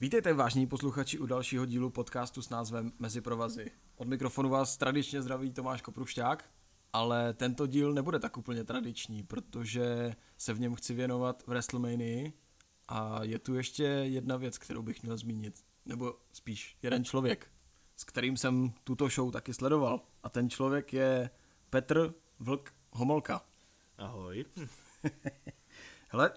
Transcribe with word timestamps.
Vítejte 0.00 0.34
vážní 0.34 0.66
posluchači 0.66 1.18
u 1.18 1.26
dalšího 1.26 1.66
dílu 1.66 1.90
podcastu 1.90 2.42
s 2.42 2.48
názvem 2.48 2.92
Mezi 2.98 3.20
provazy. 3.20 3.70
Od 3.96 4.08
mikrofonu 4.08 4.48
vás 4.48 4.76
tradičně 4.76 5.22
zdraví 5.22 5.52
Tomáš 5.52 5.82
Koprušťák, 5.82 6.50
ale 6.92 7.34
tento 7.34 7.66
díl 7.66 7.92
nebude 7.94 8.18
tak 8.18 8.36
úplně 8.36 8.64
tradiční, 8.64 9.22
protože 9.22 10.14
se 10.36 10.52
v 10.52 10.60
něm 10.60 10.74
chci 10.74 10.94
věnovat 10.94 11.42
v 11.42 11.48
WrestleMania 11.48 12.30
a 12.88 13.24
je 13.24 13.38
tu 13.38 13.54
ještě 13.54 13.82
jedna 13.84 14.36
věc, 14.36 14.58
kterou 14.58 14.82
bych 14.82 15.02
měl 15.02 15.16
zmínit, 15.16 15.64
nebo 15.86 16.14
spíš 16.32 16.76
jeden 16.82 17.04
člověk, 17.04 17.50
s 17.96 18.04
kterým 18.04 18.36
jsem 18.36 18.72
tuto 18.84 19.08
show 19.08 19.32
taky 19.32 19.54
sledoval. 19.54 20.00
A 20.22 20.28
ten 20.28 20.50
člověk 20.50 20.92
je 20.92 21.30
Petr 21.70 22.14
Vlk 22.38 22.74
Homolka. 22.90 23.44
Ahoj. 23.96 24.44
Hele, 26.08 26.30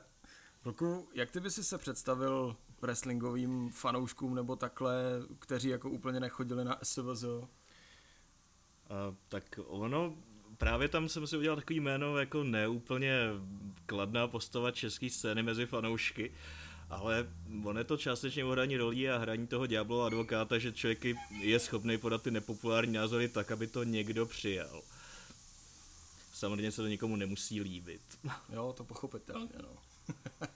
Vlku, 0.64 1.10
jak 1.14 1.32
ty 1.32 1.40
by 1.40 1.52
si 1.52 1.64
se 1.64 1.78
představil 1.78 2.56
wrestlingovým 2.82 3.70
fanouškům 3.70 4.36
nebo 4.36 4.56
takhle, 4.56 4.94
kteří 5.40 5.70
jako 5.70 5.90
úplně 5.90 6.20
nechodili 6.20 6.66
na 6.66 6.78
SVZ? 6.84 7.24
A, 7.24 9.16
tak 9.30 9.60
ono, 9.66 10.16
právě 10.58 10.88
tam 10.88 11.10
jsem 11.10 11.28
si 11.28 11.38
udělal 11.38 11.56
takový 11.56 11.80
jméno 11.80 12.18
jako 12.18 12.44
neúplně 12.44 13.20
kladná 13.86 14.28
postava 14.28 14.72
české 14.72 15.10
scény 15.10 15.44
mezi 15.44 15.66
fanoušky, 15.66 16.32
ale 16.90 17.28
on 17.64 17.78
je 17.78 17.84
to 17.84 17.98
částečně 17.98 18.46
o 18.46 18.52
hraní 18.52 18.78
rolí 18.78 19.10
a 19.10 19.18
hraní 19.18 19.48
toho 19.48 19.66
ďáblova 19.66 20.06
advokáta, 20.06 20.58
že 20.58 20.72
člověk 20.72 21.06
je 21.42 21.60
schopný 21.60 21.98
podat 21.98 22.24
ty 22.24 22.32
nepopulární 22.32 22.94
názory 22.94 23.28
tak, 23.28 23.52
aby 23.52 23.68
to 23.68 23.84
někdo 23.84 24.26
přijal. 24.26 24.82
Samozřejmě 26.34 26.72
se 26.72 26.82
to 26.82 26.88
nikomu 26.88 27.16
nemusí 27.16 27.62
líbit. 27.62 28.02
Jo, 28.50 28.74
to 28.78 28.84
pochopitelně, 28.84 29.54
no. 29.64 29.70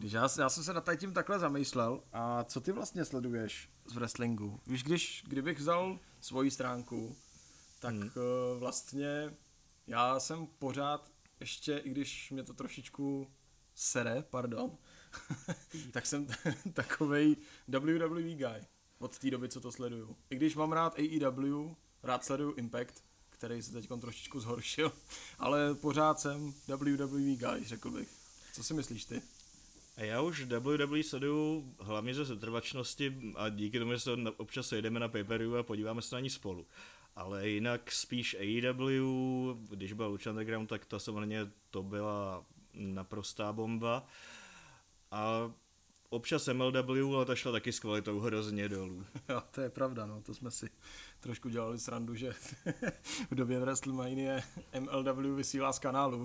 Když 0.00 0.12
já, 0.12 0.28
já 0.38 0.48
jsem 0.48 0.64
se 0.64 0.72
nad 0.72 0.88
tím 0.96 1.12
takhle 1.12 1.38
zamýšlel, 1.38 2.02
a 2.12 2.44
co 2.44 2.60
ty 2.60 2.72
vlastně 2.72 3.04
sleduješ 3.04 3.68
z 3.86 3.94
wrestlingu? 3.94 4.60
Víš, 4.66 4.82
když, 4.82 5.24
kdybych 5.28 5.58
vzal 5.58 5.98
svoji 6.20 6.50
stránku, 6.50 7.16
tak 7.80 7.94
hmm. 7.94 8.10
vlastně 8.58 9.36
já 9.86 10.20
jsem 10.20 10.46
pořád 10.46 11.10
ještě, 11.40 11.76
i 11.76 11.90
když 11.90 12.30
mě 12.30 12.42
to 12.42 12.54
trošičku 12.54 13.30
sere, 13.74 14.22
pardon, 14.30 14.78
tak 15.92 16.06
jsem 16.06 16.26
takovej 16.72 17.36
WWE 17.68 18.22
guy 18.22 18.66
od 18.98 19.18
té 19.18 19.30
doby, 19.30 19.48
co 19.48 19.60
to 19.60 19.72
sleduju. 19.72 20.16
I 20.30 20.36
když 20.36 20.56
mám 20.56 20.72
rád 20.72 20.94
AEW, 20.98 21.74
rád 22.02 22.24
sleduju 22.24 22.52
Impact, 22.52 23.04
který 23.30 23.62
se 23.62 23.72
teď 23.72 23.88
trošičku 24.00 24.40
zhoršil, 24.40 24.92
ale 25.38 25.74
pořád 25.74 26.20
jsem 26.20 26.54
WWE 26.68 27.36
guy, 27.36 27.64
řekl 27.64 27.90
bych. 27.90 28.08
Co 28.52 28.64
si 28.64 28.74
myslíš 28.74 29.04
ty? 29.04 29.22
A 30.00 30.04
já 30.04 30.20
už 30.20 30.44
WWE 30.44 31.02
sleduju 31.02 31.74
hlavně 31.80 32.14
ze 32.14 32.26
setrvačnosti 32.26 33.32
a 33.36 33.48
díky 33.48 33.78
tomu, 33.78 33.92
že 33.92 34.00
se 34.00 34.10
občas 34.36 34.66
sejdeme 34.66 35.00
na 35.00 35.08
pay 35.08 35.24
a 35.58 35.62
podíváme 35.62 36.02
se 36.02 36.14
na 36.14 36.20
ní 36.20 36.30
spolu. 36.30 36.66
Ale 37.16 37.48
jinak 37.48 37.92
spíš 37.92 38.34
AEW, 38.34 39.54
když 39.70 39.92
byl 39.92 40.06
Lucha 40.06 40.30
Underground, 40.30 40.68
tak 40.68 40.86
to 40.86 41.00
samozřejmě 41.00 41.50
to 41.70 41.82
byla 41.82 42.44
naprostá 42.74 43.52
bomba. 43.52 44.06
A 45.10 45.52
občas 46.08 46.48
MLW, 46.48 47.16
ale 47.16 47.24
ta 47.24 47.34
šla 47.34 47.52
taky 47.52 47.72
s 47.72 47.80
kvalitou 47.80 48.20
hrozně 48.20 48.68
dolů. 48.68 49.04
Jo, 49.28 49.42
to 49.50 49.60
je 49.60 49.70
pravda, 49.70 50.06
no, 50.06 50.22
to 50.22 50.34
jsme 50.34 50.50
si 50.50 50.70
trošku 51.20 51.48
dělali 51.48 51.78
srandu, 51.78 52.14
že 52.14 52.32
v 53.30 53.34
době 53.34 53.60
WrestleMania 53.60 54.40
MLW 54.80 55.36
vysílá 55.36 55.72
z 55.72 55.78
kanálu. 55.78 56.24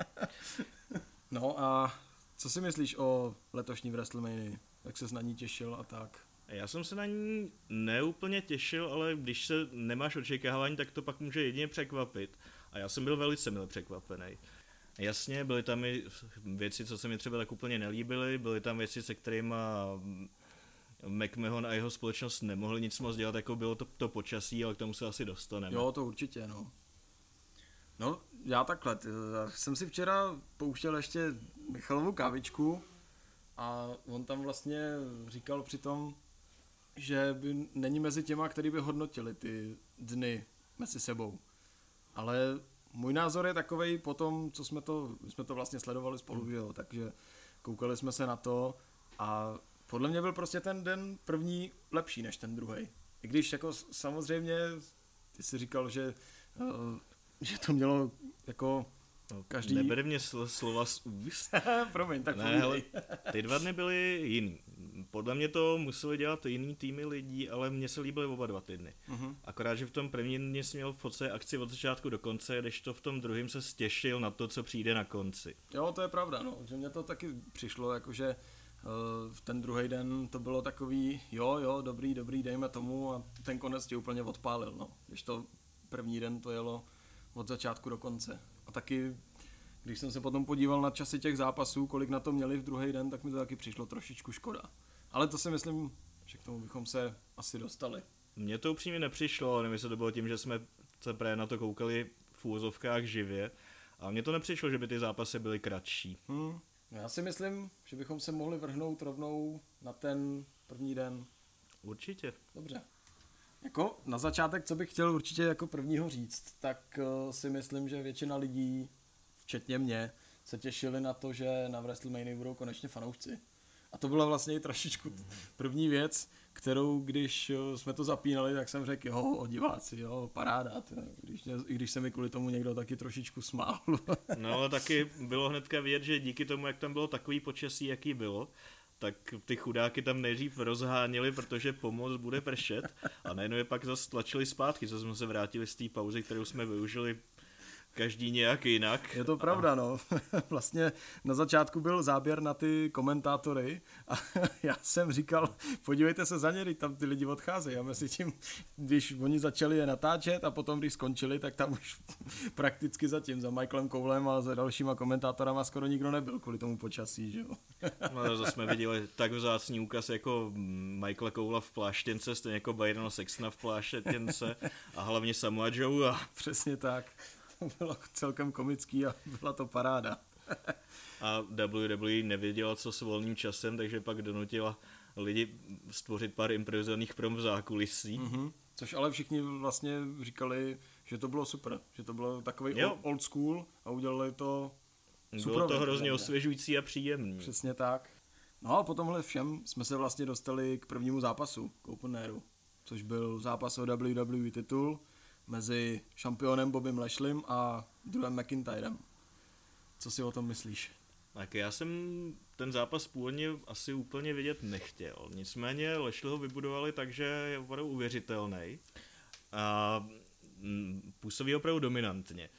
no 1.30 1.60
a 1.60 1.98
co 2.38 2.50
si 2.50 2.60
myslíš 2.60 2.98
o 2.98 3.34
letošní 3.52 3.90
WrestleMania? 3.90 4.58
Jak 4.84 4.96
se 4.96 5.14
na 5.14 5.20
ní 5.20 5.34
těšil 5.34 5.74
a 5.74 5.84
tak? 5.84 6.18
Já 6.48 6.66
jsem 6.66 6.84
se 6.84 6.94
na 6.94 7.06
ní 7.06 7.52
neúplně 7.68 8.40
těšil, 8.40 8.86
ale 8.92 9.16
když 9.16 9.46
se 9.46 9.54
nemáš 9.72 10.16
očekávání, 10.16 10.76
tak 10.76 10.90
to 10.90 11.02
pak 11.02 11.20
může 11.20 11.42
jedině 11.42 11.68
překvapit. 11.68 12.38
A 12.72 12.78
já 12.78 12.88
jsem 12.88 13.04
byl 13.04 13.16
velice 13.16 13.50
milé 13.50 13.66
překvapený. 13.66 14.38
Jasně, 14.98 15.44
byly 15.44 15.62
tam 15.62 15.84
i 15.84 16.04
věci, 16.44 16.84
co 16.84 16.98
se 16.98 17.08
mi 17.08 17.18
třeba 17.18 17.38
tak 17.38 17.52
úplně 17.52 17.78
nelíbily, 17.78 18.38
byly 18.38 18.60
tam 18.60 18.78
věci, 18.78 19.02
se 19.02 19.14
kterými 19.14 19.54
McMahon 21.06 21.66
a 21.66 21.72
jeho 21.72 21.90
společnost 21.90 22.42
nemohli 22.42 22.80
nic 22.80 23.00
moc 23.00 23.16
dělat, 23.16 23.34
jako 23.34 23.56
bylo 23.56 23.74
to, 23.74 23.84
to 23.96 24.08
počasí, 24.08 24.64
ale 24.64 24.74
k 24.74 24.78
tomu 24.78 24.92
se 24.92 25.06
asi 25.06 25.24
dostaneme. 25.24 25.76
Jo, 25.76 25.92
to 25.92 26.04
určitě, 26.04 26.46
no. 26.46 26.72
No, 27.98 28.20
já 28.44 28.64
takhle, 28.64 28.98
já 29.34 29.50
jsem 29.50 29.76
si 29.76 29.86
včera 29.86 30.40
pouštěl 30.56 30.96
ještě 30.96 31.34
Michalovu 31.70 32.12
kávičku 32.12 32.82
a 33.56 33.88
on 34.06 34.24
tam 34.24 34.42
vlastně 34.42 34.80
říkal 35.26 35.62
přitom, 35.62 36.14
že 36.96 37.36
by 37.40 37.68
není 37.74 38.00
mezi 38.00 38.22
těma, 38.22 38.48
který 38.48 38.70
by 38.70 38.80
hodnotili 38.80 39.34
ty 39.34 39.78
dny 39.98 40.46
mezi 40.78 41.00
sebou. 41.00 41.38
Ale 42.14 42.38
můj 42.92 43.12
názor 43.12 43.46
je 43.46 43.54
takový 43.54 43.98
po 43.98 44.14
tom, 44.14 44.52
co 44.52 44.64
jsme 44.64 44.80
to, 44.80 45.16
jsme 45.28 45.44
to 45.44 45.54
vlastně 45.54 45.80
sledovali 45.80 46.18
spolu, 46.18 46.42
hmm. 46.42 46.54
jo, 46.54 46.72
takže 46.72 47.12
koukali 47.62 47.96
jsme 47.96 48.12
se 48.12 48.26
na 48.26 48.36
to 48.36 48.74
a 49.18 49.58
podle 49.86 50.08
mě 50.08 50.20
byl 50.20 50.32
prostě 50.32 50.60
ten 50.60 50.84
den 50.84 51.18
první 51.24 51.72
lepší 51.92 52.22
než 52.22 52.36
ten 52.36 52.56
druhý. 52.56 52.88
I 53.22 53.28
když 53.28 53.52
jako 53.52 53.72
samozřejmě 53.72 54.58
ty 55.36 55.42
si 55.42 55.58
říkal, 55.58 55.88
že, 55.88 56.14
uh, 56.60 56.98
že 57.40 57.58
to 57.58 57.72
mělo 57.72 58.10
jako 58.46 58.86
No, 59.34 59.44
každý... 59.48 59.74
Nebere 59.74 60.02
mě 60.02 60.18
sl- 60.18 60.46
slova 60.46 60.84
z 60.84 61.06
úst. 61.06 61.54
Promiň, 61.92 62.22
tak 62.22 62.36
ne, 62.36 62.58
hele, 62.58 62.82
ty 63.32 63.42
dva 63.42 63.58
dny 63.58 63.72
byly 63.72 64.20
jiný. 64.24 64.60
Podle 65.10 65.34
mě 65.34 65.48
to 65.48 65.78
museli 65.78 66.16
dělat 66.18 66.46
jiný 66.46 66.76
týmy 66.76 67.04
lidí, 67.04 67.50
ale 67.50 67.70
mně 67.70 67.88
se 67.88 68.00
líbily 68.00 68.26
oba 68.26 68.46
dva 68.46 68.60
ty 68.60 68.78
dny. 68.78 68.94
Uh-huh. 69.08 69.36
Akorát, 69.44 69.74
že 69.74 69.86
v 69.86 69.90
tom 69.90 70.10
prvním 70.10 70.50
dně 70.50 70.64
jsi 70.64 70.76
měl 70.76 70.92
v 70.92 70.96
podstatě 70.96 71.30
akci 71.30 71.58
od 71.58 71.70
začátku 71.70 72.10
do 72.10 72.18
konce, 72.18 72.60
když 72.60 72.80
to 72.80 72.94
v 72.94 73.00
tom 73.00 73.20
druhém 73.20 73.48
se 73.48 73.62
stěšil 73.62 74.20
na 74.20 74.30
to, 74.30 74.48
co 74.48 74.62
přijde 74.62 74.94
na 74.94 75.04
konci. 75.04 75.56
Jo, 75.74 75.92
to 75.92 76.02
je 76.02 76.08
pravda, 76.08 76.42
no, 76.42 76.58
že 76.64 76.76
mně 76.76 76.90
to 76.90 77.02
taky 77.02 77.34
přišlo, 77.52 77.92
jakože 77.92 78.36
uh, 78.36 79.32
v 79.32 79.40
ten 79.40 79.62
druhý 79.62 79.88
den 79.88 80.28
to 80.28 80.38
bylo 80.38 80.62
takový, 80.62 81.20
jo, 81.32 81.58
jo, 81.58 81.80
dobrý, 81.82 82.14
dobrý, 82.14 82.42
dejme 82.42 82.68
tomu 82.68 83.12
a 83.12 83.22
ten 83.42 83.58
konec 83.58 83.86
tě 83.86 83.96
úplně 83.96 84.22
odpálil, 84.22 84.72
no. 84.78 84.88
Když 85.06 85.22
to 85.22 85.44
první 85.88 86.20
den 86.20 86.40
to 86.40 86.50
jelo 86.50 86.84
od 87.38 87.48
začátku 87.48 87.90
do 87.90 87.98
konce. 87.98 88.40
A 88.66 88.72
taky, 88.72 89.16
když 89.84 89.98
jsem 89.98 90.10
se 90.10 90.20
potom 90.20 90.44
podíval 90.44 90.80
na 90.80 90.90
časy 90.90 91.18
těch 91.18 91.36
zápasů, 91.36 91.86
kolik 91.86 92.08
na 92.10 92.20
to 92.20 92.32
měli 92.32 92.56
v 92.56 92.64
druhý 92.64 92.92
den, 92.92 93.10
tak 93.10 93.24
mi 93.24 93.30
to 93.30 93.36
taky 93.36 93.56
přišlo 93.56 93.86
trošičku 93.86 94.32
škoda. 94.32 94.62
Ale 95.10 95.28
to 95.28 95.38
si 95.38 95.50
myslím, 95.50 95.96
že 96.26 96.38
k 96.38 96.42
tomu 96.42 96.60
bychom 96.60 96.86
se 96.86 97.16
asi 97.36 97.58
dostali. 97.58 98.02
Mně 98.36 98.58
to 98.58 98.72
upřímně 98.72 98.98
nepřišlo, 98.98 99.62
nevím, 99.62 99.72
jestli 99.72 99.88
to 99.88 99.96
bylo 99.96 100.10
tím, 100.10 100.28
že 100.28 100.38
jsme 100.38 100.60
se 101.00 101.14
právě 101.14 101.36
na 101.36 101.46
to 101.46 101.58
koukali 101.58 102.10
v 102.32 102.44
úvozovkách 102.44 103.04
živě. 103.04 103.50
A 103.98 104.10
mně 104.10 104.22
to 104.22 104.32
nepřišlo, 104.32 104.70
že 104.70 104.78
by 104.78 104.88
ty 104.88 104.98
zápasy 104.98 105.38
byly 105.38 105.58
kratší. 105.58 106.18
Hmm. 106.28 106.60
Já 106.90 107.08
si 107.08 107.22
myslím, 107.22 107.70
že 107.84 107.96
bychom 107.96 108.20
se 108.20 108.32
mohli 108.32 108.58
vrhnout 108.58 109.02
rovnou 109.02 109.60
na 109.82 109.92
ten 109.92 110.44
první 110.66 110.94
den. 110.94 111.26
Určitě. 111.82 112.32
Dobře. 112.54 112.82
Jako 113.62 114.00
na 114.06 114.18
začátek, 114.18 114.64
co 114.64 114.76
bych 114.76 114.90
chtěl 114.90 115.14
určitě 115.14 115.42
jako 115.42 115.66
prvního 115.66 116.08
říct, 116.08 116.54
tak 116.60 116.98
uh, 116.98 117.30
si 117.30 117.50
myslím, 117.50 117.88
že 117.88 118.02
většina 118.02 118.36
lidí, 118.36 118.88
včetně 119.42 119.78
mě, 119.78 120.12
se 120.44 120.58
těšili 120.58 121.00
na 121.00 121.14
to, 121.14 121.32
že 121.32 121.68
na 121.68 121.80
WrestleMania 121.80 122.36
budou 122.36 122.54
konečně 122.54 122.88
fanoušci. 122.88 123.38
A 123.92 123.98
to 123.98 124.08
byla 124.08 124.26
vlastně 124.26 124.54
i 124.54 124.60
trošičku 124.60 125.12
první 125.56 125.88
věc, 125.88 126.28
kterou 126.52 127.00
když 127.00 127.50
eh, 127.50 127.78
jsme 127.78 127.92
to 127.92 128.04
zapínali, 128.04 128.54
tak 128.54 128.68
jsem 128.68 128.86
řekl, 128.86 129.08
jo, 129.08 129.22
o 129.22 129.46
diváci, 129.46 130.00
jo, 130.00 130.30
paráda, 130.32 130.82
když, 131.22 131.48
i 131.66 131.74
když 131.74 131.90
se 131.90 132.00
mi 132.00 132.10
kvůli 132.10 132.30
tomu 132.30 132.50
někdo 132.50 132.74
taky 132.74 132.96
trošičku 132.96 133.42
smál. 133.42 133.78
no 134.36 134.52
ale 134.52 134.68
taky 134.68 135.10
bylo 135.20 135.48
hnedka 135.48 135.80
vidět, 135.80 136.02
že 136.02 136.18
díky 136.18 136.44
tomu, 136.44 136.66
jak 136.66 136.78
tam 136.78 136.92
bylo 136.92 137.08
takový 137.08 137.40
počasí, 137.40 137.86
jaký 137.86 138.14
bylo, 138.14 138.48
tak 138.98 139.34
ty 139.44 139.56
chudáky 139.56 140.02
tam 140.02 140.22
nejdřív 140.22 140.58
rozháněli, 140.58 141.32
protože 141.32 141.72
pomoc 141.72 142.20
bude 142.20 142.40
pršet 142.40 142.94
a 143.24 143.34
najednou 143.34 143.56
je 143.56 143.64
pak 143.64 143.84
zase 143.84 144.10
tlačili 144.10 144.46
zpátky, 144.46 144.88
co 144.88 144.98
jsme 144.98 145.14
se 145.14 145.26
vrátili 145.26 145.66
z 145.66 145.74
té 145.74 145.88
pauzy, 145.88 146.22
kterou 146.22 146.44
jsme 146.44 146.66
využili 146.66 147.18
každý 147.94 148.30
nějak 148.30 148.66
jinak. 148.66 149.14
Je 149.14 149.24
to 149.24 149.36
pravda, 149.36 149.74
no. 149.74 149.98
Vlastně 150.50 150.92
na 151.24 151.34
začátku 151.34 151.80
byl 151.80 152.02
záběr 152.02 152.42
na 152.42 152.54
ty 152.54 152.90
komentátory 152.94 153.80
a 154.08 154.14
já 154.62 154.76
jsem 154.82 155.12
říkal, 155.12 155.54
podívejte 155.84 156.26
se 156.26 156.38
za 156.38 156.50
ně, 156.50 156.74
tam 156.74 156.96
ty 156.96 157.06
lidi 157.06 157.26
odcházejí 157.26 157.76
a 157.76 157.82
mezi 157.82 158.08
tím, 158.08 158.32
když 158.76 159.14
oni 159.20 159.38
začali 159.38 159.76
je 159.76 159.86
natáčet 159.86 160.44
a 160.44 160.50
potom, 160.50 160.78
když 160.78 160.92
skončili, 160.92 161.38
tak 161.38 161.54
tam 161.54 161.72
už 161.72 161.96
prakticky 162.54 163.08
zatím 163.08 163.40
za 163.40 163.50
Michaelem 163.50 163.88
Koulem 163.88 164.28
a 164.28 164.40
za 164.40 164.54
dalšíma 164.54 164.94
komentátorama 164.94 165.64
skoro 165.64 165.86
nikdo 165.86 166.10
nebyl 166.10 166.38
kvůli 166.38 166.58
tomu 166.58 166.78
počasí, 166.78 167.30
že 167.30 167.40
jo. 167.40 167.54
No, 168.14 168.36
to 168.36 168.46
jsme 168.46 168.66
viděli 168.66 169.08
tak 169.16 169.32
vzácný 169.32 169.80
úkaz 169.80 170.08
jako 170.08 170.50
Michaela 170.54 171.30
Koula 171.30 171.60
v 171.60 171.70
pláštěnce, 171.70 172.34
stejně 172.34 172.54
jako 172.54 172.72
Byrona 172.72 173.10
Sextona 173.10 173.50
v 173.50 173.56
pláštěnce 173.56 174.56
a 174.96 175.02
hlavně 175.02 175.34
Samoa 175.34 175.68
Joe. 175.72 176.08
A... 176.10 176.20
Přesně 176.34 176.76
tak. 176.76 177.04
bylo 177.78 177.96
celkem 178.12 178.52
komický 178.52 179.06
a 179.06 179.14
byla 179.40 179.52
to 179.52 179.66
paráda. 179.66 180.20
a 181.20 181.40
WWE 181.40 182.22
nevěděla, 182.22 182.76
co 182.76 182.92
s 182.92 183.00
volným 183.00 183.36
časem, 183.36 183.76
takže 183.76 184.00
pak 184.00 184.22
donutila 184.22 184.78
lidi 185.16 185.60
stvořit 185.90 186.34
pár 186.34 186.52
improvizovaných 186.52 187.14
prom 187.14 187.34
v 187.34 187.40
zákulisí. 187.40 188.18
Mm-hmm. 188.18 188.52
Což 188.74 188.94
ale 188.94 189.10
všichni 189.10 189.40
vlastně 189.40 189.98
říkali, 190.20 190.78
že 191.04 191.18
to 191.18 191.28
bylo 191.28 191.44
super, 191.44 191.80
že 191.92 192.04
to 192.04 192.14
bylo 192.14 192.42
takový 192.42 192.78
Jo. 192.78 192.98
old 193.02 193.22
school 193.22 193.66
a 193.84 193.90
udělali 193.90 194.32
to 194.32 194.74
super. 195.38 195.52
Bylo 195.52 195.68
to 195.68 195.80
hrozně 195.80 196.12
osvěžující 196.12 196.78
a 196.78 196.82
příjemný. 196.82 197.38
Přesně 197.38 197.74
tak. 197.74 198.10
No 198.62 198.78
a 198.78 198.82
po 198.82 198.94
tomhle 198.94 199.22
všem 199.22 199.62
jsme 199.64 199.84
se 199.84 199.96
vlastně 199.96 200.26
dostali 200.26 200.78
k 200.78 200.86
prvnímu 200.86 201.20
zápasu, 201.20 201.70
k 201.82 201.88
Open 201.88 202.16
Airu, 202.16 202.42
což 202.84 203.02
byl 203.02 203.38
zápas 203.40 203.78
o 203.78 203.86
WWE 203.86 204.50
titul 204.50 205.00
mezi 205.48 206.00
šampionem 206.16 206.70
Bobem 206.70 206.98
Lashlem 206.98 207.42
a 207.48 207.88
druhým 208.04 208.40
McIntyrem. 208.40 208.98
Co 209.98 210.10
si 210.10 210.22
o 210.22 210.32
tom 210.32 210.46
myslíš? 210.46 210.90
Tak 211.32 211.54
já 211.54 211.70
jsem 211.70 211.88
ten 212.56 212.72
zápas 212.72 213.06
původně 213.06 213.48
asi 213.66 213.92
úplně 213.92 214.34
vidět 214.34 214.62
nechtěl. 214.62 215.28
Nicméně 215.34 215.96
Lashley 215.96 216.30
ho 216.30 216.38
vybudovali 216.38 216.92
tak, 216.92 217.12
že 217.12 217.24
je 217.24 217.58
opravdu 217.58 217.86
uvěřitelný. 217.90 218.78
A 219.52 220.06
mm, 220.58 221.12
působí 221.20 221.54
opravdu 221.54 221.80
dominantně. 221.80 222.50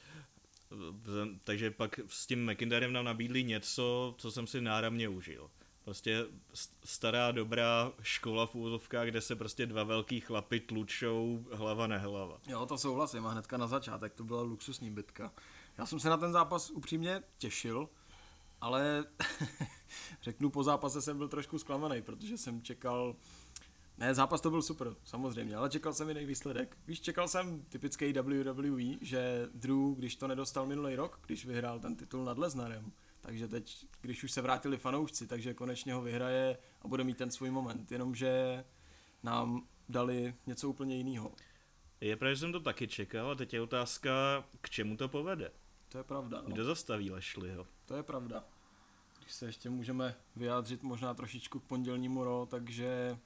Takže 1.44 1.70
pak 1.70 2.00
s 2.06 2.26
tím 2.26 2.50
McIntyrem 2.50 2.92
nám 2.92 3.04
nabídli 3.04 3.44
něco, 3.44 4.14
co 4.18 4.30
jsem 4.30 4.46
si 4.46 4.60
náramně 4.60 5.08
užil. 5.08 5.50
Prostě 5.84 6.26
st- 6.54 6.74
stará 6.84 7.32
dobrá 7.32 7.92
škola 8.02 8.46
v 8.46 8.54
úzovkách, 8.54 9.08
kde 9.08 9.20
se 9.20 9.36
prostě 9.36 9.66
dva 9.66 9.84
velký 9.84 10.20
chlapy 10.20 10.60
tlučou 10.60 11.44
hlava 11.52 11.86
nehlava. 11.86 12.40
Jo, 12.46 12.66
to 12.66 12.78
souhlasím 12.78 13.26
a 13.26 13.30
hnedka 13.30 13.56
na 13.56 13.66
začátek 13.66 14.14
to 14.14 14.24
byla 14.24 14.42
luxusní 14.42 14.90
bitka. 14.90 15.32
Já 15.78 15.86
jsem 15.86 16.00
se 16.00 16.08
na 16.08 16.16
ten 16.16 16.32
zápas 16.32 16.70
upřímně 16.70 17.22
těšil, 17.38 17.88
ale 18.60 19.04
řeknu, 20.22 20.50
po 20.50 20.62
zápase 20.62 21.02
jsem 21.02 21.18
byl 21.18 21.28
trošku 21.28 21.58
zklamaný, 21.58 22.02
protože 22.02 22.38
jsem 22.38 22.62
čekal, 22.62 23.16
ne, 23.98 24.14
zápas 24.14 24.40
to 24.40 24.50
byl 24.50 24.62
super, 24.62 24.94
samozřejmě, 25.04 25.56
ale 25.56 25.70
čekal 25.70 25.92
jsem 25.92 26.08
jiný 26.08 26.24
výsledek. 26.26 26.76
Víš, 26.86 27.00
čekal 27.00 27.28
jsem 27.28 27.62
typický 27.68 28.12
WWE, 28.12 28.96
že 29.00 29.48
Drew, 29.54 29.94
když 29.96 30.16
to 30.16 30.28
nedostal 30.28 30.66
minulý 30.66 30.96
rok, 30.96 31.20
když 31.26 31.46
vyhrál 31.46 31.80
ten 31.80 31.96
titul 31.96 32.24
nad 32.24 32.38
Lesnarem, 32.38 32.92
takže 33.20 33.48
teď, 33.48 33.86
když 34.00 34.24
už 34.24 34.32
se 34.32 34.42
vrátili 34.42 34.78
fanoušci, 34.78 35.26
takže 35.26 35.54
konečně 35.54 35.94
ho 35.94 36.02
vyhraje 36.02 36.58
a 36.82 36.88
bude 36.88 37.04
mít 37.04 37.18
ten 37.18 37.30
svůj 37.30 37.50
moment, 37.50 37.92
jenomže 37.92 38.64
nám 39.22 39.66
dali 39.88 40.34
něco 40.46 40.68
úplně 40.68 40.96
jiného. 40.96 41.32
Je 42.00 42.16
pravda, 42.16 42.34
že 42.34 42.40
jsem 42.40 42.52
to 42.52 42.60
taky 42.60 42.88
čekal 42.88 43.30
a 43.30 43.34
teď 43.34 43.54
je 43.54 43.60
otázka, 43.60 44.44
k 44.60 44.70
čemu 44.70 44.96
to 44.96 45.08
povede. 45.08 45.50
To 45.88 45.98
je 45.98 46.04
pravda. 46.04 46.42
No. 46.42 46.54
Kdo 46.54 46.64
zastaví 46.64 47.10
Lashleyho? 47.10 47.66
To 47.86 47.96
je 47.96 48.02
pravda. 48.02 48.44
Když 49.20 49.32
se 49.32 49.46
ještě 49.46 49.70
můžeme 49.70 50.14
vyjádřit 50.36 50.82
možná 50.82 51.14
trošičku 51.14 51.60
k 51.60 51.64
pondělnímu 51.64 52.24
ro, 52.24 52.46
takže 52.50 53.18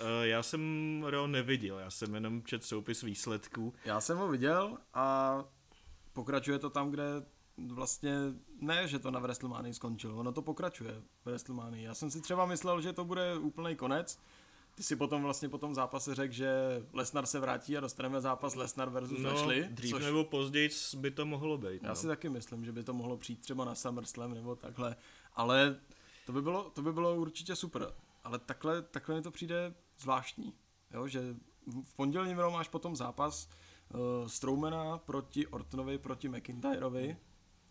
Uh, 0.00 0.22
já 0.22 0.42
jsem 0.42 1.04
Ro 1.06 1.26
neviděl, 1.26 1.78
já 1.78 1.90
jsem 1.90 2.14
jenom 2.14 2.42
čet 2.42 2.64
soupis 2.64 3.02
výsledků. 3.02 3.74
já 3.84 4.00
jsem 4.00 4.18
ho 4.18 4.28
viděl 4.28 4.78
a 4.94 5.38
pokračuje 6.12 6.58
to 6.58 6.70
tam, 6.70 6.90
kde 6.90 7.04
vlastně 7.68 8.16
ne, 8.60 8.88
že 8.88 8.98
to 8.98 9.10
na 9.10 9.20
WrestleMania 9.20 9.74
skončilo, 9.74 10.16
ono 10.16 10.32
to 10.32 10.42
pokračuje 10.42 11.02
v 11.22 11.26
WrestleMania. 11.26 11.82
Já 11.88 11.94
jsem 11.94 12.10
si 12.10 12.20
třeba 12.20 12.46
myslel, 12.46 12.80
že 12.80 12.92
to 12.92 13.04
bude 13.04 13.38
úplný 13.38 13.76
konec. 13.76 14.18
Ty 14.74 14.82
si 14.82 14.96
potom 14.96 15.22
vlastně 15.22 15.48
po 15.48 15.58
tom 15.58 15.74
zápase 15.74 16.14
řekl, 16.14 16.34
že 16.34 16.50
Lesnar 16.92 17.26
se 17.26 17.40
vrátí 17.40 17.76
a 17.76 17.80
dostaneme 17.80 18.20
zápas 18.20 18.54
Lesnar 18.54 18.90
versus 18.90 19.18
No, 19.20 19.28
Lashley, 19.28 19.68
dřív 19.70 19.90
což 19.90 20.04
nebo 20.04 20.24
později 20.24 20.70
by 20.96 21.10
to 21.10 21.26
mohlo 21.26 21.58
být. 21.58 21.82
Já 21.82 21.88
No. 21.88 21.94
si 21.96 22.06
taky 22.06 22.28
myslím, 22.28 22.64
že 22.64 22.72
by 22.72 22.84
to 22.84 22.92
mohlo 22.92 23.16
přijít 23.16 23.40
třeba 23.40 23.64
na 23.64 23.74
SummerSlam 23.74 24.34
nebo 24.34 24.56
takhle, 24.56 24.96
ale 25.34 25.80
to 26.26 26.32
by 26.32 26.42
bylo, 26.42 26.70
to 26.70 26.82
by 26.82 26.92
bylo 26.92 27.16
určitě 27.16 27.56
super. 27.56 27.92
Ale 28.24 28.38
takhle, 28.38 28.82
takhle 28.82 29.14
mi 29.14 29.22
to 29.22 29.30
přijde 29.30 29.74
zvláštní, 29.98 30.54
jo? 30.90 31.08
že 31.08 31.36
v 31.84 31.94
pondělním 31.96 32.36
máš 32.36 32.68
potom 32.68 32.96
zápas 32.96 33.48
uh, 33.94 34.26
Strowmana 34.26 34.98
proti 34.98 35.46
Ortonovi, 35.46 35.98
proti 35.98 36.28
McIntyrovi 36.28 37.16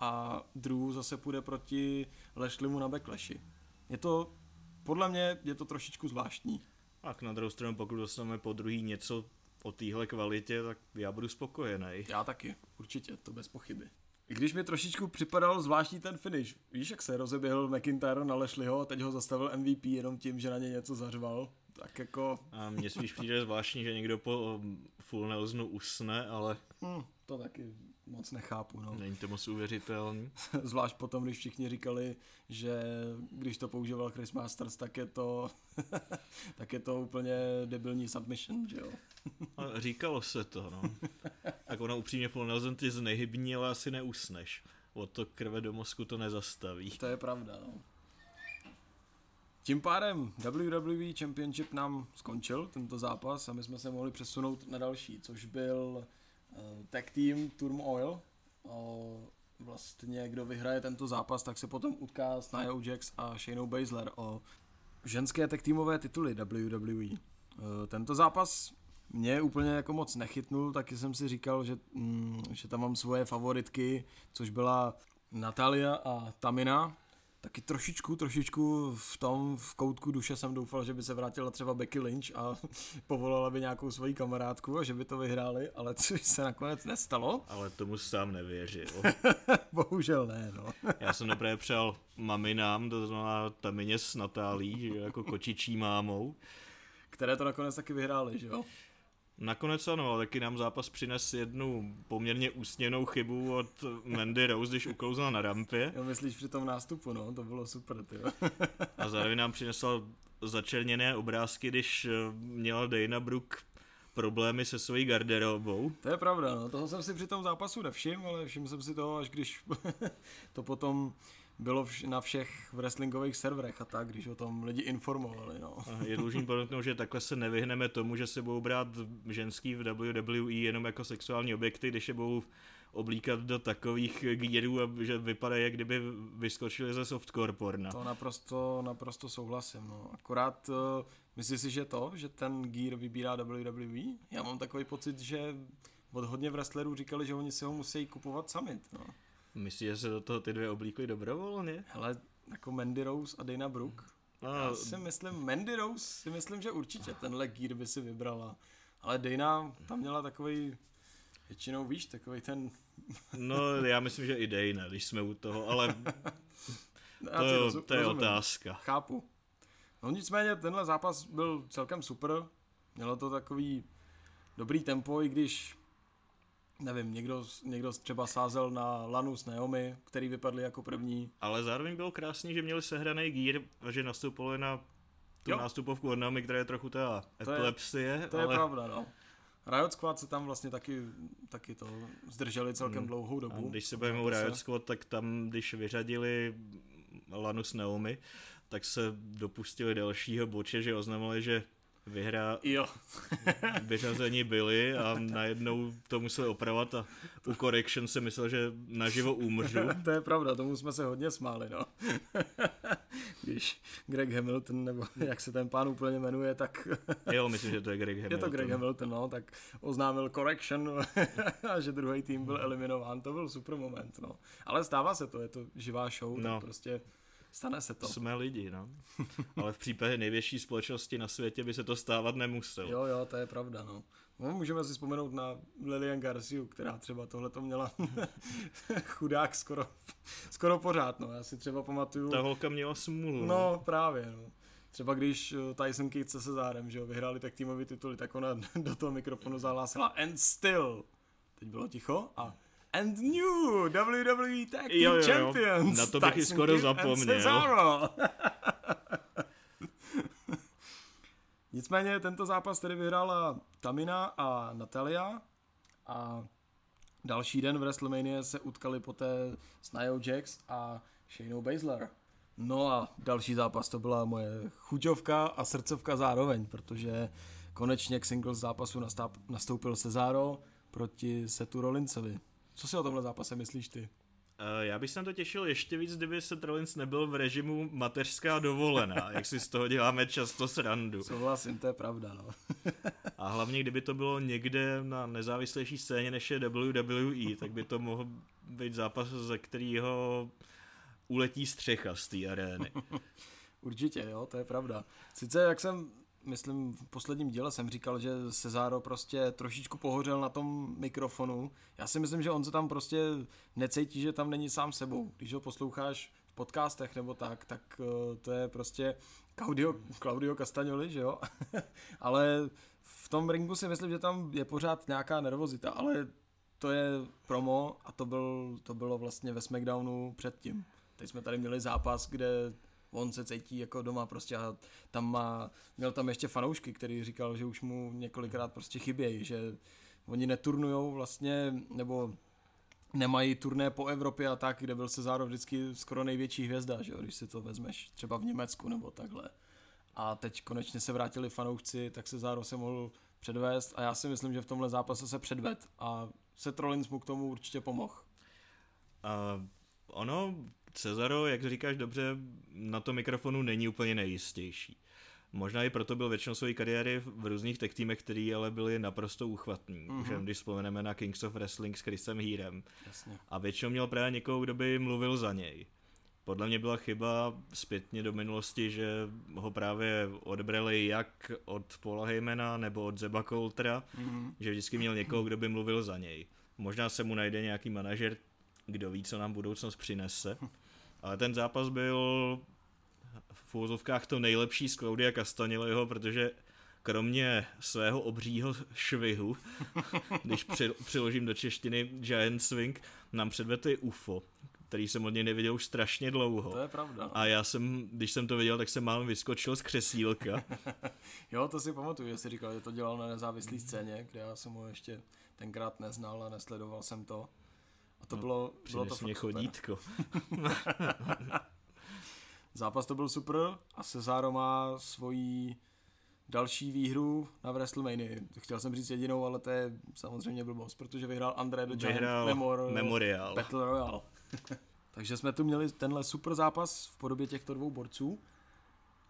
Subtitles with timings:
[0.02, 3.42] a Drew zase půjde proti Lashleymu na Backlashi.
[3.90, 4.34] Je to,
[4.84, 6.64] podle mě je to trošičku zvláštní.
[7.02, 9.26] Tak na druhou stranu, pokud dostaneme po druhý něco
[9.64, 12.06] o téhle kvalitě, tak já budu spokojený.
[12.10, 13.90] Já taky, určitě, to bez pochyby.
[14.30, 16.56] I když mi trošičku připadal zvláštní ten finish.
[16.72, 20.50] Víš, jak se rozeběhl McIntyre na Lashleyho a teď ho zastavil MVP jenom tím, že
[20.50, 21.50] na ně něco zařval.
[21.74, 26.58] Tak jako, A mně spíš přijde zvláštní, že někdo po um, Full Nelsonu usne, ale
[26.82, 27.76] hm, to taky
[28.12, 28.80] moc nechápu.
[28.80, 28.96] No.
[28.96, 30.32] není to moc uvěřitelný.
[30.64, 32.16] Zvlášť potom, když všichni říkali,
[32.50, 32.84] že
[33.32, 35.52] když to používal Chris Masters, tak je to,
[36.56, 37.36] tak je to úplně
[37.66, 38.92] debilní submission, že jo.
[39.58, 40.82] A říkalo se to, no.
[41.66, 44.64] Tak ono upřímně Full Nelson ty znehybní, ale asi neusneš.
[44.94, 46.92] O to krve do mozku to nezastaví.
[46.92, 47.74] To je pravda, no.
[49.64, 54.78] Tím pádem WWE Championship nám skončil, tento zápas, a my jsme se mohli přesunout na
[54.78, 56.08] další, což byl
[56.90, 58.22] tag team Turmoil.
[58.64, 58.72] Uh,
[59.60, 64.12] vlastně, kdo vyhraje tento zápas, tak se potom utká s Nia Jax a Shaynou Baszler
[64.16, 64.42] o
[65.06, 67.06] ženské tag teamové tituly WWE.
[67.06, 68.74] Uh, tento zápas
[69.10, 73.26] mě úplně jako moc nechytnul, taky jsem si říkal, že, mm, že tam mám svoje
[73.26, 74.98] favoritky, což byla
[75.32, 76.98] Natalia a Tamina.
[77.42, 81.74] Taky trošičku, trošičku v tom, v koutku duše jsem doufal, že by se vrátila třeba
[81.74, 82.56] Becky Lynch a
[83.08, 87.46] povolala by nějakou svoji kamarádku a že by to vyhráli, ale což se nakonec nestalo.
[87.48, 88.88] Ale tomu sám nevěřil.
[89.72, 90.70] Bohužel ne, no.
[91.00, 96.36] Já jsem neprve přál maminám, to znamená Tamině s Natálí, že jako kočičí mámou.
[97.10, 98.64] Které to nakonec taky vyhráli, že jo?
[99.42, 104.88] Nakonec ano, ale taky nám zápas přines jednu poměrně úsměnou chybu od Mandy Rose, když
[104.88, 105.94] uklouzla na rampě.
[105.96, 108.16] Jo, myslíš při tom nástupu, no, to bylo super, ty
[108.98, 110.02] a zároveň nám přinesla
[110.42, 113.58] začerněné obrázky, když eh, měla Dana Brooke
[114.14, 115.92] problémy se svojí garderobou.
[116.02, 118.96] To je pravda, no, toho jsem si při tom zápasu nevšiml, ale všiml jsem si
[118.96, 119.64] toho, až když
[120.54, 121.14] to potom
[121.62, 125.78] bylo vš- na všech wrestlingových serverech a tak, když o tom lidi informovali, no.
[126.06, 128.88] Je dlužný podotknout, že takhle se nevyhneme tomu, že se budou brát
[129.30, 132.44] ženský v WWE jenom jako sexuální objekty, když je budou
[132.94, 136.02] oblíkat do takových gírů, a že vypadají, jak kdyby
[136.34, 137.92] vyskočili ze softcore porna.
[137.92, 140.10] To naprosto, naprosto souhlasím, no.
[140.14, 140.76] Akorát uh,
[141.36, 144.18] myslíš si, že to, že ten gear vybírá WWE?
[144.32, 145.56] Já mám takový pocit, že
[146.14, 149.06] od hodně wrestlerů říkali, že oni si ho musí kupovat sami, no.
[149.56, 151.84] Myslíš, že se do toho ty dvě oblíkly dobrovolně?
[151.88, 152.16] Hele,
[152.52, 154.04] jako Mandy Rose a Dana Brooke,
[154.42, 158.56] No, Já si myslím, Mandy Rose si myslím, že určitě tenhle gear by si vybrala.
[159.02, 160.78] Ale Dana tam měla takový
[161.50, 162.72] Většinou víš, takový ten...
[163.38, 165.94] No, já myslím, že i Dejne, když jsme u toho, ale
[167.20, 168.20] to, ti je, rozu- to je rozumím.
[168.24, 168.74] otázka.
[168.74, 169.24] Chápu.
[170.04, 172.32] No nicméně tenhle zápas byl celkem super.
[172.96, 173.84] Mělo to takový
[174.58, 175.78] dobrý tempo, i když
[176.82, 181.32] nevím, někdo, někdo třeba sázel na Lanu s Naomi, který vypadli jako první.
[181.42, 184.78] Ale zároveň bylo krásný, že měli sehraný gear a že nastupovali na
[185.44, 185.58] tu Jo.
[185.58, 189.06] nástupovku od Naomi, která je trochu ta To je- epilepsie, To je ale pravda, no.
[189.68, 191.02] Riot Squad se tam vlastně taky,
[191.50, 191.88] taky to
[192.32, 193.08] zdrželi celkem Hmm.
[193.08, 193.70] dlouhou a dobu.
[193.70, 194.30] když se bavíme o.
[194.30, 196.56] Riot Squad, tak tam, když vyřadili
[197.32, 198.18] Lanu s Naomi,
[198.70, 201.64] tak se dopustili dalšího boče, že oznamili, že
[202.08, 202.86] vyhrá, Jo,
[203.82, 207.06] vyřazení byli a najednou to museli opravovat a
[207.48, 209.80] u Correction se myslel, že naživo umřu.
[210.04, 211.86] to je pravda, tomu jsme se hodně smáli, no.
[213.44, 216.88] Když Greg Hamilton, nebo jak se ten pán úplně jmenuje, tak
[217.32, 218.38] Jo, myslím, že to je Greg Hamilton.
[218.40, 221.02] Je to Greg Hamilton, no, tak oznámil correction
[221.70, 223.22] a že druhý tým byl eliminován.
[223.22, 224.36] To byl super moment, no.
[224.66, 226.38] Ale stává se to, je to živá show.
[226.38, 226.50] No.
[226.54, 227.02] tak prostě
[227.52, 228.08] stane se to.
[228.08, 228.90] Jsme lidi, no.
[229.56, 232.92] Ale v případě největší společnosti na světě by se to stávat nemuselo.
[232.92, 234.04] Jo, jo, to je pravda, no.
[234.40, 237.92] no můžeme si vzpomenout na Lilian Garciu, která třeba tohle to měla
[239.06, 239.88] chudák skoro,
[240.50, 241.32] skoro pořád, no.
[241.32, 242.32] Já si třeba pamatuju...
[242.32, 243.46] Ta holka měla smůlu.
[243.46, 244.52] No, právě, no.
[244.92, 248.48] Třeba když eh, Tyson Kidd se Cezárem, že jo, vyhráli tak týmový tituly, tak ona
[248.76, 251.04] do toho mikrofonu zahlásila and still.
[251.60, 252.58] Teď bylo ticho a
[252.94, 255.24] and new WWE Tag Team Jo, jo, jo.
[255.24, 255.98] Champions.
[255.98, 258.10] Na to bych i Tyson skoro Kidd zapomněl.
[261.74, 265.42] Nicméně tento zápas tedy vyhrála Tamina a Natalia
[266.08, 266.48] a
[267.26, 271.02] další den v WrestleMania se utkali poté s Nia Jax a
[271.38, 272.10] Shayna Baszler.
[272.58, 277.30] No a další zápas to byla moje chuťovka a srdcovka zároveň, protože
[277.74, 279.02] konečně k singles zápasu
[279.50, 280.60] nastoupil Cesaro
[280.92, 282.40] proti Setu Rollinsovi.
[282.74, 284.00] Co si o tomhle zápase myslíš ty?
[284.62, 287.90] Uh, já bych se na to těšil ještě víc, kdyby se Rollins nebyl v režimu
[287.92, 291.24] mateřská dovolená, jak si z toho děláme často srandu.
[291.24, 292.50] Souhlasím, to je pravda, no.
[293.38, 298.00] A hlavně, kdyby to bylo někde na nezávislejší scéně, než je WWE, tak by to
[298.00, 298.28] mohl
[298.64, 300.50] být zápas, ze kterého
[301.28, 302.92] uletí střecha z té arény.
[303.82, 305.06] Určitě, jo, to je pravda.
[305.34, 306.12] Sice, jak jsem,
[306.46, 311.72] myslím, v posledním díle jsem říkal, že Cezaro prostě trošičku pohořel na tom mikrofonu.
[311.98, 313.18] Já si myslím, že on se tam prostě
[313.76, 315.32] necítí, že tam není sám sebou.
[315.38, 319.16] Když ho posloucháš v podcastech nebo tak, tak eh, to je prostě
[319.56, 321.40] Claudio, Claudio Castagnoli, že jo?
[322.20, 322.70] ale
[323.02, 326.28] v tom ringu si myslím, že tam je pořád nějaká nervozita, ale
[326.80, 327.10] to je
[327.46, 330.86] promo a to, byl, to bylo vlastně ve SmackDownu předtím.
[331.16, 332.74] Teď jsme tady měli zápas, kde
[333.12, 334.78] on se cítí jako doma prostě a
[335.12, 339.78] tam má, měl tam ještě fanoušky, který říkal, že už mu několikrát prostě chybějí, že
[340.26, 342.34] oni neturnujou vlastně, nebo
[343.14, 347.18] nemají turné po Evropě a tak, kde byl Cezaro vždycky skoro největší hvězda, že jo,
[347.22, 349.50] když si to vezmeš třeba v Německu nebo takhle.
[350.16, 354.54] A teď konečně se vrátili fanoušci, tak Cezaro se mohl předvést a já si myslím,
[354.54, 358.16] že v tomhle zápase se předved a Seth Rollins mu k tomu určitě pomohl.
[359.24, 359.62] A
[360.08, 360.56] ono,
[360.94, 362.38] Cezaro, jak říkáš dobře,
[362.74, 364.98] na tom mikrofonu není úplně nejistější.
[365.54, 369.48] Možná i proto byl většinou své kariéry v různých tech týmech, který ale byli naprosto
[369.48, 370.08] uchvatný.
[370.10, 370.28] Mm-hmm.
[370.28, 372.84] Že když vzpomeneme na Kings of Wrestling s Chrisem Heerem.
[373.08, 373.38] Jasně.
[373.50, 375.86] A většinou měl právě někoho, kdo by mluvil za něj.
[376.46, 379.08] Podle mě byla chyba zpětně do minulosti, že
[379.56, 384.54] ho právě odbrali jak od Paula Heymana nebo od Zeba Coultera, Mm-hmm.
[384.60, 386.46] že vždycky měl někoho, kdo by mluvil za něj.
[386.78, 388.38] Možná se mu najde nějaký manažer,
[388.86, 390.58] kdo ví, co nám budoucnost přinese.
[391.22, 392.60] Ale ten zápas byl
[393.54, 396.52] v úvozovkách to nejlepší z Claudia Castagnoliho, protože
[397.04, 399.58] kromě svého obřího švihu,
[400.44, 403.02] když při, přiložím do češtiny Giant Swing,
[403.34, 404.44] nám předvedl i UFO,
[404.88, 406.72] který jsem od něj neviděl už strašně dlouho.
[406.72, 407.26] To je pravda.
[407.34, 410.64] A já jsem, když jsem to viděl, tak jsem málem vyskočil z křesílka.
[411.52, 414.56] Jo, to si pamatuju, že jsi říkal, že to dělal na nezávislé scéně, kde já
[414.56, 415.22] jsem ho ještě
[415.56, 417.50] tenkrát neznal a nesledoval jsem to.
[418.22, 420.00] A to No, bylo, bylo to mě chodítko.
[422.74, 423.56] Zápas to byl super
[423.96, 425.76] a Cesaro má svoji
[426.50, 428.40] další výhru na WrestleMania.
[428.60, 432.46] Chtěl jsem říct jedinou, ale to je samozřejmě blbost, protože vyhrál André the Giant Vyhrál
[432.46, 433.56] Memorial, Memorial.
[433.56, 434.22] Battle Royale.
[435.12, 438.40] Takže jsme tu měli tenhle super zápas v podobě těchto dvou borců,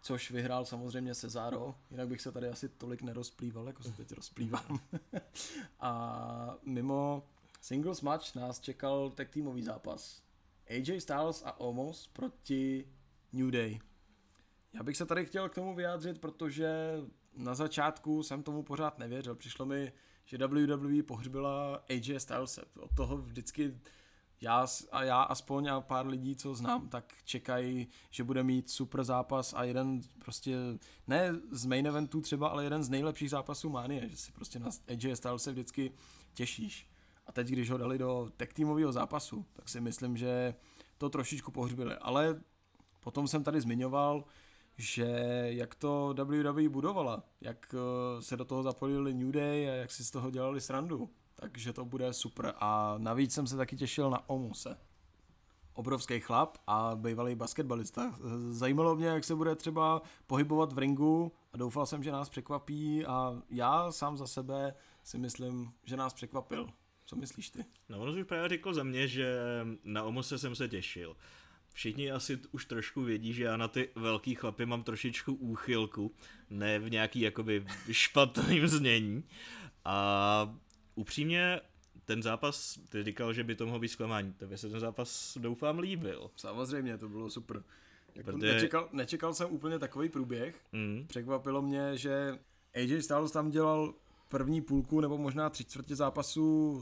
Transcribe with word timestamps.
což 0.02 0.30
vyhrál 0.30 0.64
samozřejmě 0.64 1.14
Cesaro, 1.14 1.74
jinak 1.90 2.08
bych 2.08 2.20
se 2.20 2.32
tady 2.32 2.48
asi 2.48 2.68
tolik 2.68 3.02
nerozplýval, 3.02 3.66
jako 3.66 3.82
se 3.82 3.92
teď 3.92 4.12
rozplývám. 4.12 4.80
a 5.80 6.54
mimo 6.64 7.22
singles 7.62 8.00
match 8.00 8.34
nás 8.34 8.60
čekal 8.60 9.10
tag 9.10 9.28
týmový 9.30 9.62
zápas. 9.62 10.22
AJ 10.66 11.00
Styles 11.00 11.42
a 11.46 11.60
Omos 11.60 12.06
proti 12.06 12.88
New 13.32 13.50
Day. 13.50 13.80
Já 14.72 14.82
bych 14.82 14.96
se 14.96 15.06
tady 15.06 15.26
chtěl 15.26 15.48
k 15.48 15.54
tomu 15.54 15.74
vyjádřit, 15.74 16.20
protože 16.20 16.96
na 17.36 17.54
začátku 17.54 18.22
jsem 18.22 18.42
tomu 18.42 18.62
pořád 18.62 18.98
nevěřil. 18.98 19.34
Přišlo 19.34 19.66
mi, 19.66 19.92
že 20.24 20.38
WWE 20.38 21.02
pohřbila 21.02 21.84
AJ 21.90 22.20
Styles. 22.20 22.58
Od 22.80 22.90
toho 22.96 23.16
vždycky 23.16 23.78
já 24.40 24.66
a 24.92 25.04
já 25.04 25.22
aspoň 25.22 25.66
a 25.66 25.80
pár 25.80 26.06
lidí, 26.06 26.36
co 26.36 26.54
znám, 26.54 26.88
tak 26.88 27.14
čekají, 27.24 27.88
že 28.10 28.24
bude 28.24 28.42
mít 28.42 28.70
super 28.70 29.04
zápas 29.04 29.54
a 29.54 29.64
jeden 29.64 30.00
prostě, 30.18 30.56
ne 31.06 31.34
z 31.50 31.64
main 31.64 31.86
eventu 31.86 32.20
třeba, 32.20 32.48
ale 32.48 32.64
jeden 32.64 32.82
z 32.82 32.88
nejlepších 32.88 33.30
zápasů 33.30 33.70
Manie, 33.70 34.08
že 34.08 34.16
si 34.16 34.32
prostě 34.32 34.58
na 34.58 34.70
AJ 34.88 35.16
Styles 35.16 35.46
vždycky 35.46 35.92
těšíš. 36.34 36.91
A 37.26 37.32
teď, 37.32 37.48
když 37.48 37.70
ho 37.70 37.78
dali 37.78 37.98
do 37.98 38.30
tech 38.36 38.52
týmového 38.52 38.92
zápasu, 38.92 39.46
tak 39.52 39.68
si 39.68 39.80
myslím, 39.80 40.16
že 40.16 40.54
to 40.98 41.10
trošičku 41.10 41.50
pohřbili. 41.50 41.94
Ale 41.94 42.40
potom 43.00 43.28
jsem 43.28 43.44
tady 43.44 43.60
zmiňoval, 43.60 44.24
že 44.76 45.06
jak 45.48 45.74
to 45.74 46.14
WWE 46.24 46.68
budovala, 46.68 47.22
jak 47.40 47.74
eh, 47.74 48.22
se 48.22 48.36
do 48.36 48.44
toho 48.44 48.62
zapojili 48.62 49.14
New 49.14 49.32
Day 49.32 49.70
a 49.70 49.74
jak 49.74 49.90
si 49.90 50.04
z 50.04 50.10
toho 50.10 50.30
dělali 50.30 50.60
srandu. 50.60 51.10
Takže 51.34 51.72
to 51.72 51.84
bude 51.84 52.12
super. 52.12 52.54
A 52.56 52.94
navíc 52.98 53.34
jsem 53.34 53.46
se 53.46 53.56
taky 53.56 53.76
těšil 53.76 54.10
na 54.10 54.28
Omuse. 54.28 54.78
Obrovský 55.74 56.20
chlap 56.20 56.58
a 56.66 56.92
bývalý 56.94 57.34
basketbalista. 57.34 58.14
Zajímalo 58.50 58.96
mě, 58.96 59.06
jak 59.06 59.24
se 59.24 59.34
bude 59.34 59.56
třeba 59.56 60.02
pohybovat 60.26 60.72
v 60.72 60.78
ringu 60.78 61.32
a 61.52 61.56
doufal 61.56 61.86
jsem, 61.86 62.02
že 62.02 62.12
nás 62.12 62.28
překvapí 62.28 63.06
a 63.06 63.42
já 63.50 63.92
sám 63.92 64.16
za 64.16 64.26
sebe 64.26 64.74
si 65.02 65.18
myslím, 65.18 65.72
že 65.84 65.96
nás 65.96 66.14
překvapil. 66.14 66.66
Co 67.06 67.16
myslíš 67.16 67.50
ty? 67.50 67.64
No 67.88 68.00
on 68.00 68.18
už 68.18 68.26
právě 68.26 68.48
řekl 68.48 68.74
za 68.74 68.82
mě, 68.82 69.08
že 69.08 69.36
na 69.84 70.02
Omose 70.02 70.38
jsem 70.38 70.54
se 70.54 70.68
těšil. 70.68 71.16
Všichni 71.72 72.10
asi 72.10 72.38
už 72.50 72.64
trošku 72.64 73.02
vědí, 73.02 73.32
že 73.32 73.44
já 73.44 73.56
na 73.56 73.68
ty 73.68 73.88
velký 73.94 74.34
chlapy 74.34 74.66
mám 74.66 74.82
trošičku 74.82 75.34
úchylku, 75.34 76.14
ne 76.50 76.78
v 76.78 76.90
nějaký 76.90 77.20
jakoby 77.20 77.66
špatným 77.90 78.66
znění. 78.66 79.24
A 79.84 80.56
upřímně 80.94 81.60
ten 82.04 82.22
zápas, 82.22 82.78
ty 82.88 83.02
říkal, 83.02 83.32
že 83.32 83.44
by 83.44 83.54
to 83.54 83.64
mohlo 83.64 83.80
být 83.80 83.88
zklamání, 83.88 84.32
tebe 84.32 84.58
se 84.58 84.68
ten 84.68 84.80
zápas 84.80 85.38
doufám 85.40 85.78
líbil. 85.78 86.30
Samozřejmě, 86.36 86.98
to 86.98 87.08
bylo 87.08 87.30
super. 87.30 87.62
Jako 88.14 88.32
Protože... 88.32 88.52
nečekal, 88.52 88.88
nečekal 88.92 89.34
jsem 89.34 89.50
úplně 89.50 89.78
takový 89.78 90.08
průběh. 90.08 90.60
Mm. 90.72 91.04
Překvapilo 91.08 91.62
mě, 91.62 91.96
že 91.96 92.38
AJ 92.74 93.02
Styles 93.02 93.32
tam 93.32 93.50
dělal 93.50 93.94
první 94.32 94.60
půlku 94.60 95.00
nebo 95.00 95.18
možná 95.18 95.50
tři 95.50 95.64
čtvrtě 95.64 95.96
zápasu 95.96 96.80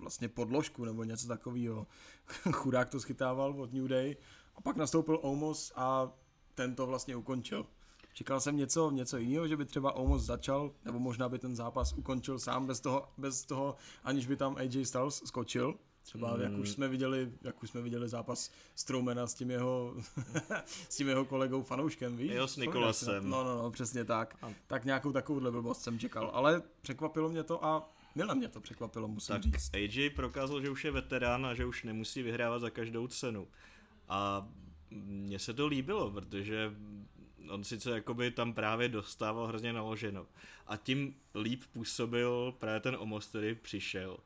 vlastně 0.00 0.28
podložku 0.28 0.84
nebo 0.84 1.04
něco 1.04 1.28
takového. 1.28 1.86
Chudák 2.52 2.88
to 2.88 3.00
schytával 3.00 3.62
od 3.62 3.72
New 3.72 3.88
Day 3.88 4.16
a 4.56 4.60
pak 4.60 4.76
nastoupil 4.76 5.18
Omos 5.22 5.72
a 5.76 6.12
ten 6.54 6.74
to 6.74 6.86
vlastně 6.86 7.16
ukončil. 7.16 7.66
Čekal 8.14 8.40
jsem 8.40 8.56
něco, 8.56 8.90
něco 8.90 9.16
jiného, 9.18 9.48
že 9.48 9.56
by 9.56 9.64
třeba 9.64 9.92
Omos 9.92 10.22
začal, 10.22 10.72
nebo 10.84 10.98
možná 10.98 11.28
by 11.28 11.38
ten 11.38 11.56
zápas 11.56 11.92
ukončil 11.92 12.38
sám 12.38 12.66
bez 12.66 12.80
toho, 12.80 13.08
bez 13.18 13.44
toho 13.44 13.76
aniž 14.04 14.26
by 14.26 14.36
tam 14.36 14.56
AJ 14.56 14.84
Styles 14.84 15.22
skočil. 15.24 15.74
Třeba 16.08 16.36
mm. 16.36 16.42
jak 16.42 16.52
už 16.52 16.70
jsme 16.70 16.88
viděli, 16.88 17.32
jak 17.42 17.62
už 17.62 17.70
jsme 17.70 17.82
viděli 17.82 18.08
zápas 18.08 18.50
Strowmana 18.74 19.26
s 19.26 19.34
tím 19.34 19.50
jeho, 19.50 19.94
s 20.88 20.96
tím 20.96 21.08
jeho 21.08 21.24
kolegou 21.24 21.62
fanouškem, 21.62 22.16
víš? 22.16 22.32
Jo, 22.32 22.48
s 22.48 22.56
Nikolasem. 22.56 23.30
No, 23.30 23.44
no, 23.44 23.62
no, 23.62 23.70
přesně 23.70 24.04
tak. 24.04 24.36
A. 24.42 24.52
Tak 24.66 24.84
nějakou 24.84 25.12
takovouhle 25.12 25.50
blbost 25.50 25.82
jsem 25.82 25.98
čekal, 25.98 26.30
ale 26.34 26.62
překvapilo 26.82 27.28
mě 27.28 27.42
to 27.42 27.64
a 27.64 27.90
Mile 28.14 28.34
mě 28.34 28.48
to 28.48 28.60
překvapilo, 28.60 29.08
musím 29.08 29.32
tak 29.32 29.42
říct. 29.42 29.70
AJ 29.74 30.10
prokázal, 30.10 30.62
že 30.62 30.70
už 30.70 30.84
je 30.84 30.90
veterán 30.90 31.46
a 31.46 31.54
že 31.54 31.64
už 31.64 31.82
nemusí 31.82 32.22
vyhrávat 32.22 32.60
za 32.60 32.70
každou 32.70 33.06
cenu. 33.06 33.48
A 34.08 34.48
mně 34.90 35.38
se 35.38 35.54
to 35.54 35.66
líbilo, 35.66 36.10
protože 36.10 36.72
on 37.48 37.64
sice 37.64 37.90
jakoby 37.90 38.30
tam 38.30 38.52
právě 38.52 38.88
dostával 38.88 39.46
hrozně 39.46 39.72
naloženo. 39.72 40.26
A 40.66 40.76
tím 40.76 41.14
líp 41.34 41.62
působil 41.72 42.54
právě 42.58 42.80
ten 42.80 42.96
Omos, 42.98 43.26
který 43.26 43.54
přišel. 43.54 44.18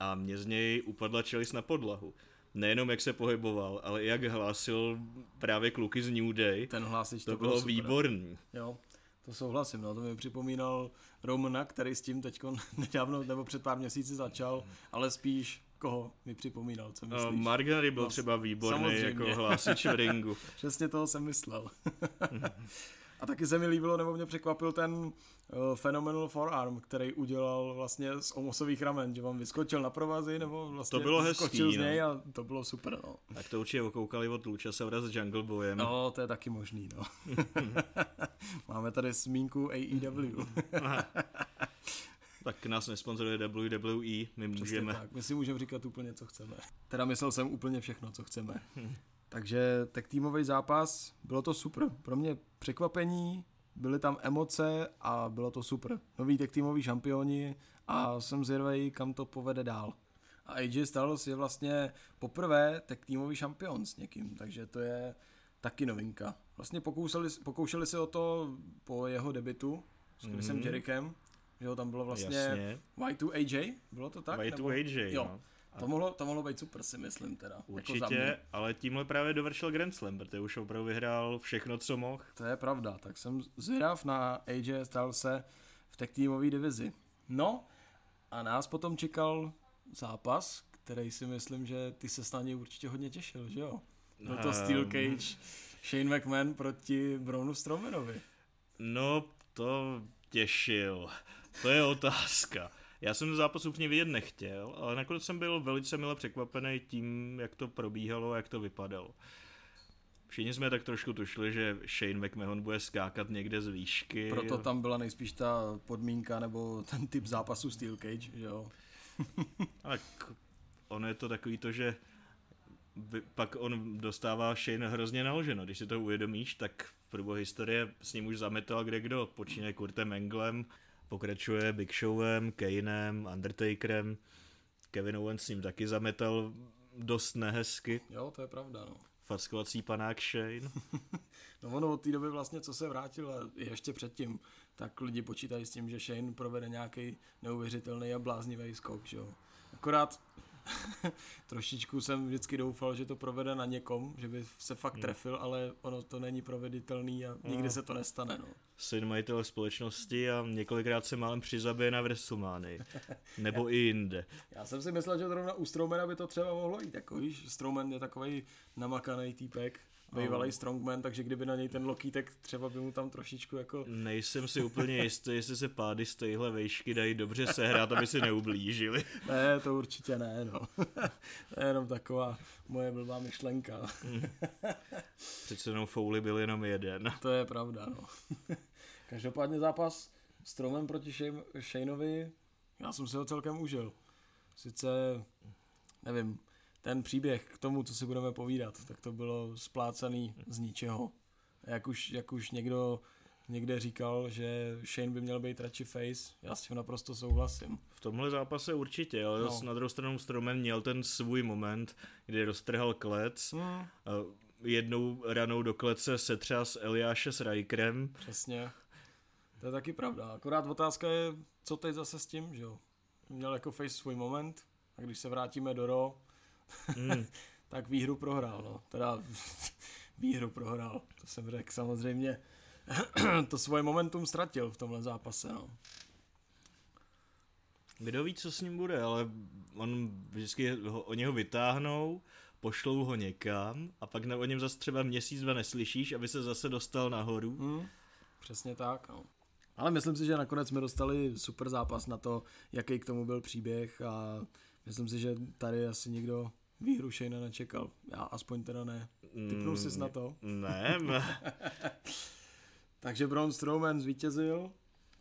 A 0.00 0.14
mě 0.14 0.38
z 0.38 0.46
něj 0.46 0.82
upadla 0.86 1.22
čelis 1.22 1.52
na 1.52 1.62
podlahu. 1.62 2.14
Nejenom 2.54 2.90
jak 2.90 3.00
se 3.00 3.12
pohyboval, 3.12 3.80
ale 3.84 4.04
i 4.04 4.06
jak 4.06 4.24
hlásil 4.24 4.98
právě 5.38 5.70
kluky 5.70 6.02
z 6.02 6.10
New 6.10 6.32
Day. 6.32 6.66
Ten 6.66 6.84
hlásič 6.84 7.24
to, 7.24 7.30
to 7.30 7.36
bylo, 7.36 7.50
bylo 7.50 7.62
výborný. 7.62 8.38
Jo, 8.54 8.78
to 9.24 9.34
souhlasím, 9.34 9.80
no, 9.80 9.94
to 9.94 10.00
mi 10.00 10.16
připomínal 10.16 10.90
Romana, 11.22 11.64
který 11.64 11.94
s 11.94 12.00
tím 12.00 12.22
teď 12.22 12.40
nedávno 12.76 13.24
nebo 13.24 13.44
před 13.44 13.62
pár 13.62 13.78
měsíci 13.78 14.14
začal, 14.14 14.64
ale 14.92 15.10
spíš 15.10 15.62
koho 15.78 16.12
mi 16.24 16.34
připomínal, 16.34 16.92
co 16.92 17.06
myslíš? 17.06 17.24
Uh, 17.24 17.34
Mark 17.34 17.66
Henry 17.66 17.90
byl 17.90 18.02
no, 18.02 18.08
třeba 18.08 18.36
výborný 18.36 18.78
samozřejmě. 18.78 19.04
jako 19.06 19.34
hlásič 19.34 19.86
v 19.86 19.94
ringu. 19.94 20.36
Přesně 20.56 20.88
toho 20.88 21.06
jsem 21.06 21.24
myslel. 21.24 21.66
A 23.20 23.26
taky 23.26 23.46
se 23.46 23.58
mi 23.58 23.66
líbilo, 23.66 23.96
nebo 23.96 24.14
mě 24.14 24.26
překvapil 24.26 24.72
ten 24.72 24.92
uh, 24.94 25.12
Phenomenal 25.74 26.28
Forearm, 26.28 26.80
který 26.80 27.12
udělal 27.12 27.74
vlastně 27.74 28.22
z 28.22 28.32
omosových 28.32 28.82
ramen, 28.82 29.14
že 29.14 29.22
vám 29.22 29.38
vyskočil 29.38 29.82
na 29.82 29.90
provazy, 29.90 30.38
nebo 30.38 30.68
vlastně 30.70 30.98
to 30.98 31.02
bylo 31.02 31.22
vyskočil 31.22 31.66
hezký, 31.66 31.78
z 31.78 31.82
něj 31.82 32.00
no. 32.00 32.06
a 32.06 32.22
to 32.32 32.44
bylo 32.44 32.64
super, 32.64 32.98
no. 33.04 33.16
Tak 33.34 33.48
to 33.48 33.60
určitě 33.60 33.82
okoukali 33.82 34.28
od 34.28 34.46
Luchasaura 34.46 35.00
s 35.00 35.16
Jungle 35.16 35.42
Boyem. 35.42 35.78
No, 35.78 36.10
to 36.10 36.20
je 36.20 36.26
taky 36.26 36.50
možný, 36.50 36.88
no. 36.96 37.02
Máme 38.68 38.90
tady 38.90 39.14
smínku 39.14 39.70
AEW. 39.70 40.46
tak 42.44 42.66
nás 42.66 42.88
nesponzoruje 42.88 43.48
WWE, 43.48 44.26
my 44.36 44.48
můžeme. 44.48 44.92
tak, 44.92 45.12
my 45.12 45.22
si 45.22 45.34
můžeme 45.34 45.58
říkat 45.58 45.86
úplně, 45.86 46.14
co 46.14 46.26
chceme. 46.26 46.56
Teda 46.88 47.04
myslel 47.04 47.32
jsem 47.32 47.48
úplně 47.48 47.80
všechno, 47.80 48.12
co 48.12 48.24
chceme. 48.24 48.54
Takže 49.28 49.86
tak 49.92 50.08
týmový 50.08 50.44
zápas, 50.44 51.14
bylo 51.24 51.42
to 51.42 51.54
super. 51.54 51.88
Pro 52.02 52.16
mě 52.16 52.36
překvapení, 52.58 53.44
byly 53.76 53.98
tam 53.98 54.16
emoce 54.22 54.88
a 55.00 55.28
bylo 55.28 55.50
to 55.50 55.62
super. 55.62 56.00
Nový 56.18 56.38
tech 56.38 56.50
týmový 56.50 56.82
šampioni 56.82 57.56
a 57.86 58.20
jsem 58.20 58.44
zvědavý, 58.44 58.90
kam 58.90 59.14
to 59.14 59.24
povede 59.24 59.64
dál. 59.64 59.92
A 60.46 60.52
AJ 60.52 60.86
Styles 60.86 61.26
je 61.26 61.36
vlastně 61.36 61.92
poprvé 62.18 62.80
tech 62.86 63.04
týmový 63.04 63.36
šampion 63.36 63.86
s 63.86 63.96
někým, 63.96 64.36
takže 64.36 64.66
to 64.66 64.80
je 64.80 65.14
taky 65.60 65.86
novinka. 65.86 66.34
Vlastně 66.56 66.80
pokoušeli, 66.80 67.28
pokoušeli 67.44 67.86
se 67.86 67.98
o 67.98 68.06
to 68.06 68.56
po 68.84 69.06
jeho 69.06 69.32
debitu 69.32 69.84
s 70.18 70.26
Chrisem 70.26 70.56
mm-hmm. 70.56 70.64
Jerikem, 70.64 71.14
že 71.60 71.66
jo, 71.66 71.76
tam 71.76 71.90
bylo 71.90 72.04
vlastně 72.04 72.36
Jasně. 72.36 72.80
Y2AJ, 72.98 73.74
bylo 73.92 74.10
to 74.10 74.22
tak? 74.22 74.40
Y2AJ, 74.40 75.12
jo. 75.12 75.24
No. 75.24 75.40
To 75.78 75.86
mohlo, 75.88 76.10
to 76.10 76.26
mohlo 76.26 76.42
být 76.42 76.58
super, 76.58 76.82
si 76.82 76.98
myslím 76.98 77.36
teda. 77.36 77.54
Jako 77.54 77.72
Určitě, 77.72 78.14
jako 78.14 78.42
ale 78.52 78.74
tímhle 78.74 79.04
právě 79.04 79.34
dovršil 79.34 79.70
Grand 79.70 79.94
Slam, 79.94 80.18
protože 80.18 80.40
už 80.40 80.56
opravdu 80.56 80.86
vyhrál 80.86 81.38
všechno, 81.38 81.78
co 81.78 81.96
mohl. 81.96 82.22
To 82.34 82.44
je 82.44 82.56
pravda, 82.56 82.98
tak 82.98 83.18
jsem 83.18 83.42
zvědav 83.56 84.04
na 84.04 84.34
AJ 84.46 84.74
se 85.10 85.44
v 85.90 85.96
tech 85.96 86.10
týmové 86.10 86.50
divizi. 86.50 86.92
No, 87.28 87.64
a 88.30 88.42
nás 88.42 88.66
potom 88.66 88.96
čekal 88.96 89.52
zápas, 89.92 90.64
který 90.70 91.10
si 91.10 91.26
myslím, 91.26 91.66
že 91.66 91.94
ty 91.98 92.08
se 92.08 92.36
na 92.36 92.42
něj 92.42 92.56
určitě 92.56 92.88
hodně 92.88 93.10
těšil, 93.10 93.48
že 93.48 93.60
jo? 93.60 93.80
Byl 94.20 94.36
to 94.36 94.52
Steel 94.52 94.80
ehm. 94.80 94.90
Cage, 94.90 95.36
Shane 95.90 96.16
McMahon 96.16 96.54
proti 96.54 97.18
Brownu 97.18 97.54
Strowmanovi. 97.54 98.20
No, 98.78 99.24
to 99.54 100.02
těšil. 100.30 101.10
To 101.62 101.68
je 101.68 101.84
otázka. 101.84 102.70
Já 103.00 103.14
jsem 103.14 103.28
ten 103.28 103.36
zápas 103.36 103.66
úplně 103.66 103.88
vidět 103.88 104.08
nechtěl, 104.08 104.74
ale 104.76 104.96
nakonec 104.96 105.24
jsem 105.24 105.38
byl 105.38 105.60
velice 105.60 105.96
milé 105.96 106.14
překvapený 106.14 106.80
tím, 106.88 107.38
jak 107.40 107.54
to 107.54 107.68
probíhalo 107.68 108.32
a 108.32 108.36
jak 108.36 108.48
to 108.48 108.60
vypadalo. 108.60 109.14
Všichni 110.28 110.54
jsme 110.54 110.70
tak 110.70 110.82
trošku 110.82 111.12
tušili, 111.12 111.52
že 111.52 111.78
Shane 111.98 112.26
McMahon 112.26 112.60
bude 112.62 112.80
skákat 112.80 113.30
někde 113.30 113.62
z 113.62 113.68
výšky. 113.68 114.30
Proto 114.30 114.58
tam 114.58 114.80
byla 114.82 114.98
nejspíš 114.98 115.32
ta 115.32 115.80
podmínka 115.86 116.40
nebo 116.40 116.84
ten 116.90 117.06
typ 117.06 117.26
zápasu 117.26 117.70
Steel 117.70 117.96
Cage, 117.96 118.30
že 118.38 118.44
jo? 118.44 118.68
tak 119.82 120.00
ono 120.88 121.08
je 121.08 121.14
to 121.14 121.28
takový 121.28 121.58
to, 121.58 121.72
že 121.72 121.96
pak 123.34 123.56
on 123.58 123.98
dostává 123.98 124.54
Shane 124.54 124.88
hrozně 124.88 125.24
naloženo. 125.24 125.64
Když 125.64 125.78
si 125.78 125.86
to 125.86 126.00
uvědomíš, 126.00 126.54
tak 126.54 126.82
v 126.82 127.10
průběhu 127.10 127.34
historie 127.34 127.94
s 128.02 128.12
ním 128.12 128.26
už 128.26 128.38
zametal 128.38 128.84
kde 128.84 129.00
kdo. 129.00 129.28
Počínaje 129.34 129.72
Kurtem 129.72 130.12
Englem, 130.12 130.66
pokračuje 131.08 131.72
Big 131.72 131.94
Showem, 131.94 132.52
Kaneem, 132.52 133.28
Undertakerem. 133.32 134.18
Kevin 134.90 135.16
Owens 135.16 135.42
s 135.42 135.48
ním 135.48 135.62
taky 135.62 135.88
zametal 135.88 136.52
dost 136.98 137.34
nehezky. 137.34 138.00
Jo, 138.10 138.32
to 138.36 138.42
je 138.42 138.48
pravda, 138.48 138.84
no. 138.84 138.96
Fackovací 139.24 139.82
panák 139.82 140.20
Shane. 140.20 140.70
no 141.62 141.68
ono 141.70 141.92
od 141.92 142.02
té 142.02 142.12
doby 142.12 142.30
vlastně, 142.30 142.60
co 142.60 142.74
se 142.74 142.88
vrátil 142.88 143.30
a 143.30 143.50
ještě 143.56 143.92
předtím, 143.92 144.40
tak 144.76 145.00
lidi 145.00 145.22
počítají 145.22 145.66
s 145.66 145.70
tím, 145.70 145.90
že 145.90 145.98
Shane 145.98 146.32
provede 146.32 146.68
nějaký 146.68 147.18
neuvěřitelný 147.42 148.14
a 148.14 148.18
bláznivý 148.18 148.74
skok, 148.74 149.06
že 149.06 149.16
jo. 149.16 149.34
Akorát 149.72 150.20
trošičku 151.46 152.00
jsem 152.00 152.26
vždycky 152.26 152.56
doufal, 152.56 152.94
že 152.94 153.04
to 153.04 153.16
provede 153.16 153.54
na 153.54 153.64
někom, 153.64 154.14
že 154.18 154.28
by 154.28 154.44
se 154.58 154.74
fakt 154.74 154.94
hmm. 154.94 155.02
trefil, 155.02 155.36
ale 155.36 155.72
ono 155.82 156.02
to 156.02 156.20
není 156.20 156.42
proveditelný 156.42 157.26
a 157.26 157.36
nikdy 157.44 157.62
no. 157.62 157.70
se 157.70 157.82
to 157.82 157.94
nestane. 157.94 158.38
No. 158.38 158.46
Syn 158.76 159.08
majitele 159.08 159.44
společnosti 159.44 160.30
a 160.30 160.44
několikrát 160.48 161.06
se 161.06 161.16
málem 161.16 161.40
přizabije 161.40 161.90
na 161.90 162.00
WrestleMania. 162.00 162.84
Nebo 163.38 163.70
i 163.70 163.76
jinde. 163.76 164.26
Já 164.50 164.64
jsem 164.64 164.82
si 164.82 164.92
myslel, 164.92 165.18
že 165.18 165.28
zrovna 165.28 165.52
u 165.52 165.64
Strowmana 165.64 166.06
by 166.06 166.16
to 166.16 166.26
třeba 166.26 166.54
mohlo 166.54 166.80
jít. 166.80 166.94
Jako, 166.94 167.16
víš, 167.16 167.44
Strowman 167.48 167.92
je 167.92 167.98
takový 167.98 168.42
namakaný 168.76 169.34
týpek, 169.34 169.80
bývalý 170.12 170.52
strongman, 170.52 171.02
takže 171.02 171.22
kdyby 171.22 171.46
na 171.46 171.56
něj 171.56 171.68
ten 171.68 171.86
Loki, 171.86 172.10
tak 172.10 172.32
třeba 172.40 172.68
by 172.68 172.80
mu 172.80 172.92
tam 172.92 173.10
trošičku 173.10 173.56
jako... 173.56 173.84
Nejsem 173.88 174.48
si 174.48 174.62
úplně 174.62 175.02
jistý, 175.02 175.34
jestli 175.34 175.56
se 175.56 175.68
pády 175.68 176.06
z 176.06 176.14
téhle 176.14 176.50
vejšky 176.50 176.94
dají 176.94 177.14
dobře 177.14 177.46
sehrát, 177.46 177.92
aby 177.92 178.06
si 178.06 178.20
neublížili. 178.20 179.04
Ne, 179.28 179.60
to 179.60 179.74
určitě 179.74 180.18
ne, 180.18 180.44
no. 180.44 180.60
to 181.54 181.60
je 181.60 181.66
jenom 181.66 181.86
taková 181.86 182.38
moje 182.68 182.92
blbá 182.92 183.18
myšlenka. 183.18 183.86
Přece 185.44 185.70
jenom 185.70 185.86
fouly 185.86 186.20
byl 186.20 186.38
jenom 186.38 186.64
jeden. 186.64 187.12
To 187.20 187.30
je 187.30 187.44
pravda, 187.44 187.86
no. 187.86 188.04
Každopádně 189.08 189.58
zápas 189.58 190.10
s 190.44 190.54
Tromem 190.54 190.86
proti 190.86 191.14
Shaneovi, 191.60 192.32
já 192.80 192.92
jsem 192.92 193.06
si 193.06 193.16
ho 193.16 193.24
celkem 193.24 193.60
užil. 193.60 193.92
Sice, 194.56 194.88
nevím, 196.02 196.38
ten 196.86 197.02
příběh 197.02 197.46
k 197.54 197.58
tomu, 197.58 197.82
co 197.82 197.94
si 197.94 198.06
budeme 198.06 198.32
povídat, 198.32 198.84
tak 198.84 199.00
to 199.00 199.12
bylo 199.12 199.56
splácaný 199.56 200.34
z 200.46 200.58
ničeho. 200.58 201.12
Jak 201.64 201.86
už, 201.86 202.10
jak 202.10 202.32
už 202.32 202.50
někdo 202.50 203.00
někde 203.48 203.80
říkal, 203.80 204.28
že 204.28 204.78
Shane 204.94 205.10
by 205.10 205.20
měl 205.20 205.40
být 205.40 205.60
radši 205.60 205.84
face, 205.84 206.32
já 206.42 206.54
s 206.54 206.62
tím 206.62 206.76
naprosto 206.76 207.14
souhlasím. 207.14 207.78
V 207.94 208.00
tomhle 208.00 208.30
zápase 208.30 208.74
určitě, 208.74 209.24
ale 209.24 209.40
no. 209.40 209.60
na 209.62 209.74
druhou 209.74 209.88
stranu 209.88 210.18
Strowman 210.18 210.58
měl 210.58 210.82
ten 210.82 211.02
svůj 211.02 211.42
moment, 211.42 211.96
kdy 212.26 212.44
roztrhal 212.44 212.94
klec, 212.94 213.52
mm. 213.52 213.86
jednou 214.62 215.22
ranou 215.26 215.62
do 215.62 215.74
klece 215.74 216.18
setřás 216.18 216.78
Eliáše 216.80 217.32
s 217.32 217.40
Rikerem. 217.40 218.14
Přesně. 218.18 218.70
To 219.60 219.66
je 219.66 219.72
taky 219.72 219.92
pravda. 219.92 220.26
Akorát 220.26 220.66
otázka 220.66 221.08
je, 221.08 221.32
co 221.64 221.76
teď 221.76 221.94
zase 221.94 222.18
s 222.18 222.26
tím, 222.26 222.56
že 222.56 222.62
jo? 222.62 222.78
Měl 223.28 223.54
jako 223.54 223.70
face 223.70 223.94
svůj 223.94 224.14
moment 224.14 224.64
a 224.98 225.02
když 225.02 225.18
se 225.18 225.28
vrátíme 225.28 225.74
do 225.74 225.86
Raw, 225.86 226.12
mm. 226.96 227.26
tak 227.68 227.88
výhru 227.88 228.16
prohrál, 228.16 228.62
no. 228.62 228.82
Teda 228.88 229.22
výhru 230.18 230.50
prohrál, 230.50 231.02
to 231.20 231.26
jsem 231.26 231.50
řekl 231.50 231.72
samozřejmě. 231.72 232.40
to 233.48 233.58
svoje 233.58 233.82
momentum 233.82 234.26
ztratil 234.26 234.70
v 234.70 234.76
tomhle 234.76 235.02
zápase, 235.02 235.52
no. 235.52 235.70
Kdo 237.98 238.24
ví, 238.24 238.34
co 238.34 238.52
s 238.52 238.60
ním 238.60 238.76
bude, 238.76 239.02
ale 239.02 239.30
on 239.74 240.10
vždycky 240.30 240.70
ho, 240.70 241.02
o 241.02 241.14
něho 241.14 241.32
vytáhnou, 241.32 242.22
pošlou 242.60 243.04
ho 243.04 243.14
někam 243.14 243.92
a 244.00 244.06
pak 244.06 244.24
na, 244.24 244.36
o 244.36 244.44
něm 244.44 244.60
zase 244.60 244.78
třeba 244.78 245.02
měsíc, 245.02 245.40
dva 245.40 245.54
neslyšíš, 245.54 246.12
aby 246.12 246.28
se 246.28 246.42
zase 246.42 246.68
dostal 246.68 247.10
nahoru. 247.10 247.50
Mm, 247.50 247.86
přesně 248.40 248.76
tak, 248.76 249.08
no. 249.08 249.24
Ale 249.76 249.90
myslím 249.90 250.16
si, 250.16 250.26
že 250.26 250.36
nakonec 250.36 250.68
jsme 250.68 250.80
dostali 250.80 251.38
super 251.38 251.68
zápas 251.68 252.06
na 252.06 252.16
to, 252.16 252.42
jaký 252.72 252.98
k 252.98 253.04
tomu 253.04 253.24
byl 253.24 253.40
příběh 253.40 254.02
a 254.02 254.46
myslím 254.86 255.08
si, 255.08 255.18
že 255.18 255.34
tady 255.58 255.86
asi 255.86 256.10
nikdo 256.10 256.52
výhru 256.80 257.10
Shane 257.10 257.40
nečekal. 257.40 257.90
Já 258.12 258.22
aspoň 258.22 258.64
teda 258.64 258.84
ne. 258.84 259.08
Typnul 259.48 259.76
jsi 259.76 259.98
na 259.98 260.08
to? 260.08 260.36
Ne. 260.42 260.98
Takže 263.00 263.26
Braun 263.26 263.52
Strowman 263.52 264.00
zvítězil 264.00 264.70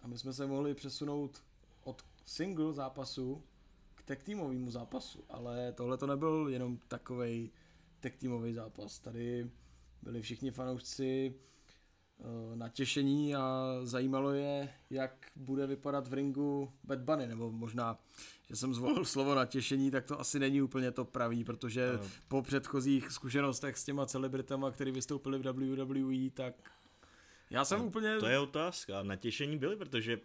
a 0.01 0.07
my 0.07 0.17
jsme 0.17 0.33
se 0.33 0.47
mohli 0.47 0.73
přesunout 0.73 1.43
od 1.83 2.05
single 2.25 2.73
zápasu 2.73 3.43
k 3.95 4.03
tag 4.03 4.23
týmovému 4.23 4.71
zápasu, 4.71 5.23
ale 5.29 5.73
tohle 5.73 5.97
to 5.97 6.07
nebyl 6.07 6.47
jenom 6.49 6.77
takový 6.87 7.51
tag 7.99 8.15
týmový 8.15 8.53
zápas. 8.53 8.99
Tady 8.99 9.51
byli 10.01 10.21
všichni 10.21 10.51
fanoušci 10.51 11.35
Eh, 12.19 12.55
natěšení 12.55 13.35
a 13.35 13.73
zajímalo 13.83 14.31
je, 14.31 14.69
jak 14.89 15.27
bude 15.35 15.67
vypadat 15.67 16.07
v 16.07 16.13
ringu 16.13 16.71
Bad 16.83 16.99
Bunny, 16.99 17.27
nebo 17.27 17.51
možná, 17.51 17.99
že 18.49 18.55
jsem 18.55 18.73
zvolil 18.73 19.05
slovo 19.05 19.35
natěšení, 19.35 19.91
tak 19.91 20.05
to 20.05 20.19
asi 20.19 20.39
není 20.39 20.61
úplně 20.61 20.91
to 20.91 21.05
pravý, 21.05 21.43
protože 21.43 21.89
ano. 21.89 22.09
po 22.27 22.41
předchozích 22.41 23.11
zkušenostech 23.11 23.77
s 23.77 23.83
těma 23.83 24.05
celebritama, 24.05 24.71
který 24.71 24.91
vystoupili 24.91 25.39
v 25.39 25.41
WWE, 25.41 26.29
tak 26.33 26.55
já 27.49 27.65
jsem 27.65 27.79
no, 27.79 27.85
úplně... 27.85 28.17
To 28.17 28.27
je 28.27 28.39
otázka, 28.39 29.03
natěšení 29.03 29.57
byly, 29.57 29.75
protože 29.75 30.19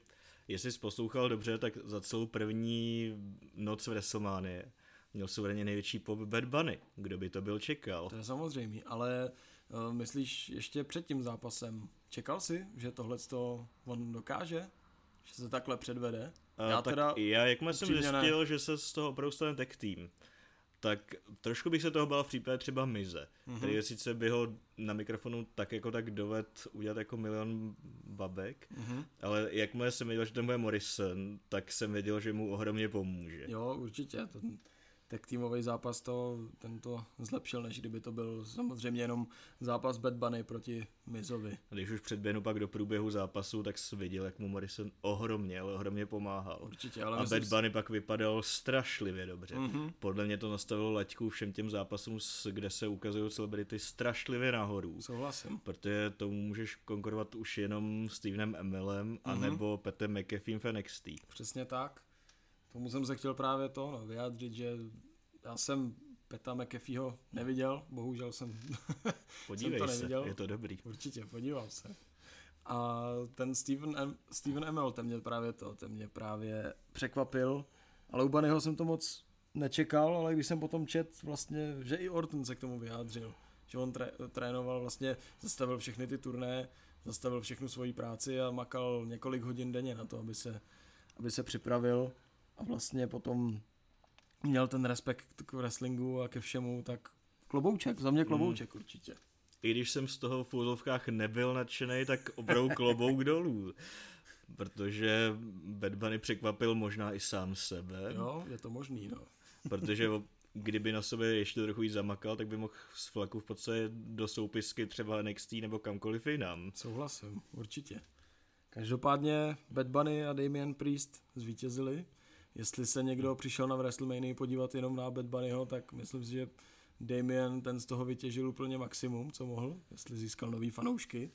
jestli 0.48 0.72
jsi 0.72 0.78
poslouchal 0.78 1.28
dobře, 1.28 1.58
tak 1.58 1.78
za 1.84 2.00
celou 2.00 2.26
první 2.26 3.14
noc 3.54 3.86
v 3.86 3.90
WrestleMania 3.90 4.62
měl 5.14 5.28
suverénně 5.28 5.64
největší 5.64 5.98
pop 5.98 6.18
Bad 6.18 6.44
Bunny. 6.44 6.78
Kdo 6.96 7.18
by 7.18 7.30
to 7.30 7.42
byl 7.42 7.58
čekal? 7.58 8.08
To 8.08 8.16
je 8.16 8.24
samozřejmě, 8.24 8.82
ale 8.86 9.30
Eh, 9.70 9.92
myslíš 9.92 10.48
ještě 10.48 10.84
před 10.84 11.06
tím 11.06 11.22
zápasem, 11.22 11.88
čekal 12.08 12.40
jsi, 12.40 12.66
že 12.76 12.92
tohle 12.92 13.18
to 13.18 13.66
on 13.84 14.12
dokáže? 14.12 14.70
Že 15.24 15.34
se 15.34 15.48
takhle 15.48 15.76
předvede? 15.76 16.32
Uh, 16.64 16.70
já 16.70 16.82
tak 16.82 16.92
teda 16.92 17.14
já, 17.16 17.46
jakmile 17.46 17.72
jsem 17.72 17.88
zjistil, 17.88 18.40
ne. 18.40 18.46
že 18.46 18.58
se 18.58 18.78
z 18.78 18.92
toho 18.92 19.08
opravdu 19.08 19.30
stane 19.30 19.54
tech 19.54 19.76
team, 19.76 20.10
tak 20.80 21.14
trošku 21.40 21.70
bych 21.70 21.82
se 21.82 21.90
toho 21.90 22.06
bál 22.06 22.24
v 22.24 22.28
případě 22.28 22.58
třeba 22.58 22.86
Mize, 22.86 23.28
mm-hmm. 23.48 23.56
který 23.56 23.82
sice 23.82 24.14
by 24.14 24.28
ho 24.28 24.48
na 24.76 24.94
mikrofonu 24.94 25.46
tak 25.54 25.72
jako 25.72 25.90
tak 25.90 26.10
doved 26.10 26.68
udělat 26.72 26.96
jako 26.96 27.16
milion 27.16 27.74
babek, 28.04 28.66
mm-hmm. 28.72 29.04
ale 29.22 29.48
jakmile 29.52 29.90
jsem 29.90 30.06
věděl, 30.06 30.24
že 30.24 30.32
to 30.32 30.42
bude 30.42 30.58
Morrison, 30.58 31.38
tak 31.48 31.72
jsem 31.72 31.92
věděl, 31.92 32.20
že 32.20 32.32
mu 32.32 32.52
ohromně 32.52 32.88
pomůže. 32.88 33.44
Jo, 33.48 33.76
určitě. 33.78 34.26
To, 34.26 34.40
tak 35.10 35.26
týmový 35.26 35.62
zápas 35.62 36.00
to, 36.00 36.38
ten 36.58 36.78
to 36.78 37.04
zlepšil, 37.18 37.62
než 37.62 37.80
kdyby 37.80 38.00
to 38.00 38.12
byl 38.12 38.44
samozřejmě 38.44 39.02
jenom 39.02 39.26
zápas 39.60 39.98
Bad 39.98 40.14
Bunny 40.14 40.42
proti 40.42 40.86
Mizovi. 41.06 41.58
Když 41.70 41.90
už 41.90 42.00
předběhnu 42.00 42.42
pak 42.42 42.58
do 42.58 42.68
průběhu 42.68 43.10
zápasu, 43.10 43.62
tak 43.62 43.78
jsi 43.78 43.96
viděl, 43.96 44.24
jak 44.24 44.38
mu 44.38 44.48
Morrison 44.48 44.90
ohromně, 45.00 45.60
ale 45.60 45.74
ohromně 45.74 46.06
pomáhal. 46.06 46.58
Určitě, 46.62 47.04
ale 47.04 47.18
A 47.18 47.24
Bad 47.24 47.44
Bunny 47.48 47.68
si... 47.68 47.72
pak 47.72 47.90
vypadal 47.90 48.42
strašlivě 48.42 49.26
dobře. 49.26 49.56
Mm-hmm. 49.56 49.92
Podle 49.98 50.24
mě 50.24 50.36
to 50.36 50.50
nastavilo 50.50 50.92
laťku 50.92 51.28
všem 51.28 51.52
těm 51.52 51.70
zápasům, 51.70 52.18
kde 52.50 52.70
se 52.70 52.88
ukazují 52.88 53.30
celebrity 53.30 53.78
strašlivě 53.78 54.52
nahoru. 54.52 55.00
Souhlasím. 55.00 55.58
Protože 55.58 56.12
tomu 56.16 56.42
můžeš 56.42 56.74
konkurovat 56.74 57.34
už 57.34 57.58
jenom 57.58 58.08
Stevenem 58.08 58.56
Emilem, 58.58 59.14
mm-hmm. 59.14 59.20
anebo 59.24 59.78
Petem 59.78 60.18
McAfee 60.18 60.58
v 60.58 60.72
NXT. 60.72 61.08
Přesně 61.28 61.64
tak. 61.64 62.00
Tomu 62.72 62.90
jsem 62.90 63.06
se 63.06 63.16
chtěl 63.16 63.34
právě 63.34 63.68
to 63.68 63.90
no, 63.90 64.06
vyjádřit, 64.06 64.52
že 64.52 64.76
já 65.44 65.56
jsem 65.56 65.94
Peta 66.28 66.54
McAfeeho 66.54 67.18
neviděl, 67.32 67.82
bohužel 67.90 68.32
jsem, 68.32 68.60
Podívej 69.46 69.78
jsem 69.78 69.88
to 69.88 69.92
neviděl. 69.92 70.22
se, 70.22 70.28
je 70.28 70.34
to 70.34 70.46
dobrý. 70.46 70.78
Určitě, 70.82 71.26
podíval 71.26 71.70
se. 71.70 71.96
A 72.66 73.04
ten 73.34 73.54
Steven, 73.54 73.94
M, 73.98 74.16
Steven 74.32 74.64
Emil, 74.64 74.92
ten 74.92 75.06
mě 75.06 75.20
právě 75.20 75.52
to, 75.52 75.74
ten 75.74 75.92
mě 75.92 76.08
právě 76.08 76.74
překvapil, 76.92 77.64
ale 78.10 78.24
u 78.24 78.28
Bunnyho 78.28 78.60
jsem 78.60 78.76
to 78.76 78.84
moc 78.84 79.24
nečekal, 79.54 80.16
ale 80.16 80.34
když 80.34 80.46
jsem 80.46 80.60
potom 80.60 80.86
čet 80.86 81.22
vlastně, 81.22 81.76
že 81.82 81.96
i 81.96 82.08
Orton 82.08 82.44
se 82.44 82.54
k 82.54 82.60
tomu 82.60 82.78
vyjádřil, 82.78 83.34
že 83.66 83.78
on 83.78 83.92
tré, 83.92 84.10
trénoval 84.32 84.80
vlastně, 84.80 85.16
zastavil 85.40 85.78
všechny 85.78 86.06
ty 86.06 86.18
turné, 86.18 86.68
zastavil 87.04 87.40
všechnu 87.40 87.68
svoji 87.68 87.92
práci 87.92 88.40
a 88.40 88.50
makal 88.50 89.06
několik 89.06 89.42
hodin 89.42 89.72
denně 89.72 89.94
na 89.94 90.04
to, 90.04 90.18
aby 90.18 90.34
se, 90.34 90.60
aby 91.16 91.30
se 91.30 91.42
připravil 91.42 92.12
a 92.60 92.64
vlastně 92.64 93.06
potom 93.06 93.60
měl 94.42 94.68
ten 94.68 94.84
respekt 94.84 95.26
k 95.46 95.52
wrestlingu 95.52 96.22
a 96.22 96.28
ke 96.28 96.40
všemu, 96.40 96.82
tak 96.82 97.08
klobouček, 97.48 98.00
za 98.00 98.10
mě 98.10 98.24
klobouček 98.24 98.74
hmm. 98.74 98.80
určitě. 98.82 99.14
I 99.62 99.70
když 99.70 99.90
jsem 99.90 100.08
z 100.08 100.18
toho 100.18 100.44
v 100.44 100.54
úzovkách 100.54 101.08
nebyl 101.08 101.54
nadšený, 101.54 102.04
tak 102.04 102.30
opravdu 102.34 102.68
klobouk 102.68 103.24
dolů. 103.24 103.74
Protože 104.56 105.32
Bad 105.64 105.94
Bunny 105.94 106.18
překvapil 106.18 106.74
možná 106.74 107.12
i 107.12 107.20
sám 107.20 107.54
sebe. 107.54 108.14
Jo, 108.14 108.44
je 108.50 108.58
to 108.58 108.70
možný, 108.70 109.08
no. 109.08 109.26
protože 109.68 110.08
kdyby 110.54 110.92
na 110.92 111.02
sobě 111.02 111.34
ještě 111.34 111.62
trochu 111.62 111.82
jí 111.82 111.88
zamakal, 111.88 112.36
tak 112.36 112.48
by 112.48 112.56
mohl 112.56 112.72
z 112.94 113.08
flaku 113.08 113.40
v 113.40 113.44
podstatě 113.44 113.90
do 113.92 114.28
soupisky 114.28 114.86
třeba 114.86 115.22
NXT 115.22 115.52
nebo 115.52 115.78
kamkoliv 115.78 116.26
jinam. 116.26 116.70
Souhlasím, 116.74 117.42
určitě. 117.52 118.00
Každopádně 118.70 119.56
Bad 119.70 119.86
Bunny 119.86 120.26
a 120.26 120.32
Damien 120.32 120.74
Priest 120.74 121.22
zvítězili 121.34 122.04
jestli 122.54 122.86
se 122.86 123.02
někdo 123.02 123.34
přišel 123.34 123.68
na 123.68 123.76
WrestleMania 123.76 124.34
podívat 124.34 124.74
jenom 124.74 124.96
na 124.96 125.10
Bad 125.10 125.26
Bunnyho, 125.26 125.66
tak 125.66 125.92
myslím 125.92 126.24
si, 126.24 126.30
že 126.30 126.48
Damien 127.00 127.60
ten 127.60 127.80
z 127.80 127.86
toho 127.86 128.04
vytěžil 128.04 128.48
úplně 128.48 128.78
maximum, 128.78 129.32
co 129.32 129.46
mohl, 129.46 129.80
jestli 129.90 130.16
získal 130.16 130.50
nový 130.50 130.70
fanoušky. 130.70 131.30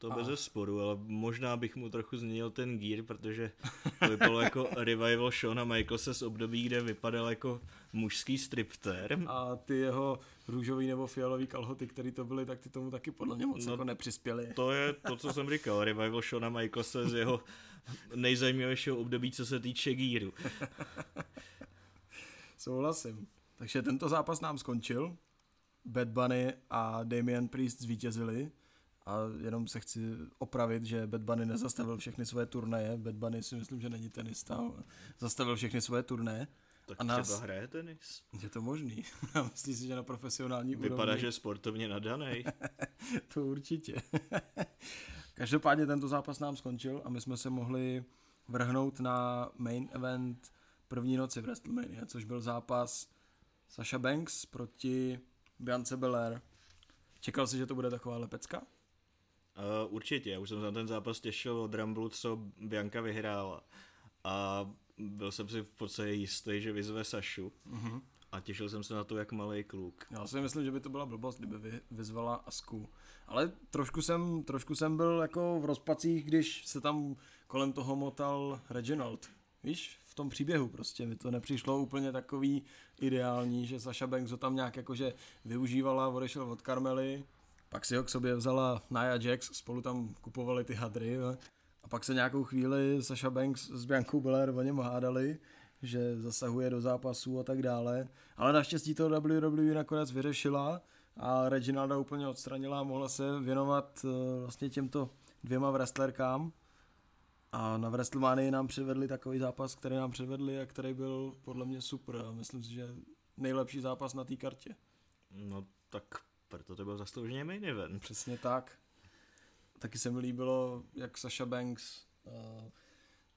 To 0.00 0.10
bez 0.10 0.28
a... 0.28 0.36
sporu, 0.36 0.80
ale 0.80 0.98
možná 1.06 1.56
bych 1.56 1.76
mu 1.76 1.88
trochu 1.88 2.16
změnil 2.16 2.50
ten 2.50 2.78
gear, 2.78 3.02
protože 3.02 3.52
to 3.98 4.08
vypadalo 4.08 4.40
jako 4.50 4.68
revival 4.76 5.30
Shona 5.30 5.64
Michaelse 5.64 6.14
z 6.14 6.22
období, 6.22 6.62
kde 6.62 6.82
vypadal 6.82 7.28
jako 7.28 7.60
mužský 7.92 8.38
stripter. 8.38 9.18
A 9.26 9.56
ty 9.56 9.76
jeho 9.76 10.18
růžový 10.48 10.86
nebo 10.86 11.06
fialový 11.06 11.46
kalhoty, 11.46 11.86
který 11.86 12.12
to 12.12 12.24
byly, 12.24 12.46
tak 12.46 12.60
ty 12.60 12.68
tomu 12.68 12.90
taky 12.90 13.10
podle 13.10 13.36
mě 13.36 13.46
moc 13.46 13.66
no, 13.66 13.72
jako 13.72 13.84
nepřispěli. 13.84 14.52
To 14.56 14.72
je 14.72 14.92
to, 14.92 15.16
co 15.16 15.32
jsem 15.32 15.50
říkal, 15.50 15.84
revival 15.84 16.22
Shona 16.22 16.48
Michaelse 16.48 17.08
z 17.08 17.14
jeho 17.14 17.40
nejzajímavějšího 18.14 18.96
období, 18.96 19.32
co 19.32 19.46
se 19.46 19.60
týče 19.60 19.94
gíru. 19.94 20.32
Souhlasím. 22.58 23.26
Takže 23.56 23.82
tento 23.82 24.08
zápas 24.08 24.40
nám 24.40 24.58
skončil. 24.58 25.16
Bad 25.84 26.08
Bunny 26.08 26.52
a 26.70 27.04
Damian 27.04 27.48
Priest 27.48 27.80
zvítězili. 27.80 28.50
A 29.10 29.18
jenom 29.40 29.68
se 29.68 29.80
chci 29.80 30.00
opravit, 30.38 30.84
že 30.84 31.06
Bad 31.06 31.20
Bunny 31.20 31.46
nezastavil 31.46 31.96
všechny 31.96 32.26
svoje 32.26 32.46
turnaje. 32.46 32.96
Bad 32.96 33.14
Bunny 33.14 33.42
si 33.42 33.54
myslím, 33.54 33.80
že 33.80 33.90
není 33.90 34.08
tenista, 34.10 34.60
zastavil 35.18 35.56
všechny 35.56 35.80
svoje 35.80 36.02
turnaje. 36.02 36.46
Tak 36.86 37.00
A 37.00 37.04
nás... 37.04 37.26
třeba 37.26 37.40
hraje 37.40 37.68
tenis. 37.68 38.22
Je 38.42 38.48
to 38.48 38.62
možný. 38.62 39.04
Myslíš 39.52 39.78
si, 39.78 39.86
že 39.86 39.96
na 39.96 40.02
profesionální 40.02 40.76
Vypadá, 40.76 41.02
úrovni? 41.02 41.20
že 41.20 41.26
je 41.26 41.32
sportovně 41.32 41.88
nadaný. 41.88 42.44
To 43.34 43.46
určitě. 43.46 44.02
Každopádně 45.34 45.86
tento 45.86 46.08
zápas 46.08 46.38
nám 46.38 46.56
skončil 46.56 47.02
a 47.04 47.08
my 47.08 47.20
jsme 47.20 47.36
se 47.36 47.50
mohli 47.50 48.04
vrhnout 48.48 49.00
na 49.00 49.48
main 49.56 49.88
event 49.92 50.50
první 50.88 51.16
noci 51.16 51.40
v 51.40 51.44
WrestleMania, 51.44 52.06
což 52.06 52.24
byl 52.24 52.40
zápas 52.40 53.08
Sasha 53.68 53.98
Banks 53.98 54.46
proti 54.46 55.20
Biance 55.58 55.96
Belair. 55.96 56.40
Čekal 57.20 57.46
jsi, 57.46 57.56
že 57.58 57.66
to 57.66 57.74
bude 57.74 57.90
taková 57.90 58.18
lepecka? 58.18 58.62
Uh, 59.60 59.94
určitě, 59.94 60.30
já 60.30 60.38
už 60.38 60.48
jsem 60.48 60.58
se 60.58 60.64
na 60.64 60.72
ten 60.72 60.86
zápas 60.86 61.20
těšil 61.20 61.60
od 61.60 61.74
Rumble, 61.74 62.10
co 62.10 62.38
Bianca 62.60 63.00
vyhrála. 63.00 63.64
A 64.24 64.66
byl 64.98 65.32
jsem 65.32 65.48
si 65.48 65.60
v 65.60 65.66
podstatě 65.76 66.10
jistý, 66.10 66.60
že 66.60 66.72
vyzve 66.72 67.04
Sašu. 67.04 67.52
Mhm. 67.64 68.00
A 68.32 68.40
těšil 68.40 68.68
jsem 68.68 68.84
se 68.84 68.94
na 68.94 69.04
to 69.04 69.16
jak 69.16 69.32
malý 69.32 69.64
kluk. 69.64 70.06
Já 70.10 70.26
si 70.26 70.40
myslím, 70.40 70.64
že 70.64 70.70
by 70.70 70.80
to 70.80 70.88
byla 70.88 71.06
blbost, 71.06 71.38
kdyby 71.38 71.58
vy, 71.58 71.80
vyzvala 71.90 72.34
Asku. 72.34 72.88
Ale 73.26 73.52
trošku 73.70 74.02
jsem, 74.02 74.42
trošku 74.42 74.74
jsem 74.74 74.96
byl 74.96 75.18
jako 75.18 75.60
v 75.60 75.64
rozpacích, 75.64 76.24
když 76.24 76.66
se 76.66 76.80
tam 76.80 77.16
kolem 77.46 77.72
toho 77.72 77.96
motal 77.96 78.60
Reginald. 78.70 79.30
Víš, 79.64 79.98
v 80.06 80.14
tom 80.14 80.28
příběhu 80.28 80.68
prostě 80.68 81.06
mi 81.06 81.16
to 81.16 81.30
nepřišlo 81.30 81.78
úplně 81.78 82.12
takový 82.12 82.62
ideální, 83.00 83.66
že 83.66 83.80
Sasha 83.80 84.06
Banks 84.06 84.30
ho 84.30 84.36
tam 84.36 84.54
nějak 84.54 84.76
jakože 84.76 85.14
využívala, 85.44 86.08
odešel 86.08 86.42
od 86.42 86.62
Carmely, 86.62 87.24
pak 87.70 87.84
si 87.84 87.96
ho 87.96 88.04
k 88.04 88.08
sobě 88.08 88.34
vzala 88.34 88.82
Nia 88.90 89.18
Jax, 89.20 89.46
spolu 89.52 89.82
tam 89.82 90.14
kupovali 90.20 90.64
ty 90.64 90.74
hadry 90.74 91.12
jo. 91.12 91.36
a 91.82 91.88
pak 91.88 92.04
se 92.04 92.14
nějakou 92.14 92.44
chvíli 92.44 93.02
Sasha 93.02 93.30
Banks 93.30 93.70
s 93.70 93.84
Biancou 93.84 94.20
Belair 94.20 94.48
o 94.48 94.62
něm 94.62 94.78
hádali, 94.78 95.38
že 95.82 96.20
zasahuje 96.20 96.70
do 96.70 96.80
zápasů 96.80 97.40
a 97.40 97.44
tak 97.44 97.62
dále, 97.62 98.08
ale 98.36 98.52
naštěstí 98.52 98.94
to 98.94 99.08
WWE 99.08 99.74
nakonec 99.74 100.10
vyřešila 100.10 100.82
a 101.16 101.48
Reginalda 101.48 101.98
úplně 101.98 102.28
odstranila 102.28 102.80
a 102.80 102.82
mohla 102.82 103.08
se 103.08 103.40
věnovat 103.40 104.04
eh, 104.04 104.40
vlastně 104.40 104.70
těmto 104.70 105.10
dvěma 105.44 105.70
wrestlerkám 105.70 106.52
a 107.52 107.76
na 107.76 107.88
WrestleManii 107.88 108.50
nám 108.50 108.66
předvedli 108.66 109.08
takový 109.08 109.38
zápas, 109.38 109.74
který 109.74 109.96
nám 109.96 110.10
předvedli 110.10 110.60
a 110.60 110.66
který 110.66 110.94
byl 110.94 111.34
podle 111.42 111.66
mě 111.66 111.80
super 111.80 112.16
a 112.16 112.32
myslím 112.32 112.64
si, 112.64 112.74
že 112.74 112.94
nejlepší 113.36 113.80
zápas 113.80 114.14
na 114.14 114.24
té 114.24 114.36
kartě. 114.36 114.76
No 115.30 115.66
tak 115.90 116.04
proto 116.50 116.76
to 116.76 116.84
byl 116.84 116.96
zaslouženě 116.96 117.44
main 117.44 117.64
event. 117.64 118.02
Přesně 118.02 118.38
tak. 118.38 118.72
Taky 119.78 119.98
se 119.98 120.10
mi 120.10 120.18
líbilo, 120.18 120.82
jak 120.94 121.18
Sasha 121.18 121.46
Banks 121.46 122.04
uh, 122.24 122.32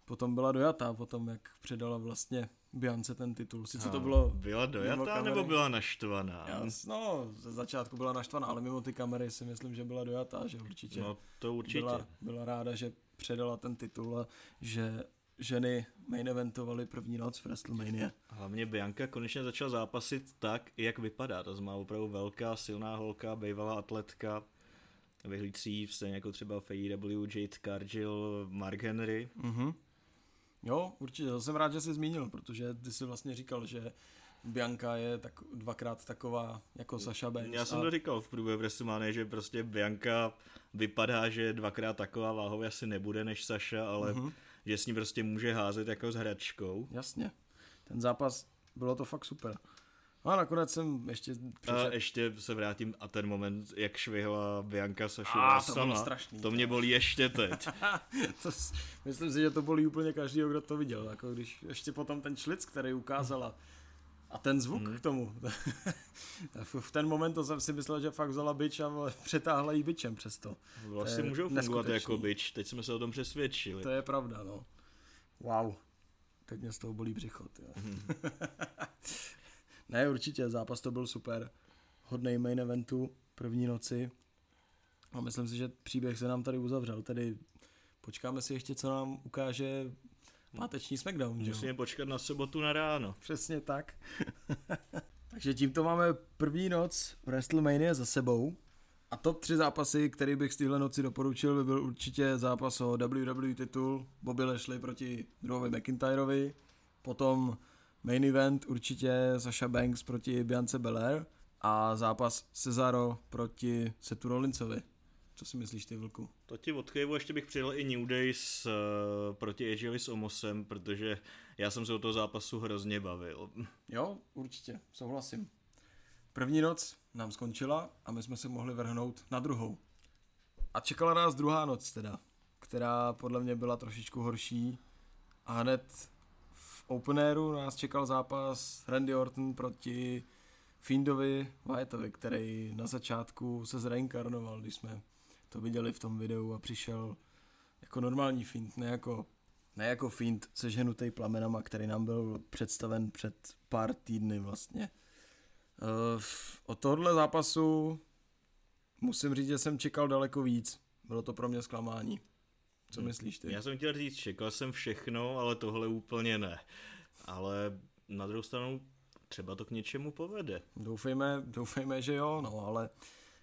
potom 0.05 0.35
byla 0.35 0.51
dojatá, 0.51 0.93
potom 0.93 1.27
jak 1.27 1.49
předala 1.61 1.97
vlastně 1.97 2.49
Biance 2.73 3.15
ten 3.15 3.33
titul. 3.33 3.65
Sice 3.65 3.89
to 3.89 3.99
bylo... 3.99 4.29
Byla 4.29 4.65
dojatá 4.65 5.21
nebo 5.21 5.43
byla 5.43 5.69
naštvaná? 5.69 6.45
Jas, 6.49 6.85
no, 6.85 7.27
ze 7.35 7.51
začátku 7.51 7.97
byla 7.97 8.13
naštvaná, 8.13 8.47
ale 8.47 8.61
mimo 8.61 8.81
ty 8.81 8.93
kamery 8.93 9.31
si 9.31 9.45
myslím, 9.45 9.75
že 9.75 9.83
byla 9.83 10.03
dojatá, 10.03 10.47
že 10.47 10.57
určitě. 10.57 11.01
No 11.01 11.17
to 11.39 11.53
určitě. 11.53 11.79
Byla, 11.79 12.07
byla 12.21 12.45
ráda, 12.45 12.75
že 12.75 12.91
předala 13.15 13.57
ten 13.57 13.75
titul 13.75 14.19
a 14.19 14.27
že 14.61 15.03
ženy 15.43 15.85
main 16.07 16.27
eventovaly 16.29 16.85
první 16.85 17.17
noc 17.17 17.39
v 17.39 17.45
WrestleMania. 17.45 18.11
Hlavně 18.29 18.65
Bianca 18.65 19.07
konečně 19.07 19.43
začala 19.43 19.69
zápasit 19.69 20.35
tak, 20.39 20.71
jak 20.77 20.99
vypadá. 20.99 21.43
To 21.43 21.55
znamená 21.55 21.75
opravdu 21.75 22.07
velká, 22.07 22.55
silná 22.55 22.95
holka, 22.95 23.35
bývalá 23.35 23.73
atletka, 23.79 24.43
vyhlící 25.25 25.87
stejně 25.87 26.15
jako 26.15 26.31
třeba 26.31 26.59
v 26.59 26.71
AEW, 26.71 27.21
Jade 27.35 27.57
Cargill, 27.65 28.47
Mark 28.49 28.83
Henry. 28.83 29.29
Mhm. 29.35 29.73
Jo, 30.63 30.93
určitě, 30.99 31.39
jsem 31.39 31.55
rád, 31.55 31.73
že 31.73 31.81
jsi 31.81 31.93
zmínil, 31.93 32.29
protože 32.29 32.73
ty 32.73 32.91
jsi 32.91 33.05
vlastně 33.05 33.35
říkal, 33.35 33.65
že 33.65 33.93
Bianca 34.43 34.95
je 34.95 35.17
tak 35.17 35.33
dvakrát 35.53 36.05
taková 36.05 36.61
jako 36.75 36.99
Sasha 36.99 37.31
Banks. 37.31 37.49
Já 37.53 37.65
jsem 37.65 37.81
to 37.81 37.91
říkal 37.91 38.21
v 38.21 38.29
průběhu 38.29 38.59
WrestleMania, 38.59 39.11
že 39.11 39.25
prostě 39.25 39.63
Bianca 39.63 40.33
vypadá, 40.73 41.29
že 41.29 41.53
dvakrát 41.53 41.97
taková 41.97 42.33
váhově 42.33 42.67
asi 42.67 42.87
nebude 42.87 43.23
než 43.23 43.45
Sasha, 43.45 43.87
ale 43.89 44.13
Mhm. 44.13 44.31
Že 44.65 44.77
s 44.77 44.85
ní 44.85 44.93
prostě 44.93 45.23
může 45.23 45.53
házet 45.53 45.87
jako 45.87 46.11
s 46.11 46.15
hračkou. 46.15 46.87
Jasně, 46.91 47.31
ten 47.83 48.01
zápas, 48.01 48.47
bylo 48.75 48.95
to 48.95 49.05
fakt 49.05 49.25
super. 49.25 49.57
No 50.25 50.31
a 50.31 50.35
nakonec 50.35 50.71
jsem 50.71 51.09
ještě 51.09 51.31
A 51.31 51.35
přišel, 51.61 51.93
ještě 51.93 52.33
se 52.37 52.53
vrátím 52.53 52.93
a 52.99 53.07
ten 53.07 53.27
moment, 53.27 53.73
jak 53.77 53.97
švihla 53.97 54.63
Bianca 54.63 55.05
A, 55.05 55.07
sama, 55.07 55.61
to 55.61 55.73
bylo 55.73 55.95
strašný, 55.95 56.39
to 56.39 56.51
mě 56.51 56.67
bolí 56.67 56.89
ještě 56.89 57.29
teď. 57.29 57.67
to, 58.43 58.49
myslím 59.05 59.31
si, 59.31 59.41
že 59.41 59.49
to 59.49 59.61
bolí 59.61 59.87
úplně 59.87 60.13
každý, 60.13 60.39
kdo 60.39 60.61
to 60.61 60.77
viděl. 60.77 61.09
Jako 61.09 61.33
když 61.33 61.63
ještě 61.67 61.91
potom 61.91 62.21
ten 62.21 62.35
šlic, 62.35 62.65
který 62.65 62.93
ukázala 62.93 63.55
a 64.33 64.37
ten 64.37 64.61
zvuk 64.61 64.81
Mhm. 64.81 64.97
k 64.97 65.01
tomu. 65.01 65.35
v 66.63 66.91
ten 66.91 67.07
moment 67.07 67.33
to 67.33 67.43
jsem 67.43 67.59
si 67.61 67.73
myslel, 67.73 68.01
že 68.01 68.11
fakt 68.11 68.29
vzala 68.29 68.53
bič 68.53 68.79
a 68.79 68.91
přetáhla 69.23 69.73
jí 69.73 69.83
bičem 69.83 70.15
přesto. 70.15 70.57
Vlastně 70.87 71.23
můžou 71.23 71.43
fungovat 71.43 71.55
neskutečný. 71.61 71.93
jako 71.93 72.17
bič, 72.17 72.51
teď 72.51 72.67
jsme 72.67 72.83
se 72.83 72.93
o 72.93 72.99
tom 72.99 73.11
přesvědčili. 73.11 73.83
To 73.83 73.89
je 73.89 74.01
pravda, 74.01 74.43
no. 74.43 74.65
Wow. 75.39 75.73
Teď 76.45 76.61
mě 76.61 76.71
z 76.71 76.77
toho 76.77 76.93
bolí 76.93 77.13
břicho. 77.13 77.45
Mhm. 77.75 78.01
ne, 79.89 80.09
určitě, 80.09 80.49
zápas 80.49 80.81
to 80.81 80.91
byl 80.91 81.07
super. 81.07 81.49
Hodnej 82.03 82.37
main 82.37 82.59
eventu, 82.59 83.09
první 83.35 83.67
noci. 83.67 84.11
A 85.11 85.21
myslím 85.21 85.47
si, 85.47 85.57
že 85.57 85.71
příběh 85.83 86.17
se 86.17 86.27
nám 86.27 86.43
tady 86.43 86.57
uzavřel, 86.57 87.01
tedy 87.01 87.37
počkáme 88.01 88.41
si 88.41 88.53
ještě, 88.53 88.75
co 88.75 88.89
nám 88.89 89.19
ukáže 89.23 89.91
páteční 90.57 90.97
Smackdown, 90.97 91.41
jo? 91.41 91.47
Musíme 91.47 91.73
počkat 91.73 92.07
na 92.07 92.17
sobotu 92.17 92.61
na 92.61 92.73
ráno. 92.73 93.15
Přesně 93.19 93.61
tak. 93.61 93.93
Takže 95.31 95.53
tímto 95.53 95.83
máme 95.83 96.05
první 96.37 96.69
noc 96.69 97.17
WrestleMania 97.25 97.93
za 97.93 98.05
sebou. 98.05 98.55
A 99.11 99.17
top 99.17 99.39
3 99.39 99.55
zápasy, 99.55 100.09
který 100.09 100.35
bych 100.35 100.53
z 100.53 100.55
téhle 100.55 100.79
noci 100.79 101.03
doporučil, 101.03 101.55
by 101.55 101.63
byl 101.63 101.83
určitě 101.83 102.37
zápas 102.37 102.81
o 102.81 102.97
WWE 102.97 103.53
titul 103.55 104.07
Bobby 104.21 104.43
Lashley 104.43 104.79
proti 104.79 105.25
Drewovi 105.41 105.69
McIntyrovi. 105.69 106.53
Potom 107.01 107.57
main 108.03 108.23
event 108.23 108.65
určitě 108.65 109.13
Sasha 109.37 109.67
Banks 109.67 110.03
proti 110.03 110.43
Biance 110.43 110.79
Belair. 110.79 111.25
A 111.61 111.95
zápas 111.95 112.45
Cesaro 112.53 113.19
proti 113.29 113.93
Setu 114.01 114.27
Rollinsovi. 114.27 114.81
Co 115.43 115.49
si 115.49 115.57
myslíš 115.57 115.85
ty, 115.85 115.95
Vlku? 115.95 116.29
To 116.45 116.57
ti 116.57 116.71
odkejvu, 116.71 117.13
ještě 117.13 117.33
bych 117.33 117.45
přidal 117.45 117.73
i 117.73 117.97
New 117.97 118.07
Days 118.07 118.65
uh, 118.65 119.35
proti 119.35 119.73
Edgeovi 119.73 119.99
s 119.99 120.09
Omosem, 120.09 120.65
protože 120.65 121.17
já 121.57 121.71
jsem 121.71 121.85
se 121.85 121.93
o 121.93 121.99
toho 121.99 122.13
zápasu 122.13 122.59
hrozně 122.59 122.99
bavil. 122.99 123.49
Jo, 123.87 124.17
určitě, 124.33 124.79
souhlasím. 124.93 125.49
První 126.33 126.61
noc 126.61 126.97
nám 127.13 127.31
skončila 127.31 127.89
a 128.05 128.11
my 128.11 128.23
jsme 128.23 128.37
se 128.37 128.49
mohli 128.49 128.73
vrhnout 128.73 129.25
na 129.31 129.39
druhou. 129.39 129.77
A 130.73 130.79
čekala 130.79 131.13
nás 131.13 131.35
druhá 131.35 131.65
noc 131.65 131.91
teda, 131.91 132.19
která 132.59 133.13
podle 133.13 133.39
mě 133.39 133.55
byla 133.55 133.77
trošičku 133.77 134.21
horší. 134.21 134.77
A 135.45 135.61
hned 135.61 136.09
v 136.51 136.83
openéru 136.87 137.53
nás 137.53 137.75
čekal 137.75 138.05
zápas 138.05 138.87
Randy 138.87 139.15
Orton 139.15 139.53
proti 139.53 140.23
Fiendovi 140.79 141.53
Wyattovi, 141.65 142.11
který 142.11 142.75
na 142.75 142.87
začátku 142.87 143.65
se 143.65 143.79
zreinkarnoval, 143.79 144.61
když 144.61 144.75
jsme 144.75 145.01
to 145.53 145.61
viděli 145.61 145.93
v 145.93 145.99
tom 145.99 146.17
videu 146.17 146.53
a 146.53 146.59
přišel 146.59 147.17
jako 147.81 148.01
normální 148.01 148.43
Fiend, 148.43 148.77
ne 148.77 148.87
jako, 148.87 149.25
ne 149.75 149.85
jako 149.85 150.09
Fiend 150.09 150.49
seženutý 150.53 151.11
plamenama, 151.11 151.61
který 151.61 151.87
nám 151.87 152.05
byl 152.05 152.41
představen 152.49 153.11
před 153.11 153.55
pár 153.69 153.93
týdny 153.93 154.39
vlastně. 154.39 154.89
Uh, 155.81 156.21
od 156.65 156.79
tohohle 156.79 157.13
zápasu 157.13 157.99
musím 159.01 159.35
říct, 159.35 159.47
že 159.47 159.57
jsem 159.57 159.79
čekal 159.79 160.07
daleko 160.07 160.43
víc. 160.43 160.79
Bylo 161.03 161.21
to 161.21 161.33
pro 161.33 161.49
mě 161.49 161.61
zklamání. 161.61 162.19
Co 162.89 162.99
Hmm. 162.99 163.07
myslíš 163.07 163.39
ty? 163.39 163.51
Já 163.51 163.61
jsem 163.61 163.77
chtěl 163.77 163.93
říct, 163.93 164.15
čekal 164.15 164.51
jsem 164.51 164.71
všechno, 164.71 165.37
ale 165.39 165.55
tohle 165.55 165.87
úplně 165.87 166.37
ne. 166.37 166.59
Ale 167.25 167.79
na 168.07 168.27
druhou 168.27 168.43
stranu 168.43 168.81
třeba 169.27 169.55
to 169.55 169.65
k 169.65 169.71
něčemu 169.71 170.11
povede. 170.11 170.61
Doufejme, 170.75 171.43
doufejme, 171.45 172.01
že 172.01 172.13
jo, 172.13 172.41
no 172.41 172.65
ale 172.65 172.89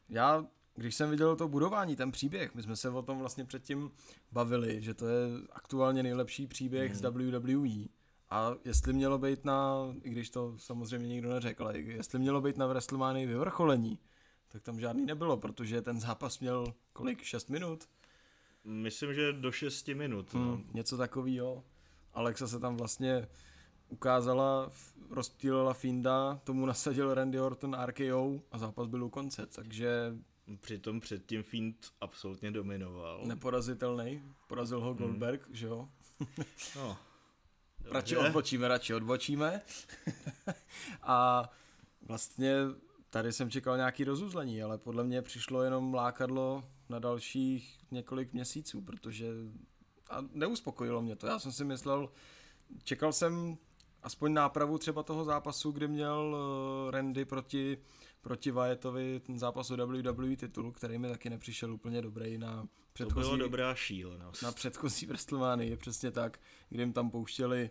já, 0.09 0.47
když 0.81 0.95
jsem 0.95 1.11
viděl 1.11 1.37
to 1.37 1.49
budování, 1.49 1.97
ten 1.97 2.13
příběh, 2.13 2.55
my 2.55 2.63
jsme 2.63 2.77
se 2.77 2.91
o 2.91 3.03
tom 3.03 3.19
vlastně 3.19 3.45
předtím 3.45 3.91
bavili, 4.33 4.83
že 4.83 4.95
to 4.95 5.09
je 5.09 5.29
aktuálně 5.53 6.03
nejlepší 6.03 6.47
příběh 6.47 6.97
z 6.97 7.03
WWE 7.03 7.85
a 8.31 8.55
jestli 8.65 8.93
mělo 8.93 9.19
být 9.19 9.45
na, 9.45 9.75
i 10.03 10.11
když 10.11 10.31
to 10.31 10.55
samozřejmě 10.59 11.09
nikdo 11.09 11.31
neřekl, 11.31 11.65
ale 11.65 11.79
jestli 11.79 12.19
mělo 12.19 12.41
být 12.41 12.57
na 12.57 12.67
WrestleMania 12.67 13.29
vyvrcholení, 13.29 13.99
tak 14.49 14.63
tam 14.63 14.81
žádný 14.81 15.07
nebylo, 15.07 15.37
protože 15.37 15.83
ten 15.83 16.01
zápas 16.01 16.41
měl 16.41 16.75
kolik, 16.93 17.23
6 17.23 17.51
minut? 17.51 17.89
Myslím, 18.65 19.15
že 19.15 19.33
do 19.33 19.53
6 19.53 19.89
minut. 19.89 20.35
No. 20.35 20.41
Hmm, 20.41 20.71
něco 20.75 20.97
takového. 20.97 21.65
Alexa 22.13 22.49
se 22.49 22.61
tam 22.61 22.77
vlastně 22.77 23.29
ukázala, 23.89 24.71
rozptýlila 25.11 25.75
Finda, 25.75 26.41
tomu 26.45 26.67
nasadil 26.67 27.15
Randy 27.15 27.41
Orton 27.41 27.77
RKO 27.87 28.41
a 28.53 28.59
zápas 28.59 28.87
byl 28.87 29.05
u 29.05 29.09
konce, 29.09 29.47
takže 29.47 30.15
Přitom 30.57 31.01
předtím 31.01 31.43
Fiend 31.43 31.77
absolutně 32.01 32.51
dominoval. 32.51 33.21
neporazitelný. 33.27 34.23
Porazil 34.47 34.81
ho 34.81 34.95
Goldberg, 34.95 35.49
že 35.53 35.67
jo? 35.67 35.89
No, 36.77 36.99
Dobře. 37.79 37.95
Radši 37.95 38.17
odbočíme, 38.17 38.69
radši 38.69 38.95
odbočíme. 38.95 39.63
a 41.03 41.51
vlastně 42.03 42.55
tady 43.11 43.33
jsem 43.33 43.51
čekal 43.51 43.77
nějaký 43.77 44.05
rozuzlení, 44.05 44.63
ale 44.63 44.79
podle 44.79 45.05
mě 45.05 45.23
přišlo 45.23 45.63
jenom 45.63 45.95
lákadlo 45.95 46.65
na 46.89 46.99
dalších 46.99 47.79
několik 47.91 48.33
měsíců, 48.33 48.81
protože 48.81 49.27
a 50.11 50.25
neuspokojilo 50.33 51.03
mě 51.03 51.17
to. 51.17 51.27
Já 51.27 51.39
jsem 51.39 51.53
si 51.53 51.65
myslel, 51.65 52.09
čekal 52.85 53.13
jsem 53.13 53.59
aspoň 54.03 54.33
nápravu 54.33 54.79
třeba 54.79 55.03
toho 55.03 55.25
zápasu, 55.25 55.71
kdy 55.73 55.89
měl 55.89 56.37
uh, 56.85 56.91
Randy 56.91 57.25
proti, 57.25 57.79
proti 58.21 58.51
Wyattovi 58.51 59.21
ten 59.21 59.39
zápas 59.39 59.71
o 59.71 59.87
WWE 59.87 60.37
titul, 60.37 60.73
který 60.73 60.99
mi 60.99 61.09
taky 61.09 61.31
nepřišel 61.31 61.75
úplně 61.75 62.03
dobrý 62.03 62.39
na 62.39 62.69
předchozí... 62.93 63.31
To 63.31 63.37
byla 63.37 63.49
dobrá 63.49 63.75
šílenost. 63.75 64.43
Na 64.43 64.53
předchozí 64.53 65.07
WrestleMania, 65.07 65.71
je 65.71 65.77
přesně 65.77 66.11
tak, 66.11 66.41
kdy 66.69 66.83
jim 66.83 66.93
tam 66.93 67.11
pouštěli 67.11 67.71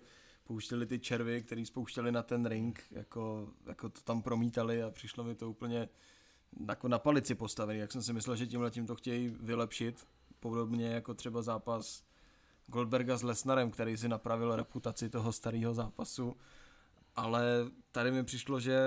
pouštěli 0.50 0.86
ty 0.86 1.00
červy, 1.00 1.42
který 1.42 1.66
spouštěli 1.66 2.12
na 2.12 2.24
ten 2.24 2.46
ring, 2.46 2.84
jako, 2.92 3.50
jako 3.66 3.90
to 3.90 4.02
tam 4.02 4.22
promítali 4.22 4.84
a 4.84 4.92
přišlo 4.92 5.24
mi 5.24 5.36
to 5.36 5.50
úplně 5.50 5.90
jako 6.68 6.88
na 6.88 7.00
palici 7.00 7.36
postavený, 7.36 7.80
jak 7.80 7.92
jsem 7.92 8.04
si 8.04 8.14
myslel, 8.14 8.36
že 8.36 8.48
tímhle 8.48 8.72
tím 8.72 8.88
to 8.88 8.96
chtějí 8.96 9.30
vylepšit, 9.40 10.08
podobně 10.40 10.88
jako 10.88 11.14
třeba 11.14 11.42
zápas 11.42 12.04
Goldberga 12.68 13.18
s 13.18 13.24
Lesnarem, 13.24 13.72
který 13.72 13.98
si 13.98 14.08
napravil 14.08 14.56
reputaci 14.56 15.10
toho 15.10 15.32
starého 15.32 15.74
zápasu, 15.74 16.38
ale 17.20 17.72
tady 17.92 18.12
mi 18.12 18.24
přišlo, 18.24 18.60
že 18.60 18.80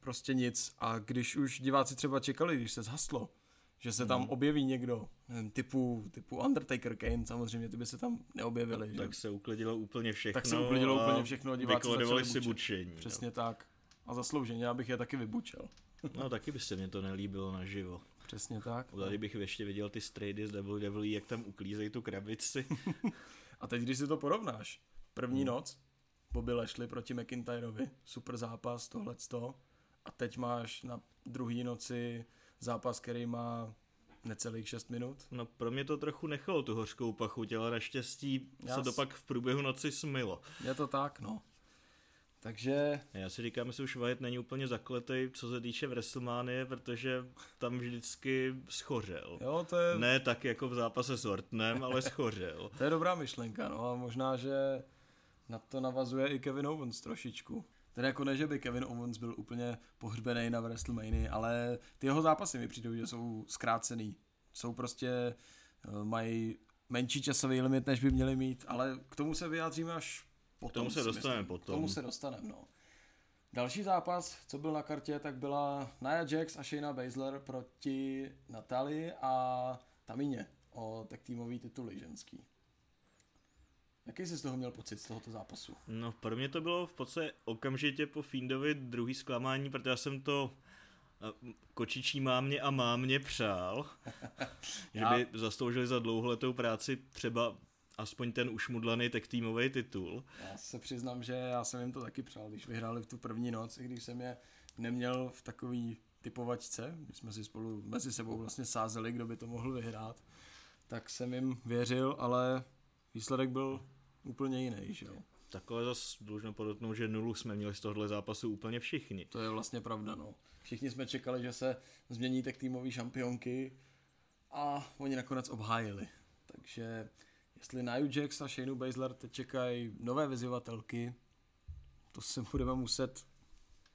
prostě 0.00 0.34
nic 0.34 0.74
a 0.78 0.98
když 0.98 1.36
už 1.36 1.60
diváci 1.60 1.96
třeba 1.96 2.20
čekali, 2.20 2.56
když 2.56 2.72
se 2.72 2.82
zhaslo, 2.82 3.30
že 3.78 3.92
se 3.92 4.06
tam 4.06 4.20
hmm. 4.20 4.30
objeví 4.30 4.64
někdo, 4.64 5.08
typu, 5.52 6.08
typu 6.10 6.36
Undertaker, 6.36 6.96
Kane, 6.96 7.26
samozřejmě 7.26 7.68
ty 7.68 7.76
by 7.76 7.86
se 7.86 7.98
tam 7.98 8.18
neobjevili. 8.34 8.90
Že? 8.90 8.96
Tak 8.96 9.14
se 9.14 9.30
uklidilo 9.30 9.76
úplně 9.76 10.12
všechno. 10.12 10.40
Tak 10.40 10.46
se 10.46 10.58
uklidilo 10.58 11.04
úplně 11.04 11.24
všechno 11.24 11.52
a 11.52 11.56
diváci 11.56 11.88
si 12.24 12.40
bučení. 12.40 12.96
Přesně 12.96 13.26
no. 13.26 13.32
tak. 13.32 13.66
A 14.06 14.14
zaslouženě, 14.14 14.68
abych 14.68 14.88
je 14.88 14.96
taky 14.96 15.16
vybučel. 15.16 15.68
no 16.14 16.28
taky 16.28 16.52
by 16.52 16.60
se 16.60 16.76
mě 16.76 16.88
to 16.88 17.02
nelíbilo 17.02 17.52
naživo. 17.52 18.00
Přesně 18.26 18.60
tak. 18.60 18.92
Tady 18.92 19.18
bych 19.18 19.34
ještě 19.34 19.64
viděl 19.64 19.90
ty 19.90 20.00
strady 20.00 20.46
z 20.46 20.50
WWE, 20.50 21.08
jak 21.08 21.26
tam 21.26 21.44
uklízejí 21.46 21.90
tu 21.90 22.02
krabici. 22.02 22.66
a 23.60 23.66
teď, 23.66 23.82
když 23.82 23.98
si 23.98 24.06
to 24.06 24.16
porovnáš, 24.16 24.80
první 25.14 25.40
hmm. 25.40 25.46
noc, 25.46 25.78
Bobby 26.32 26.52
Lashley 26.52 26.88
proti 26.88 27.14
McIntyrovi, 27.14 27.90
super 28.04 28.36
zápas, 28.36 28.88
tohleto. 28.88 29.54
A 30.04 30.10
teď 30.10 30.36
máš 30.36 30.82
na 30.82 31.00
druhý 31.26 31.64
noci 31.64 32.24
zápas, 32.60 33.00
který 33.00 33.26
má 33.26 33.74
necelých 34.24 34.68
6 34.68 34.90
minut. 34.90 35.26
No 35.30 35.46
pro 35.46 35.70
mě 35.70 35.84
to 35.84 35.96
trochu 35.96 36.26
nechalo 36.26 36.62
tu 36.62 36.74
hořkou 36.74 37.12
pachuť, 37.12 37.52
ale 37.52 37.70
naštěstí 37.70 38.50
Já 38.64 38.74
se 38.74 38.82
to 38.82 38.92
pak 38.92 39.14
v 39.14 39.22
průběhu 39.22 39.62
noci 39.62 39.92
smilo. 39.92 40.40
Je 40.64 40.74
to 40.74 40.86
tak, 40.86 41.20
no. 41.20 41.42
Takže... 42.42 43.00
Já 43.14 43.28
si 43.28 43.42
říkám, 43.42 43.72
že 43.72 43.82
už 43.82 43.96
Wyatt 43.96 44.20
není 44.20 44.38
úplně 44.38 44.68
zakletej, 44.68 45.30
co 45.30 45.50
se 45.50 45.60
týče 45.60 45.86
WrestleMania, 45.86 46.66
protože 46.66 47.24
tam 47.58 47.78
vždycky 47.78 48.54
schořel. 48.68 49.38
Jo, 49.40 49.66
to 49.70 49.76
je... 49.76 49.98
Ne 49.98 50.20
tak 50.20 50.44
jako 50.44 50.68
v 50.68 50.74
zápase 50.74 51.16
s 51.16 51.24
Ortnem, 51.24 51.84
ale 51.84 52.02
schořel. 52.02 52.70
to 52.78 52.84
je 52.84 52.90
dobrá 52.90 53.14
myšlenka, 53.14 53.68
no 53.68 53.90
a 53.90 53.94
možná, 53.94 54.36
že 54.36 54.82
na 55.50 55.58
to 55.58 55.80
navazuje 55.80 56.28
i 56.28 56.38
Kevin 56.38 56.66
Owens 56.66 57.00
trošičku. 57.00 57.64
Tedy 57.92 58.06
jako 58.06 58.24
ne, 58.24 58.36
že 58.36 58.46
by 58.46 58.58
Kevin 58.58 58.84
Owens 58.84 59.18
byl 59.18 59.34
úplně 59.36 59.78
pohřbený 59.98 60.50
na 60.50 60.60
WrestleMania, 60.60 61.32
ale 61.32 61.78
ty 61.98 62.06
jeho 62.06 62.22
zápasy 62.22 62.58
mi 62.58 62.68
přijdou, 62.68 62.94
že 62.94 63.06
jsou 63.06 63.44
zkrácený. 63.48 64.16
Jsou 64.52 64.72
prostě, 64.72 65.08
eh, 65.08 66.04
mají 66.04 66.58
menší 66.88 67.22
časový 67.22 67.62
limit, 67.62 67.86
než 67.86 68.00
by 68.00 68.10
měli 68.10 68.36
mít, 68.36 68.64
ale 68.68 69.00
k 69.08 69.16
tomu 69.16 69.34
se 69.34 69.48
vyjádříme 69.48 69.92
až 69.92 70.26
potom. 70.58 70.70
K 70.70 70.74
tomu 70.74 70.90
se 70.90 71.02
dostaneme 71.02 71.44
potom. 71.44 71.74
K 71.74 71.76
tomu 71.76 71.88
se 71.88 72.02
dostaneme, 72.02 72.48
no. 72.48 72.64
Další 73.52 73.82
zápas, 73.82 74.38
co 74.46 74.58
byl 74.58 74.72
na 74.72 74.82
kartě, 74.82 75.18
tak 75.18 75.34
byla 75.34 75.92
Nia 76.00 76.26
Jax 76.30 76.56
a 76.56 76.62
Shayna 76.62 76.92
Baszler 76.92 77.40
proti 77.40 78.32
Natali 78.48 79.12
a 79.12 79.78
Tamině 80.04 80.46
o 80.70 81.06
tak 81.08 81.22
týmový 81.22 81.58
tituly 81.58 81.98
ženský. 81.98 82.44
Jaký 84.06 84.26
jsi 84.26 84.36
z 84.36 84.42
toho 84.42 84.56
měl 84.56 84.70
pocit, 84.70 85.00
z 85.00 85.06
tohoto 85.06 85.30
zápasu? 85.30 85.76
No, 85.88 86.12
pro 86.12 86.36
mě 86.36 86.48
to 86.48 86.60
bylo 86.60 86.86
v 86.86 86.92
podstatě 86.92 87.32
okamžitě 87.44 88.06
po 88.06 88.22
Findovi 88.22 88.74
druhý 88.74 89.14
zklamání, 89.14 89.70
protože 89.70 89.90
já 89.90 89.96
jsem 89.96 90.20
to 90.20 90.56
eh, 91.22 91.52
kočičí 91.74 92.20
mámě 92.20 92.60
a 92.60 92.70
mámě 92.70 93.20
přál, 93.20 93.90
že 94.94 95.04
by 95.14 95.26
zasloužili 95.38 95.86
za 95.86 95.98
dlouholetou 95.98 96.52
práci 96.52 96.96
třeba 96.96 97.56
aspoň 97.98 98.32
ten 98.32 98.50
ušmudlaný 98.50 99.08
tech 99.08 99.28
týmový 99.28 99.70
titul. 99.70 100.24
Já 100.50 100.56
se 100.56 100.78
přiznám, 100.78 101.22
že 101.22 101.32
já 101.32 101.64
jsem 101.64 101.80
jim 101.80 101.92
to 101.92 102.00
taky 102.00 102.22
přál, 102.22 102.48
když 102.48 102.66
vyhráli 102.66 103.02
v 103.02 103.06
tu 103.06 103.18
první 103.18 103.50
noc, 103.50 103.78
i 103.78 103.84
když 103.84 104.02
jsem 104.02 104.20
je 104.20 104.36
neměl 104.78 105.30
v 105.34 105.42
takový 105.42 105.96
typovačce, 106.22 106.94
my 107.08 107.14
jsme 107.14 107.32
si 107.32 107.44
spolu 107.44 107.82
mezi 107.86 108.12
sebou 108.12 108.38
vlastně 108.38 108.64
sázeli, 108.64 109.12
kdo 109.12 109.26
by 109.26 109.36
to 109.36 109.46
mohl 109.46 109.72
vyhrát, 109.72 110.24
tak 110.86 111.10
jsem 111.10 111.34
jim 111.34 111.60
věřil, 111.64 112.16
ale 112.18 112.64
výsledek 113.14 113.50
byl 113.50 113.86
úplně 114.22 114.64
jiný, 114.64 114.94
že 114.94 115.06
jo. 115.06 115.22
Takhle 115.48 115.84
zase 115.84 116.24
dlužno 116.24 116.52
podotknout, 116.52 116.94
že 116.94 117.08
nulu 117.08 117.34
jsme 117.34 117.56
měli 117.56 117.74
z 117.74 117.80
tohohle 117.80 118.08
zápasu 118.08 118.50
úplně 118.50 118.80
všichni. 118.80 119.24
To 119.24 119.40
je 119.40 119.48
vlastně 119.48 119.80
pravda, 119.80 120.14
no. 120.14 120.34
Všichni 120.62 120.90
jsme 120.90 121.06
čekali, 121.06 121.42
že 121.42 121.52
se 121.52 121.76
změní 122.08 122.42
tak 122.42 122.56
týmový 122.56 122.90
šampionky 122.90 123.76
a 124.50 124.92
oni 124.98 125.16
nakonec 125.16 125.48
obhájili. 125.48 126.08
Takže 126.46 127.08
jestli 127.56 127.82
na 127.82 127.96
Jax 127.96 128.40
a 128.40 128.48
Shane 128.48 128.74
Baszler 128.74 129.14
teď 129.14 129.32
čekají 129.32 129.96
nové 130.00 130.28
vyzývatelky, 130.28 131.14
to 132.12 132.20
se 132.20 132.44
budeme 132.52 132.74
muset 132.74 133.26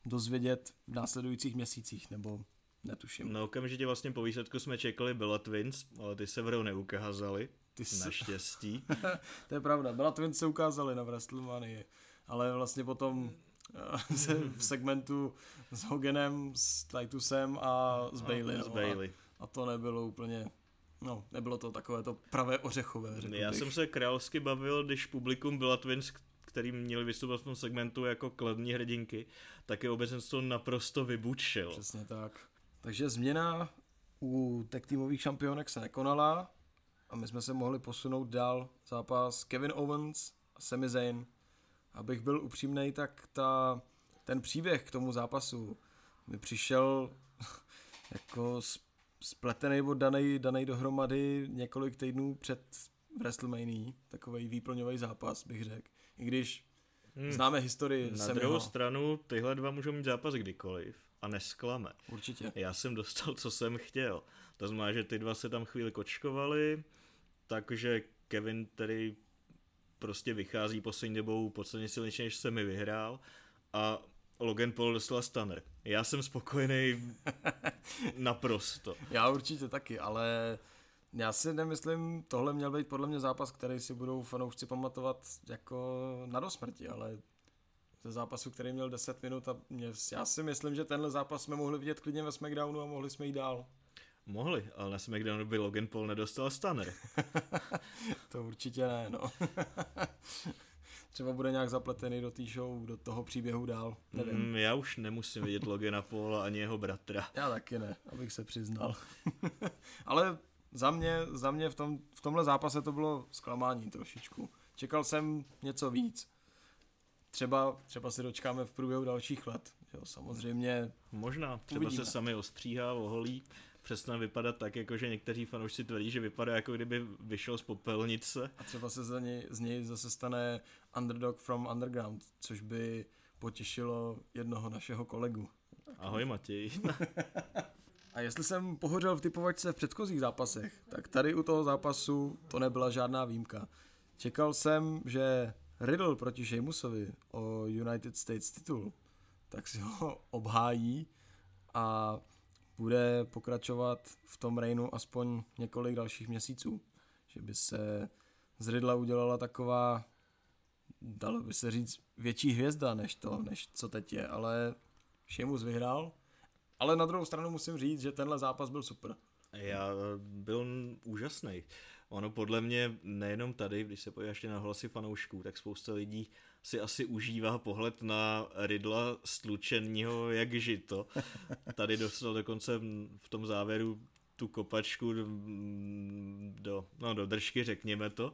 dozvědět 0.06 0.74
v 0.88 0.96
následujících 0.96 1.56
měsících, 1.56 2.12
nebo 2.12 2.46
netuším. 2.84 3.34
No 3.34 3.44
okamžitě 3.44 3.86
vlastně 3.86 4.12
po 4.12 4.24
výsledku 4.24 4.60
jsme 4.60 4.78
čekali 4.78 5.14
Bella 5.14 5.40
Twins, 5.40 5.86
ale 6.00 6.16
ty 6.16 6.28
se 6.28 6.42
v 6.42 6.64
neukázali. 6.64 7.50
Ty 7.76 7.86
jsi... 7.86 8.06
Naštěstí. 8.06 8.86
to 9.50 9.56
je 9.56 9.62
pravda, 9.62 9.94
byla 9.94 10.12
Twins 10.12 10.38
se 10.38 10.46
ukázali 10.46 10.96
na 10.96 11.04
WrestleMania, 11.04 11.84
ale 12.28 12.54
vlastně 12.54 12.84
potom 12.84 13.32
eh, 13.76 14.18
se 14.18 14.34
v 14.34 14.64
segmentu 14.64 15.34
s 15.72 15.84
Hoganem, 15.84 16.54
s 16.56 16.84
Titusem 16.84 17.60
a 17.62 18.00
s 18.14 18.22
Bailey. 18.22 18.58
No, 18.58 18.70
Bailey. 18.70 19.14
A 19.40 19.48
to 19.48 19.66
nebylo 19.66 20.06
úplně 20.06 20.52
No, 21.02 21.24
nebylo 21.32 21.58
to 21.58 21.72
takové 21.72 22.04
to 22.04 22.14
pravé 22.30 22.60
ořechové, 22.60 23.22
řekl 23.22 23.36
Já 23.36 23.50
bych. 23.50 23.60
jsem 23.60 23.72
se 23.72 23.88
královsky 23.88 24.40
bavil, 24.40 24.84
když 24.84 25.06
publikum 25.06 25.58
byla 25.58 25.78
Twins, 25.78 26.14
který 26.46 26.72
měli 26.72 27.04
vystupovat 27.04 27.42
v 27.42 27.44
tom 27.44 27.56
segmentu 27.56 28.06
jako 28.06 28.30
kladní 28.30 28.74
hrdinky, 28.74 29.26
tak 29.66 29.84
je 29.84 29.90
obecenstvo 29.90 30.42
naprosto 30.42 31.06
vybučil. 31.06 31.70
Přesně 31.72 32.06
tak. 32.06 32.40
Takže 32.82 33.10
změna 33.10 33.70
u 34.22 34.66
tech 34.70 34.86
týmových 34.86 35.22
šampionek 35.22 35.70
se 35.70 35.80
nekonala, 35.80 36.55
a 37.16 37.18
my 37.18 37.28
jsme 37.28 37.42
se 37.42 37.54
mohli 37.54 37.80
posunout 37.80 38.30
dál 38.30 38.70
zápas 38.88 39.44
Kevin 39.44 39.72
Owens 39.76 40.34
a 40.56 40.62
Sami 40.62 40.90
Zayn. 40.90 41.26
Abych 41.94 42.22
byl 42.22 42.42
upřímný, 42.42 42.92
tak 42.92 43.28
ta, 43.34 43.82
ten 44.24 44.42
příběh 44.42 44.84
k 44.84 44.92
tomu 44.92 45.12
zápasu 45.12 45.78
mi 46.28 46.38
přišel 46.38 47.12
jako 48.12 48.62
spletený 49.20 49.76
nebo 49.76 49.94
daný, 49.94 50.40
daný 50.40 50.66
dohromady 50.66 51.48
několik 51.50 51.96
týdnů 51.96 52.36
před 52.36 52.62
WrestleMania, 53.20 53.92
takový 54.10 54.48
výplňový 54.48 54.98
zápas, 54.98 55.48
bych 55.48 55.64
řekl. 55.64 55.90
I 56.18 56.26
když 56.26 56.66
hmm. 57.16 57.32
známe 57.32 57.60
historii 57.60 58.12
Na 58.12 58.18
Samiho. 58.18 58.40
druhou 58.40 58.60
stranu, 58.60 59.20
tyhle 59.28 59.56
dva 59.56 59.72
můžou 59.72 59.92
mít 59.92 60.06
zápas 60.06 60.34
kdykoliv 60.34 60.96
a 61.22 61.28
nesklame. 61.28 61.90
Určitě. 62.12 62.52
Já 62.56 62.74
jsem 62.74 62.96
dostal, 62.96 63.34
co 63.34 63.52
jsem 63.52 63.78
chtěl. 63.78 64.24
To 64.58 64.68
znamená, 64.68 64.92
že 64.92 65.04
ty 65.04 65.20
dva 65.20 65.36
se 65.36 65.50
tam 65.50 65.66
chvíli 65.66 65.92
kočkovali, 65.92 66.84
takže 67.48 68.02
Kevin 68.28 68.66
tedy 68.66 69.16
prostě 70.00 70.34
vychází 70.34 70.82
poslední 70.82 71.16
dobou 71.16 71.50
podstatně 71.50 71.90
silnější, 71.90 72.24
než 72.24 72.36
se 72.36 72.52
mi 72.52 72.64
vyhrál 72.64 73.20
a 73.74 74.02
Logan 74.40 74.72
Paul 74.72 74.94
dostal 74.94 75.22
Stunner. 75.22 75.64
Já 75.84 76.04
jsem 76.04 76.24
spokojený 76.24 77.14
naprosto. 78.16 78.96
Já 79.12 79.30
určitě 79.30 79.68
taky, 79.68 80.00
ale 80.00 80.60
já 81.14 81.34
si 81.34 81.54
nemyslím, 81.54 82.24
tohle 82.28 82.54
měl 82.54 82.72
být 82.72 82.88
podle 82.88 83.08
mě 83.08 83.20
zápas, 83.20 83.52
který 83.52 83.80
si 83.80 83.94
budou 83.94 84.24
fanoušci 84.24 84.66
pamatovat 84.66 85.28
jako 85.50 86.02
na 86.26 86.40
dosmrti, 86.40 86.88
ale 86.88 87.18
ze 88.04 88.12
zápasu, 88.12 88.52
který 88.52 88.74
měl 88.74 88.90
10 88.90 89.24
minut 89.24 89.48
a 89.48 89.58
mě, 89.70 89.92
já 90.12 90.26
si 90.26 90.44
myslím, 90.44 90.76
že 90.76 90.86
tenhle 90.86 91.12
zápas 91.12 91.44
jsme 91.44 91.56
mohli 91.56 91.80
vidět 91.80 92.00
klidně 92.00 92.24
ve 92.24 92.32
SmackDownu 92.32 92.82
a 92.82 92.86
mohli 92.86 93.10
jsme 93.10 93.26
jít 93.26 93.34
dál. 93.34 93.66
Mohli, 94.26 94.70
ale 94.76 94.90
na 94.92 95.00
SmackDownu 95.00 95.46
by 95.46 95.58
Logan 95.58 95.88
Paul 95.88 96.08
nedostal 96.08 96.50
Stunner. 96.50 96.94
to 98.30 98.44
určitě 98.44 98.88
ne, 98.88 99.10
no. 99.10 99.20
Třeba 101.14 101.34
bude 101.34 101.52
nějak 101.52 101.70
zapletený 101.70 102.22
do 102.22 102.32
té 102.32 102.46
show, 102.46 102.86
do 102.86 102.98
toho 102.98 103.24
příběhu 103.24 103.66
dál, 103.66 103.98
nevím. 104.14 104.50
Mm, 104.50 104.56
já 104.56 104.74
už 104.74 104.98
nemusím 104.98 105.44
vidět 105.44 105.64
Logana 105.64 106.02
Paula 106.02 106.46
ani 106.46 106.60
jeho 106.60 106.78
bratra. 106.78 107.28
Já 107.36 107.50
taky 107.50 107.80
ne, 107.80 107.96
abych 108.10 108.34
se 108.34 108.44
přiznal. 108.44 108.96
ale 110.06 110.38
za 110.72 110.92
mě, 110.92 111.20
za 111.32 111.52
mě 111.52 111.70
v, 111.70 111.76
tom, 111.76 112.00
v 112.16 112.22
tomhle 112.22 112.44
zápase 112.44 112.82
to 112.82 112.92
bylo 112.92 113.28
zklamání 113.32 113.90
trošičku. 113.90 114.50
Čekal 114.76 115.04
jsem 115.04 115.46
něco 115.62 115.92
víc. 115.92 116.30
třeba, 117.32 117.82
třeba 117.86 118.12
se 118.12 118.24
dočkáme 118.24 118.66
v 118.66 118.72
průběhu 118.72 119.04
dalších 119.06 119.48
let. 119.48 119.74
Jo, 119.94 120.06
samozřejmě. 120.06 120.92
Možná, 121.12 121.58
třeba 121.66 121.82
Uvidíme. 121.82 122.06
se 122.06 122.12
sami 122.12 122.36
ostříhá, 122.36 122.94
oholí, 122.94 123.44
přestane 123.86 124.20
vypadat 124.20 124.58
tak, 124.58 124.76
jako 124.76 124.98
že 124.98 125.10
někteří 125.10 125.46
fanoušci 125.46 125.84
tvrdí, 125.84 126.12
že 126.12 126.20
vypadá 126.20 126.56
jako 126.56 126.74
kdyby 126.74 127.06
vyšel 127.20 127.58
z 127.58 127.62
popelnice. 127.62 128.52
A 128.58 128.64
třeba 128.64 128.90
se 128.90 129.04
za 129.04 129.20
něj, 129.20 129.48
z 129.50 129.60
něj 129.60 129.84
zase 129.84 130.10
stane 130.10 130.62
underdog 130.98 131.38
from 131.38 131.68
underground, 131.72 132.24
což 132.40 132.62
by 132.62 133.06
potěšilo 133.40 134.20
jednoho 134.34 134.70
našeho 134.70 135.06
kolegu. 135.06 135.48
Ahoj 135.98 136.26
Matěj. 136.26 136.72
A 138.14 138.22
jestli 138.22 138.44
jsem 138.44 138.78
pohořel 138.78 139.16
v 139.16 139.22
typovačce 139.22 139.72
v 139.72 139.76
předchozích 139.76 140.20
zápasech, 140.20 140.74
tak 140.90 141.08
tady 141.08 141.34
u 141.34 141.44
toho 141.44 141.64
zápasu 141.64 142.40
to 142.48 142.60
nebyla 142.60 142.90
žádná 142.90 143.26
výjimka. 143.26 143.68
Čekal 144.18 144.54
jsem, 144.54 145.02
že 145.06 145.54
Riddle 145.80 146.16
proti 146.16 146.46
Sheamusovi 146.46 147.14
o 147.32 147.66
United 147.66 148.18
States 148.18 148.52
titul, 148.52 148.94
tak 149.50 149.68
si 149.68 149.80
ho 149.80 150.22
obhájí 150.32 151.08
a 151.74 152.18
bude 152.78 153.26
pokračovat 153.26 154.10
v 154.26 154.38
tom 154.38 154.58
reignu 154.58 154.96
aspoň 154.96 155.44
několik 155.60 155.96
dalších 155.96 156.28
měsíců. 156.28 156.82
Že 157.28 157.42
by 157.42 157.56
se 157.56 158.10
z 158.60 158.68
Riddla 158.68 158.96
udělala 158.96 159.38
taková, 159.38 160.06
dalo 161.02 161.44
by 161.44 161.54
se 161.54 161.72
říct, 161.72 162.00
větší 162.18 162.52
hvězda 162.52 162.94
než 162.94 163.16
to, 163.16 163.42
než 163.42 163.70
co 163.74 163.90
teď 163.90 164.14
je, 164.14 164.28
ale 164.28 164.76
Sheamus 165.30 165.64
vyhrál, 165.64 166.12
ale 166.80 166.96
na 166.96 167.06
druhou 167.06 167.26
stranu 167.26 167.50
musím 167.50 167.78
říct, 167.78 168.02
že 168.02 168.12
tenhle 168.12 168.40
zápas 168.40 168.70
byl 168.70 168.84
super. 168.84 169.16
Já 169.54 169.90
byl 170.18 170.66
úžasný. 171.04 171.64
Ono 172.10 172.30
podle 172.30 172.62
mě 172.62 173.00
nejenom 173.04 173.54
tady, 173.54 173.84
když 173.84 174.02
se 174.02 174.12
podíváš 174.12 174.44
na 174.44 174.60
hlasy 174.60 174.88
fanoušků, 174.88 175.44
tak 175.44 175.58
spousta 175.58 175.94
lidí 175.94 176.32
si 176.66 176.80
asi 176.80 177.06
užívá 177.06 177.58
pohled 177.58 178.02
na 178.02 178.48
Rydla 178.56 179.18
stlučenního 179.26 180.32
jak 180.32 180.54
žito. 180.54 181.08
Tady 181.76 181.98
dostal 181.98 182.34
dokonce 182.34 182.80
v 183.22 183.30
tom 183.30 183.48
závěru 183.48 184.00
tu 184.36 184.48
kopačku 184.48 185.14
do, 186.62 186.86
no, 187.00 187.14
do 187.14 187.26
držky, 187.26 187.64
řekněme 187.64 188.10
to, 188.10 188.34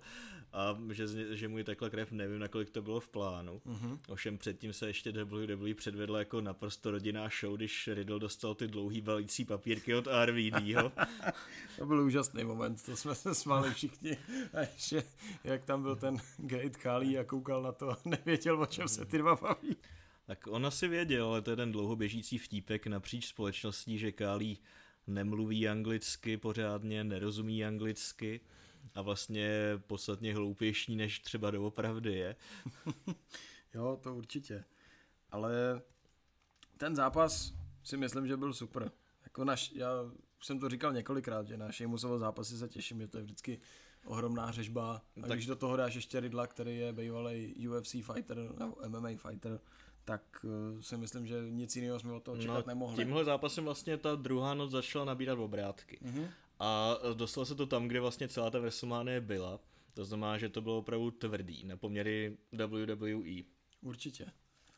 a 0.53 0.77
že, 0.91 1.37
že 1.37 1.47
mu 1.47 1.57
je 1.57 1.63
takhle 1.63 1.89
krev, 1.89 2.11
nevím, 2.11 2.39
nakolik 2.39 2.69
to 2.69 2.81
bylo 2.81 2.99
v 2.99 3.09
plánu. 3.09 3.61
Mm-hmm. 3.65 3.99
Ovšem 4.07 4.37
předtím 4.37 4.73
se 4.73 4.87
ještě 4.87 5.11
WWE 5.11 5.73
předvedla 5.73 6.19
jako 6.19 6.41
naprosto 6.41 6.91
rodinná 6.91 7.29
show, 7.39 7.57
když 7.57 7.89
Riddle 7.93 8.19
dostal 8.19 8.55
ty 8.55 8.67
dlouhý 8.67 9.01
balící 9.01 9.45
papírky 9.45 9.95
od 9.95 10.07
RVDho. 10.25 10.91
to 11.77 11.85
byl 11.85 12.01
úžasný 12.01 12.43
moment, 12.43 12.85
to 12.85 12.95
jsme 12.95 13.15
se 13.15 13.35
smáli 13.35 13.73
všichni. 13.73 14.17
A 14.53 14.59
ještě, 14.59 15.03
jak 15.43 15.65
tam 15.65 15.81
byl 15.81 15.95
ten 15.95 16.17
Gate 16.37 16.79
Kali 16.79 17.17
a 17.17 17.23
koukal 17.23 17.61
na 17.61 17.71
to 17.71 17.89
a 17.89 17.97
nevěděl, 18.05 18.61
o 18.61 18.65
čem 18.65 18.87
se 18.87 19.05
ty 19.05 19.17
dva 19.17 19.35
baví. 19.35 19.77
Tak 20.25 20.47
on 20.47 20.65
asi 20.65 20.87
věděl, 20.87 21.27
ale 21.27 21.41
to 21.41 21.49
je 21.49 21.55
ten 21.55 21.71
dlouhoběžící 21.71 22.37
vtípek 22.37 22.87
napříč 22.87 23.27
společností, 23.27 23.97
že 23.97 24.11
Kali 24.11 24.57
nemluví 25.07 25.67
anglicky 25.67 26.37
pořádně, 26.37 27.03
nerozumí 27.03 27.65
anglicky 27.65 28.41
a 28.95 29.01
vlastně 29.01 29.49
podstatně 29.87 30.35
hloupější, 30.35 30.95
než 30.95 31.19
třeba 31.19 31.51
doopravdy 31.51 32.13
je. 32.13 32.35
jo, 33.73 33.99
to 34.03 34.15
určitě. 34.15 34.63
Ale 35.31 35.81
ten 36.77 36.95
zápas 36.95 37.53
si 37.83 37.97
myslím, 37.97 38.27
že 38.27 38.37
byl 38.37 38.53
super. 38.53 38.91
Jako 39.23 39.43
naš, 39.43 39.71
já 39.75 39.89
už 40.39 40.45
jsem 40.45 40.59
to 40.59 40.69
říkal 40.69 40.93
několikrát, 40.93 41.47
že 41.47 41.57
na 41.57 41.71
Sheamusovo 41.71 42.19
zápasy 42.19 42.57
se 42.57 42.69
těším, 42.69 43.01
že 43.01 43.07
to 43.07 43.17
je 43.17 43.23
vždycky 43.23 43.59
ohromná 44.05 44.51
řežba. 44.51 45.01
A 45.23 45.27
tak... 45.27 45.31
když 45.31 45.45
do 45.45 45.55
toho 45.55 45.75
dáš 45.77 45.95
ještě 45.95 46.19
Rydla, 46.19 46.47
který 46.47 46.77
je 46.77 46.93
bývalý 46.93 47.67
UFC 47.67 47.91
fighter 47.91 48.37
nebo 48.37 48.75
MMA 48.87 49.09
fighter, 49.09 49.59
tak 50.05 50.21
uh, 50.43 50.81
si 50.81 50.97
myslím, 50.97 51.27
že 51.27 51.35
nic 51.49 51.75
jiného 51.75 51.99
jsme 51.99 52.13
od 52.13 52.23
toho 52.23 52.37
čekat 52.37 52.53
no, 52.53 52.63
nemohli. 52.67 52.95
Tímhle 53.05 53.25
zápasem 53.25 53.63
vlastně 53.63 53.97
ta 53.97 54.15
druhá 54.15 54.53
noc 54.53 54.71
začala 54.71 55.05
nabírat 55.05 55.39
obrátky. 55.39 55.99
Mm-hmm. 56.03 56.27
A 56.59 56.97
dostalo 57.13 57.45
se 57.45 57.55
to 57.55 57.65
tam, 57.65 57.87
kde 57.87 57.99
vlastně 57.99 58.27
celá 58.27 58.49
ta 58.49 58.59
WrestleMania 58.59 59.21
byla. 59.21 59.59
To 59.93 60.05
znamená, 60.05 60.37
že 60.37 60.49
to 60.49 60.61
bylo 60.61 60.77
opravdu 60.77 61.11
tvrdý 61.11 61.63
na 61.63 61.77
poměry 61.77 62.37
WWE. 62.51 63.43
Určitě. 63.81 64.25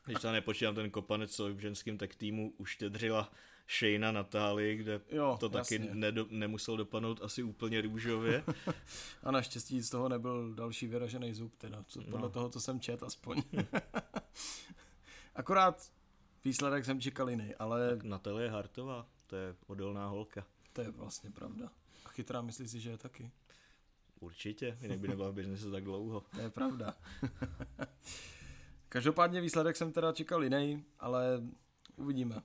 Když 0.06 0.18
tam 0.20 0.32
nepočítám 0.32 0.74
ten 0.74 0.90
kopanec, 0.90 1.34
co 1.34 1.54
v 1.54 1.58
ženském 1.58 1.98
tak 1.98 2.14
týmu 2.14 2.52
uštědřila 2.56 3.32
Shayna 3.78 4.12
Natálii, 4.12 4.76
kde 4.76 5.00
jo, 5.10 5.36
to 5.40 5.48
taky 5.48 5.78
nedo, 5.78 6.26
nemusel 6.30 6.76
dopadnout 6.76 7.22
asi 7.22 7.42
úplně 7.42 7.80
růžově. 7.80 8.44
A 9.22 9.30
naštěstí 9.30 9.80
z 9.80 9.90
toho 9.90 10.08
nebyl 10.08 10.54
další 10.54 10.86
vyražený 10.86 11.34
zub, 11.34 11.56
teda, 11.56 11.84
co, 11.88 12.02
podle 12.02 12.20
no. 12.20 12.30
toho, 12.30 12.48
co 12.48 12.60
jsem 12.60 12.80
čet 12.80 13.02
aspoň. 13.02 13.42
Akorát 15.34 15.92
výsledek 16.44 16.84
jsem 16.84 17.00
čekal 17.00 17.30
jiný, 17.30 17.54
ale... 17.54 17.90
Tak 17.90 18.04
Natalie 18.04 18.50
Hartová, 18.50 19.06
to 19.26 19.36
je 19.36 19.56
odolná 19.66 20.06
holka. 20.06 20.46
To 20.72 20.80
je 20.80 20.90
vlastně 20.90 21.30
pravda. 21.30 21.70
A 22.04 22.08
chytrá 22.08 22.42
myslíš 22.42 22.70
si, 22.70 22.80
že 22.80 22.90
je 22.90 22.98
taky? 22.98 23.30
Určitě, 24.20 24.78
jinak 24.80 24.98
by 24.98 25.08
nebyla 25.08 25.30
v 25.30 25.34
biznesu 25.34 25.70
tak 25.70 25.84
dlouho. 25.84 26.20
To 26.20 26.40
je 26.40 26.50
pravda. 26.50 26.94
Každopádně 28.88 29.40
výsledek 29.40 29.76
jsem 29.76 29.92
teda 29.92 30.12
čekal 30.12 30.44
jiný, 30.44 30.84
ale 31.00 31.42
uvidíme. 31.96 32.42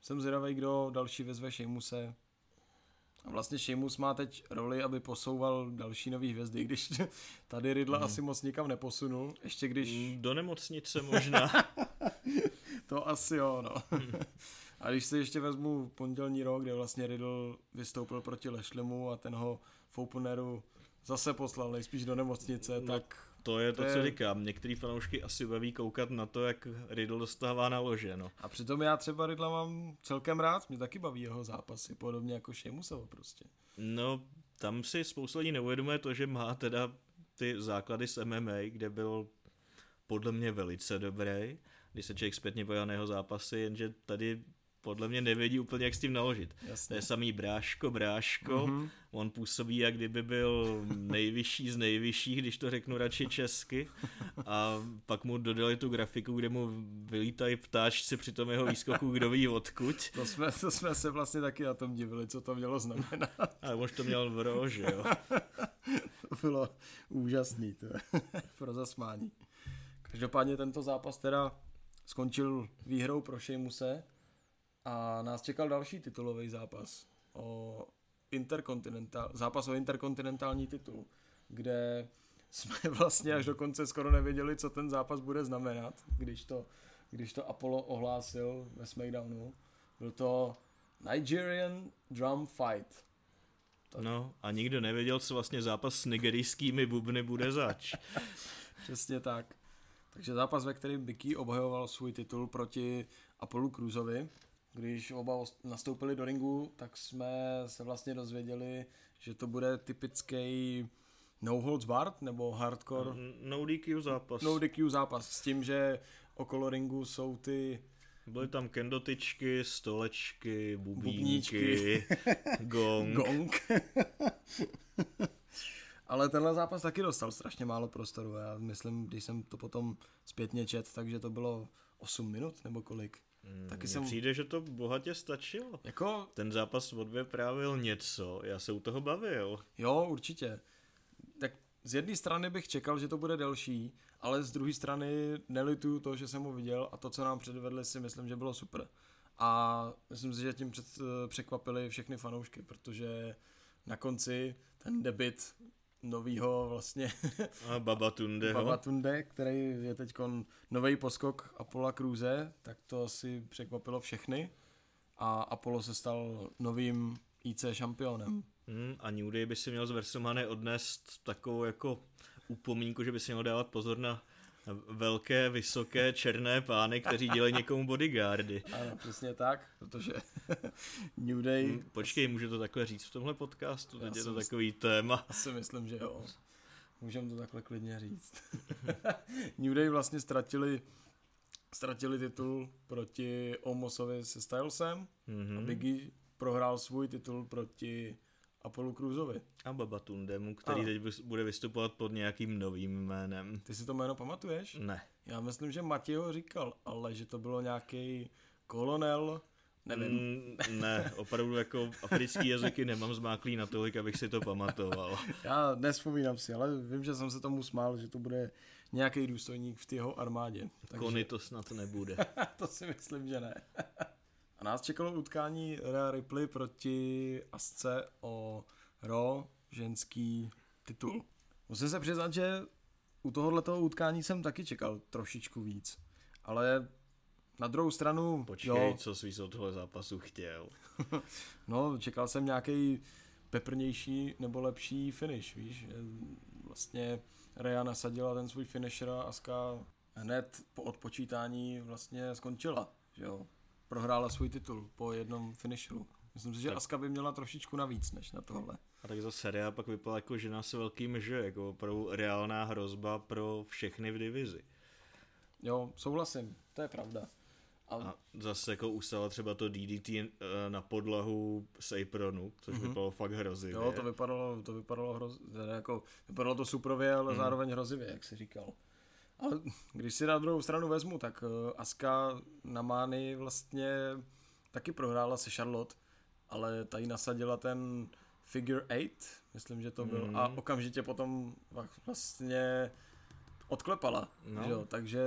Jsem 0.00 0.20
zvědavý, 0.20 0.54
kdo 0.54 0.90
další 0.94 1.22
vezve 1.22 1.52
Sheamuse. 1.52 2.14
A 3.24 3.30
vlastně 3.30 3.58
Sheamus 3.58 3.96
má 3.96 4.14
teď 4.14 4.44
roli, 4.50 4.82
aby 4.82 5.00
posouval 5.00 5.70
další 5.70 6.10
nový 6.10 6.32
hvězdy, 6.32 6.64
když 6.64 6.92
tady 7.48 7.74
Rydla 7.74 7.98
hmm. 7.98 8.04
asi 8.04 8.22
moc 8.22 8.42
nikam 8.42 8.68
neposunul, 8.68 9.34
ještě 9.44 9.68
když... 9.68 10.16
Do 10.16 10.34
nemocnice 10.34 11.02
možná. 11.02 11.50
to 12.86 13.08
asi 13.08 13.36
jo, 13.36 13.62
no. 13.62 13.82
Hmm. 13.90 14.12
A 14.80 14.90
když 14.90 15.04
si 15.04 15.18
ještě 15.18 15.40
vezmu 15.40 15.90
pondělní 15.94 16.42
rok, 16.42 16.62
kde 16.62 16.74
vlastně 16.74 17.06
Riddle 17.06 17.56
vystoupil 17.74 18.20
proti 18.20 18.48
Lešlimu 18.48 19.10
a 19.10 19.16
ten 19.16 19.34
ho 19.34 19.60
v 19.90 19.98
openeru 19.98 20.62
zase 21.04 21.34
poslal 21.34 21.72
nejspíš 21.72 22.04
do 22.04 22.14
nemocnice, 22.14 22.80
no, 22.80 22.86
tak... 22.86 23.22
To 23.42 23.58
je 23.58 23.72
to, 23.72 23.82
to 23.82 23.88
je... 23.88 23.94
co 23.94 24.02
říkám. 24.02 24.44
Některý 24.44 24.74
fanoušky 24.74 25.22
asi 25.22 25.46
baví 25.46 25.72
koukat 25.72 26.10
na 26.10 26.26
to, 26.26 26.44
jak 26.44 26.68
Riddle 26.88 27.18
dostává 27.18 27.68
na 27.68 27.78
lože, 27.78 28.16
no. 28.16 28.30
A 28.38 28.48
přitom 28.48 28.82
já 28.82 28.96
třeba 28.96 29.26
Riddla 29.26 29.48
mám 29.48 29.96
celkem 30.02 30.40
rád, 30.40 30.68
mě 30.68 30.78
taky 30.78 30.98
baví 30.98 31.20
jeho 31.20 31.44
zápasy, 31.44 31.94
podobně 31.94 32.34
jako 32.34 32.52
Sheamusovo 32.52 33.06
prostě. 33.06 33.44
No, 33.76 34.22
tam 34.58 34.84
si 34.84 35.04
spousta 35.04 35.38
lidí 35.38 35.52
neuvědomuje 35.52 35.98
to, 35.98 36.14
že 36.14 36.26
má 36.26 36.54
teda 36.54 36.92
ty 37.38 37.62
základy 37.62 38.06
z 38.06 38.24
MMA, 38.24 38.58
kde 38.68 38.90
byl 38.90 39.28
podle 40.06 40.32
mě 40.32 40.52
velice 40.52 40.98
dobrý, 40.98 41.58
když 41.96 42.06
se 42.06 42.14
člověk 42.14 42.34
zpětně 42.34 42.64
podívá 42.64 42.84
na 42.84 42.92
jeho 42.92 43.06
zápasy, 43.06 43.58
jenže 43.58 43.94
tady 44.06 44.40
podle 44.80 45.08
mě 45.08 45.20
nevědí 45.20 45.60
úplně, 45.60 45.84
jak 45.84 45.94
s 45.94 45.98
tím 45.98 46.12
naložit. 46.12 46.54
Jasně. 46.68 46.88
To 46.88 46.94
je 46.94 47.02
samý 47.02 47.32
bráško, 47.32 47.90
bráško, 47.90 48.52
mm-hmm. 48.52 48.90
on 49.10 49.30
působí, 49.30 49.76
jak 49.76 49.94
kdyby 49.94 50.22
byl 50.22 50.84
nejvyšší 50.96 51.70
z 51.70 51.76
nejvyšších, 51.76 52.38
když 52.38 52.58
to 52.58 52.70
řeknu 52.70 52.98
radši 52.98 53.26
česky. 53.26 53.88
A 54.46 54.86
pak 55.06 55.24
mu 55.24 55.38
dodali 55.38 55.76
tu 55.76 55.88
grafiku, 55.88 56.32
kde 56.32 56.48
mu 56.48 56.68
vylítají 57.04 57.56
ptáčci 57.56 58.16
při 58.16 58.32
tom 58.32 58.50
jeho 58.50 58.66
výskoku, 58.66 59.10
kdo 59.10 59.30
ví 59.30 59.48
odkud. 59.48 59.96
To 60.14 60.26
jsme, 60.26 60.52
to 60.52 60.70
jsme 60.70 60.94
se 60.94 61.10
vlastně 61.10 61.40
taky 61.40 61.62
na 61.62 61.74
tom 61.74 61.94
divili, 61.94 62.26
co 62.26 62.40
to 62.40 62.54
mělo 62.54 62.78
znamenat. 62.78 63.58
Ale 63.62 63.74
už 63.74 63.92
to 63.92 64.04
měl 64.04 64.30
v 64.30 64.40
roži, 64.40 64.82
jo. 64.82 65.04
to 66.28 66.36
bylo 66.42 66.68
úžasný, 67.08 67.74
to 67.74 67.86
pro 68.58 68.72
zasmání. 68.72 69.32
Každopádně 70.02 70.56
tento 70.56 70.82
zápas 70.82 71.18
teda 71.18 71.52
skončil 72.06 72.68
výhrou 72.86 73.20
pro 73.20 73.40
Sheamuse 73.40 74.04
a 74.84 75.22
nás 75.22 75.42
čekal 75.42 75.68
další 75.68 76.00
titulový 76.00 76.48
zápas 76.48 77.06
o 77.32 77.88
interkontinentál, 78.30 79.30
zápas 79.34 79.68
o 79.68 79.74
interkontinentální 79.74 80.66
titul, 80.66 81.06
kde 81.48 82.08
jsme 82.50 82.76
vlastně 82.90 83.34
až 83.34 83.44
do 83.44 83.54
konce 83.54 83.86
skoro 83.86 84.10
nevěděli, 84.10 84.56
co 84.56 84.70
ten 84.70 84.90
zápas 84.90 85.20
bude 85.20 85.44
znamenat, 85.44 86.04
když 86.16 86.44
to, 86.44 86.66
když 87.10 87.32
to 87.32 87.48
Apollo 87.48 87.82
ohlásil 87.82 88.68
ve 88.76 88.86
SmackDownu. 88.86 89.54
Byl 90.00 90.12
to 90.12 90.56
Nigerian 91.12 91.90
Drum 92.10 92.46
Fight. 92.46 93.06
Tak. 93.88 94.02
No 94.02 94.34
a 94.42 94.50
nikdo 94.50 94.80
nevěděl, 94.80 95.20
co 95.20 95.34
vlastně 95.34 95.62
zápas 95.62 95.94
s 95.94 96.04
nigerijskými 96.04 96.86
bubny 96.86 97.22
bude 97.22 97.52
zač. 97.52 97.94
Přesně 98.82 99.20
tak. 99.20 99.56
Takže 100.16 100.34
zápas, 100.34 100.64
ve 100.64 100.74
kterém 100.74 101.04
Bicky 101.04 101.36
obhajoval 101.36 101.88
svůj 101.88 102.12
titul 102.12 102.46
proti 102.46 103.06
Apollo 103.40 103.70
Cruzovi, 103.70 104.28
když 104.72 105.10
oba 105.10 105.44
nastoupili 105.64 106.16
do 106.16 106.24
ringu, 106.24 106.72
tak 106.76 106.96
jsme 106.96 107.62
se 107.66 107.84
vlastně 107.84 108.14
dozvěděli, 108.14 108.86
že 109.18 109.34
to 109.34 109.46
bude 109.46 109.78
typický 109.78 110.88
no 111.42 111.60
holds 111.60 111.84
barred 111.84 112.22
nebo 112.22 112.52
hardcore. 112.52 113.10
No 113.40 113.66
DQ 113.66 114.00
zápas. 114.00 114.42
No 114.42 114.58
DQ 114.58 114.90
zápas 114.90 115.30
s 115.30 115.40
tím, 115.40 115.64
že 115.64 116.00
okolo 116.34 116.70
ringu 116.70 117.04
jsou 117.04 117.36
ty 117.36 117.80
Byly 118.26 118.48
tam 118.48 118.68
kendotyčky, 118.68 119.64
stolečky, 119.64 120.76
bubínky, 120.76 122.04
gong. 122.60 123.14
gong. 123.14 123.62
Ale 126.16 126.28
tenhle 126.28 126.54
zápas 126.54 126.82
taky 126.82 127.02
dostal 127.02 127.32
strašně 127.32 127.64
málo 127.64 127.88
prostoru. 127.88 128.34
Já 128.34 128.58
myslím, 128.58 129.06
když 129.06 129.24
jsem 129.24 129.42
to 129.42 129.56
potom 129.56 129.96
zpětně 130.24 130.66
čet, 130.66 130.92
takže 130.94 131.18
to 131.20 131.30
bylo 131.30 131.68
8 131.98 132.30
minut 132.30 132.64
nebo 132.64 132.82
kolik. 132.82 133.18
Mm, 133.42 133.68
Taky 133.68 133.88
jsem- 133.88 134.04
přijde, 134.04 134.34
že 134.34 134.44
to 134.44 134.60
bohatě 134.60 135.14
stačilo. 135.14 135.80
Jako, 135.84 136.28
Ten 136.34 136.52
zápas 136.52 136.92
odvyprávil 136.92 137.76
něco, 137.78 138.40
já 138.44 138.58
se 138.58 138.72
u 138.72 138.80
toho 138.80 139.00
bavil. 139.00 139.58
jo, 139.78 140.06
určitě. 140.10 140.60
Tak 141.40 141.52
z 141.84 141.94
jedné 141.94 142.16
strany 142.16 142.50
bych 142.50 142.68
čekal, 142.68 142.98
že 142.98 143.08
to 143.08 143.18
bude 143.18 143.36
delší, 143.36 143.92
ale 144.20 144.42
z 144.42 144.52
druhé 144.52 144.72
strany 144.72 145.38
nelituju 145.48 146.00
to, 146.00 146.16
že 146.16 146.28
jsem 146.28 146.42
ho 146.42 146.52
viděl 146.52 146.88
a 146.92 146.96
to, 146.96 147.10
co 147.10 147.24
nám 147.24 147.38
předvedli, 147.38 147.84
si 147.84 148.00
myslím, 148.00 148.28
že 148.28 148.36
bylo 148.36 148.54
super. 148.54 148.88
A 149.38 149.92
myslím 150.10 150.34
si, 150.34 150.40
že 150.40 150.52
tím 150.52 150.70
před, 150.70 150.86
překvapili 151.26 151.88
všechny 151.88 152.16
fanoušky, 152.16 152.62
protože 152.62 153.36
na 153.86 153.96
konci 153.96 154.54
ten 154.78 155.02
debit 155.02 155.54
novýho 156.10 156.66
vlastně 156.68 157.12
A 157.68 157.78
Babatundeho. 157.78 158.64
Babatunde, 158.64 159.22
který 159.22 159.84
je 159.84 159.94
teď 159.94 160.12
nový 160.70 160.96
poskok 160.96 161.54
Apollo 161.56 161.92
Cruise, 161.92 162.52
tak 162.62 162.78
to 162.86 163.04
asi 163.04 163.44
překvapilo 163.48 164.00
všechny 164.00 164.50
a 165.18 165.42
Apollo 165.42 165.82
se 165.82 165.94
stal 165.94 166.50
novým 166.58 167.16
IC 167.44 167.64
šampionem. 167.72 168.42
Hmm, 168.68 168.96
a 169.00 169.10
New 169.10 169.30
Day 169.30 169.46
by 169.46 169.56
si 169.56 169.70
měl 169.70 169.86
z 169.86 169.90
WrestleMania 169.90 170.48
odnést 170.48 171.24
takovou 171.24 171.64
jako 171.64 172.02
upomínku, 172.48 173.04
že 173.04 173.12
by 173.12 173.20
si 173.20 173.32
měl 173.32 173.42
dávat 173.42 173.66
pozor 173.66 173.98
na 173.98 174.22
velké, 174.88 175.50
vysoké, 175.50 176.12
černé 176.12 176.60
pány, 176.60 177.00
kteří 177.00 177.28
dělají 177.28 177.54
někomu 177.54 177.86
bodyguardy. 177.86 178.62
Ano, 178.80 178.96
přesně 178.96 179.34
tak, 179.34 179.66
protože 179.78 180.12
New 181.16 181.42
Day, 181.42 181.66
Hmm, 181.66 181.82
Počkej, 181.92 182.28
můžu 182.28 182.48
to 182.48 182.58
takhle 182.58 182.86
říct 182.86 183.04
v 183.04 183.10
tomhle 183.12 183.34
podcastu? 183.34 183.96
Já 183.98 184.02
Teď 184.04 184.16
je 184.16 184.24
to 184.24 184.34
takový 184.34 184.72
téma. 184.72 185.24
asi 185.28 185.52
myslím, 185.52 185.88
že 185.88 185.96
jo. 186.00 186.24
Můžeme 187.00 187.28
to 187.30 187.36
takhle 187.36 187.62
klidně 187.62 188.00
říct. 188.00 188.32
New 189.58 189.74
Day 189.74 189.88
vlastně 189.88 190.20
ztratili 190.20 190.82
ztratili 191.74 192.18
titul 192.18 192.68
proti 192.86 193.54
Omosovi 193.60 194.24
se 194.24 194.40
Stylesem 194.40 194.98
a 194.98 195.30
Mhm. 195.30 195.66
Biggie 195.66 196.10
prohrál 196.38 196.78
svůj 196.78 197.08
titul 197.08 197.44
proti 197.44 198.16
Apollo 198.66 198.92
Cruisovi. 198.92 199.40
A 199.64 199.72
Babatundemu, 199.72 200.54
který 200.54 200.80
Ano. 200.80 200.88
teď 200.88 201.22
bude 201.24 201.44
vystupovat 201.44 201.92
pod 201.92 202.12
nějakým 202.12 202.58
novým 202.58 203.06
jménem. 203.06 203.60
Ty 203.64 203.74
si 203.74 203.86
to 203.86 203.94
jméno 203.94 204.14
pamatuješ? 204.14 204.76
Ne. 204.80 205.02
Já 205.26 205.40
myslím, 205.40 205.72
že 205.72 205.82
Matěj 205.82 206.14
ho 206.14 206.32
říkal, 206.32 206.74
ale 206.84 207.14
že 207.14 207.26
to 207.26 207.38
bylo 207.38 207.60
nějaký 207.60 208.30
kolonel, 208.66 209.40
nevím. 209.86 210.12
Mm. 210.12 210.80
Ne, 210.80 211.12
opravdu 211.16 211.56
jako 211.56 211.90
africký 212.02 212.48
jazyky 212.48 212.84
nemám 212.84 213.14
zmáklý 213.14 213.56
natolik, 213.56 213.96
abych 213.96 214.16
si 214.16 214.28
to 214.28 214.40
pamatoval. 214.40 215.18
Já 215.44 215.74
nespomínám 215.74 216.38
si, 216.38 216.52
ale 216.54 216.80
vím, 216.80 217.04
že 217.04 217.14
jsem 217.14 217.30
se 217.30 217.40
tomu 217.40 217.62
smál, 217.62 217.98
že 217.98 218.08
to 218.08 218.18
bude 218.18 218.50
nějaký 218.92 219.26
důstojník 219.26 219.78
v 219.78 219.92
jeho 219.92 220.20
armádě. 220.20 220.68
Takže 220.88 221.04
Kony 221.04 221.24
to 221.24 221.38
snad 221.38 221.70
nebude. 221.70 222.16
to 222.56 222.66
si 222.66 222.86
myslím, 222.86 223.28
že 223.28 223.40
ne. 223.40 223.54
A 224.58 224.64
nás 224.64 224.82
čekalo 224.82 225.12
utkání 225.12 225.76
Rhea 225.76 226.10
Ripley 226.10 226.46
proti 226.46 227.42
Asce 227.52 228.08
o 228.20 228.64
Raw 229.02 229.44
ženský 229.70 230.50
titul. 230.86 231.24
Musím 231.68 231.88
se 231.88 232.00
přiznat, 232.00 232.32
že 232.32 232.62
u 233.22 233.30
tohoto 233.30 233.80
utkání 233.80 234.22
jsem 234.22 234.42
taky 234.42 234.64
čekal 234.64 235.00
trošičku 235.10 235.62
víc. 235.62 235.98
Ale 236.44 236.88
na 237.58 237.68
druhou 237.68 237.90
stranu, 237.90 238.44
Počkej, 238.44 238.90
jo, 238.90 238.96
co 238.98 239.14
jsi 239.14 239.42
od 239.42 239.48
tohle 239.48 239.72
zápasu 239.72 240.18
chtěl. 240.18 240.68
no, 241.68 241.98
čekal 241.98 242.28
jsem 242.28 242.44
nějaký 242.44 243.02
peprnější 243.50 244.34
nebo 244.38 244.60
lepší 244.60 245.10
finish, 245.10 245.54
víš. 245.54 245.86
Vlastně 246.64 247.22
Rhea 247.56 247.82
nasadila 247.82 248.34
ten 248.34 248.48
svůj 248.48 248.64
finisher 248.64 249.08
a 249.10 249.22
Aska 249.22 249.78
hned 250.14 250.62
po 250.74 250.82
odpočítání 250.82 251.80
vlastně 251.80 252.34
skončila, 252.34 252.92
že 253.12 253.24
jo. 253.24 253.46
Prohrála 253.88 254.28
svůj 254.28 254.48
titul 254.48 254.90
po 254.96 255.12
jednom 255.12 255.54
finisheru. 255.54 256.06
Myslím 256.34 256.54
si, 256.54 256.60
že 256.60 256.68
Tak. 256.68 256.76
Aska 256.76 256.98
by 256.98 257.08
měla 257.08 257.32
trošičku 257.32 257.76
navíc 257.76 258.12
než 258.12 258.32
na 258.32 258.40
tohle. 258.42 258.78
A 259.02 259.08
tak 259.08 259.20
zase 259.22 259.50
Rea 259.50 259.70
pak 259.70 259.86
vypadala 259.86 260.18
jako 260.18 260.38
žena 260.38 260.62
s 260.62 260.72
velkým 260.72 261.20
Ž, 261.20 261.44
jako 261.44 261.68
opravdu 261.68 262.08
reálná 262.10 262.64
hrozba 262.64 263.18
pro 263.18 263.64
všechny 263.68 264.10
v 264.10 264.18
divizi. 264.18 264.60
Jo, 265.62 265.92
souhlasím, 265.96 266.56
to 266.74 266.82
je 266.82 266.88
pravda. 266.88 267.28
A, 267.88 267.94
A 267.96 268.14
zase 268.34 268.70
jako 268.72 268.88
ustala 268.90 269.28
třeba 269.28 269.54
to 269.54 269.68
DDT 269.68 270.08
eh, 270.08 270.30
na 270.68 270.82
podlahu 270.82 271.66
z 271.80 271.92
apronu, 272.02 272.52
což 272.56 272.74
mm-hmm. 272.74 272.80
vypadalo 272.80 273.10
fakt 273.10 273.32
hrozivě. 273.32 273.74
jo, 273.74 273.92
to 273.96 274.02
vypadalo, 274.02 274.62
to 274.62 274.72
vypadalo 274.72 275.14
hroz, 275.14 275.38
teda 275.52 275.74
jako, 275.74 276.02
vypadalo 276.28 276.54
to 276.54 276.64
suprově, 276.64 277.14
ale 277.14 277.32
Hmm. 277.32 277.42
zároveň 277.42 277.70
hrozivě, 277.70 278.10
jak 278.10 278.24
jsi 278.24 278.36
říkal. 278.36 278.72
Ale 279.38 279.60
když 279.92 280.14
si 280.14 280.26
na 280.26 280.38
druhou 280.38 280.62
stranu 280.62 280.88
vezmu, 280.88 281.18
tak 281.18 281.44
eh, 281.46 281.72
Aska 281.78 282.38
na 282.64 282.82
Mány 282.82 283.36
vlastně 283.36 283.88
taky 284.70 284.92
prohrála 284.92 285.36
se 285.36 285.50
Charlotte, 285.50 285.94
ale 286.50 286.84
ta 286.84 286.98
jí 286.98 287.06
nasadila 287.06 287.56
ten 287.56 288.08
figure 288.44 288.86
eight, 288.88 289.26
myslím, 289.54 289.82
že 289.82 289.90
to 289.90 290.04
byl, 290.04 290.26
Mhm. 290.26 290.36
a 290.36 290.48
okamžitě 290.48 291.02
potom 291.02 291.54
vlastně 292.06 292.92
odklepala, 293.68 294.28
No. 294.44 294.68
jo, 294.70 294.84
takže 294.88 295.20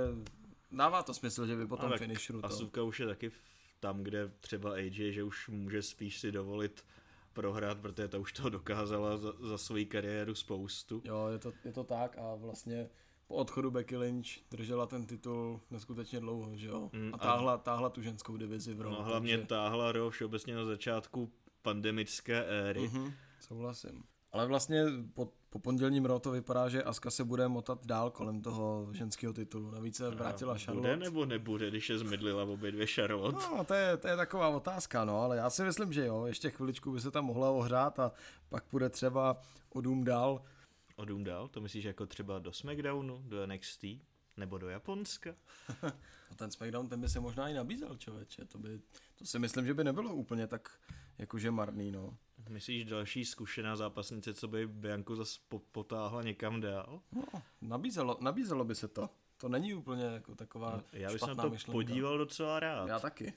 dává 0.72 1.02
to 1.02 1.14
smysl, 1.14 1.46
že 1.46 1.56
by 1.56 1.66
po 1.66 1.76
tom 1.76 1.90
tak 1.90 1.98
finisheru 1.98 2.40
to... 2.40 2.46
Asuka 2.46 2.82
už 2.82 3.00
je 3.00 3.06
taky 3.06 3.28
v- 3.30 3.40
tam, 3.80 4.02
kde 4.02 4.30
třeba 4.40 4.72
AJ, 4.72 5.12
že 5.12 5.22
už 5.22 5.48
může 5.48 5.82
spíš 5.82 6.18
si 6.20 6.32
dovolit 6.32 6.84
prohrát, 7.32 7.78
protože 7.78 8.08
ta 8.08 8.18
už 8.18 8.32
toho 8.32 8.48
dokázala 8.48 9.16
za, 9.16 9.32
za 9.40 9.58
svoji 9.58 9.86
kariéru 9.86 10.34
spoustu. 10.34 11.02
Jo, 11.04 11.26
je 11.32 11.38
to, 11.38 11.52
je 11.64 11.72
to 11.72 11.84
tak 11.84 12.18
a 12.18 12.34
vlastně 12.34 12.88
po 13.30 13.36
odchodu 13.36 13.70
Becky 13.70 13.96
Lynch 13.96 14.26
držela 14.50 14.86
ten 14.86 15.06
titul 15.06 15.60
neskutečně 15.70 16.20
dlouho, 16.20 16.56
že 16.56 16.68
jo? 16.68 16.90
Mm, 16.92 17.10
a 17.14 17.16
a- 17.16 17.18
táhla, 17.18 17.58
táhla 17.58 17.88
tu 17.90 18.02
ženskou 18.02 18.36
divizi 18.36 18.74
v 18.74 18.80
Raw, 18.80 18.92
No 18.92 19.02
hlavně 19.02 19.34
takže- 19.36 19.46
táhla 19.46 19.92
Raw 19.92 20.10
všeobecně 20.10 20.54
na 20.54 20.64
začátku 20.64 21.30
pandemické 21.62 22.44
éry. 22.44 22.80
Mhm, 22.80 23.12
souhlasím. 23.40 24.02
Ale 24.32 24.46
vlastně 24.46 24.84
po, 25.14 25.32
po 25.50 25.58
pondělním 25.58 26.04
Raw 26.04 26.18
to 26.20 26.30
vypadá, 26.30 26.68
že 26.68 26.82
Aska 26.82 27.10
se 27.10 27.24
bude 27.24 27.48
motat 27.48 27.86
dál 27.86 28.10
kolem 28.10 28.42
toho 28.42 28.88
ženského 28.92 29.32
titulu. 29.32 29.70
Navíc 29.70 29.96
se 29.96 30.10
vrátila 30.10 30.58
Charlotte. 30.58 30.88
Bude 30.88 30.96
nebo 30.96 31.26
nebude, 31.26 31.68
když 31.70 31.90
je 31.90 31.98
zmydlila 31.98 32.44
obě 32.44 32.72
dvě 32.72 32.86
Charlotte? 32.86 33.38
No, 33.56 33.64
to 33.64 33.74
je, 33.74 33.96
to 33.96 34.08
je 34.08 34.16
taková 34.16 34.48
otázka, 34.48 35.04
no, 35.04 35.20
ale 35.22 35.36
já 35.36 35.50
si 35.50 35.64
myslím, 35.64 35.92
že 35.92 36.06
jo, 36.06 36.26
ještě 36.26 36.50
chviličku 36.50 36.92
by 36.92 37.00
se 37.00 37.10
tam 37.10 37.24
mohla 37.24 37.50
ohrát 37.50 37.98
a 37.98 38.12
pak 38.48 38.64
bude 38.72 38.88
třeba 38.88 39.36
o 39.74 39.80
dům 39.80 40.04
dál. 40.04 40.42
O 41.00 41.04
dům 41.04 41.24
dál? 41.24 41.48
To 41.48 41.60
myslíš 41.60 41.84
jako 41.84 42.06
třeba 42.06 42.38
do 42.38 42.52
SmackDownu, 42.52 43.22
do 43.28 43.46
NXT? 43.46 43.84
Nebo 44.36 44.58
do 44.58 44.68
Japonska? 44.68 45.34
A 46.30 46.34
ten 46.36 46.50
SmackDown, 46.50 46.88
ten 46.88 47.00
by 47.00 47.08
se 47.08 47.20
možná 47.20 47.48
i 47.48 47.54
nabízel, 47.54 47.96
člověče, 47.96 48.44
to 48.44 48.58
by, 48.58 48.80
to 49.16 49.26
si 49.26 49.38
myslím, 49.38 49.66
že 49.66 49.74
by 49.74 49.84
nebylo 49.84 50.14
úplně 50.14 50.46
tak 50.46 50.80
jakože 51.18 51.50
marný, 51.50 51.90
no. 51.92 52.16
Myslíš 52.48 52.84
další 52.84 53.24
zkušená 53.24 53.76
zápasnice, 53.76 54.34
co 54.34 54.48
by 54.48 54.66
Bianku 54.66 55.16
zase 55.16 55.38
po- 55.48 55.58
potáhla 55.58 56.22
někam 56.22 56.60
dál? 56.60 57.00
no 57.12 57.22
nabízelo, 57.60 58.16
nabízelo 58.20 58.64
by 58.64 58.74
se 58.74 58.88
to. 58.88 59.10
To 59.36 59.48
není 59.48 59.74
úplně 59.74 60.04
jako 60.04 60.34
taková 60.34 60.82
Já 60.92 61.10
bych 61.12 61.20
se 61.20 61.26
na 61.34 61.34
to 61.34 61.50
myšlenka. 61.50 61.72
podíval 61.72 62.18
docela 62.18 62.60
rád. 62.60 62.88
Já 62.88 62.98
taky. 62.98 63.32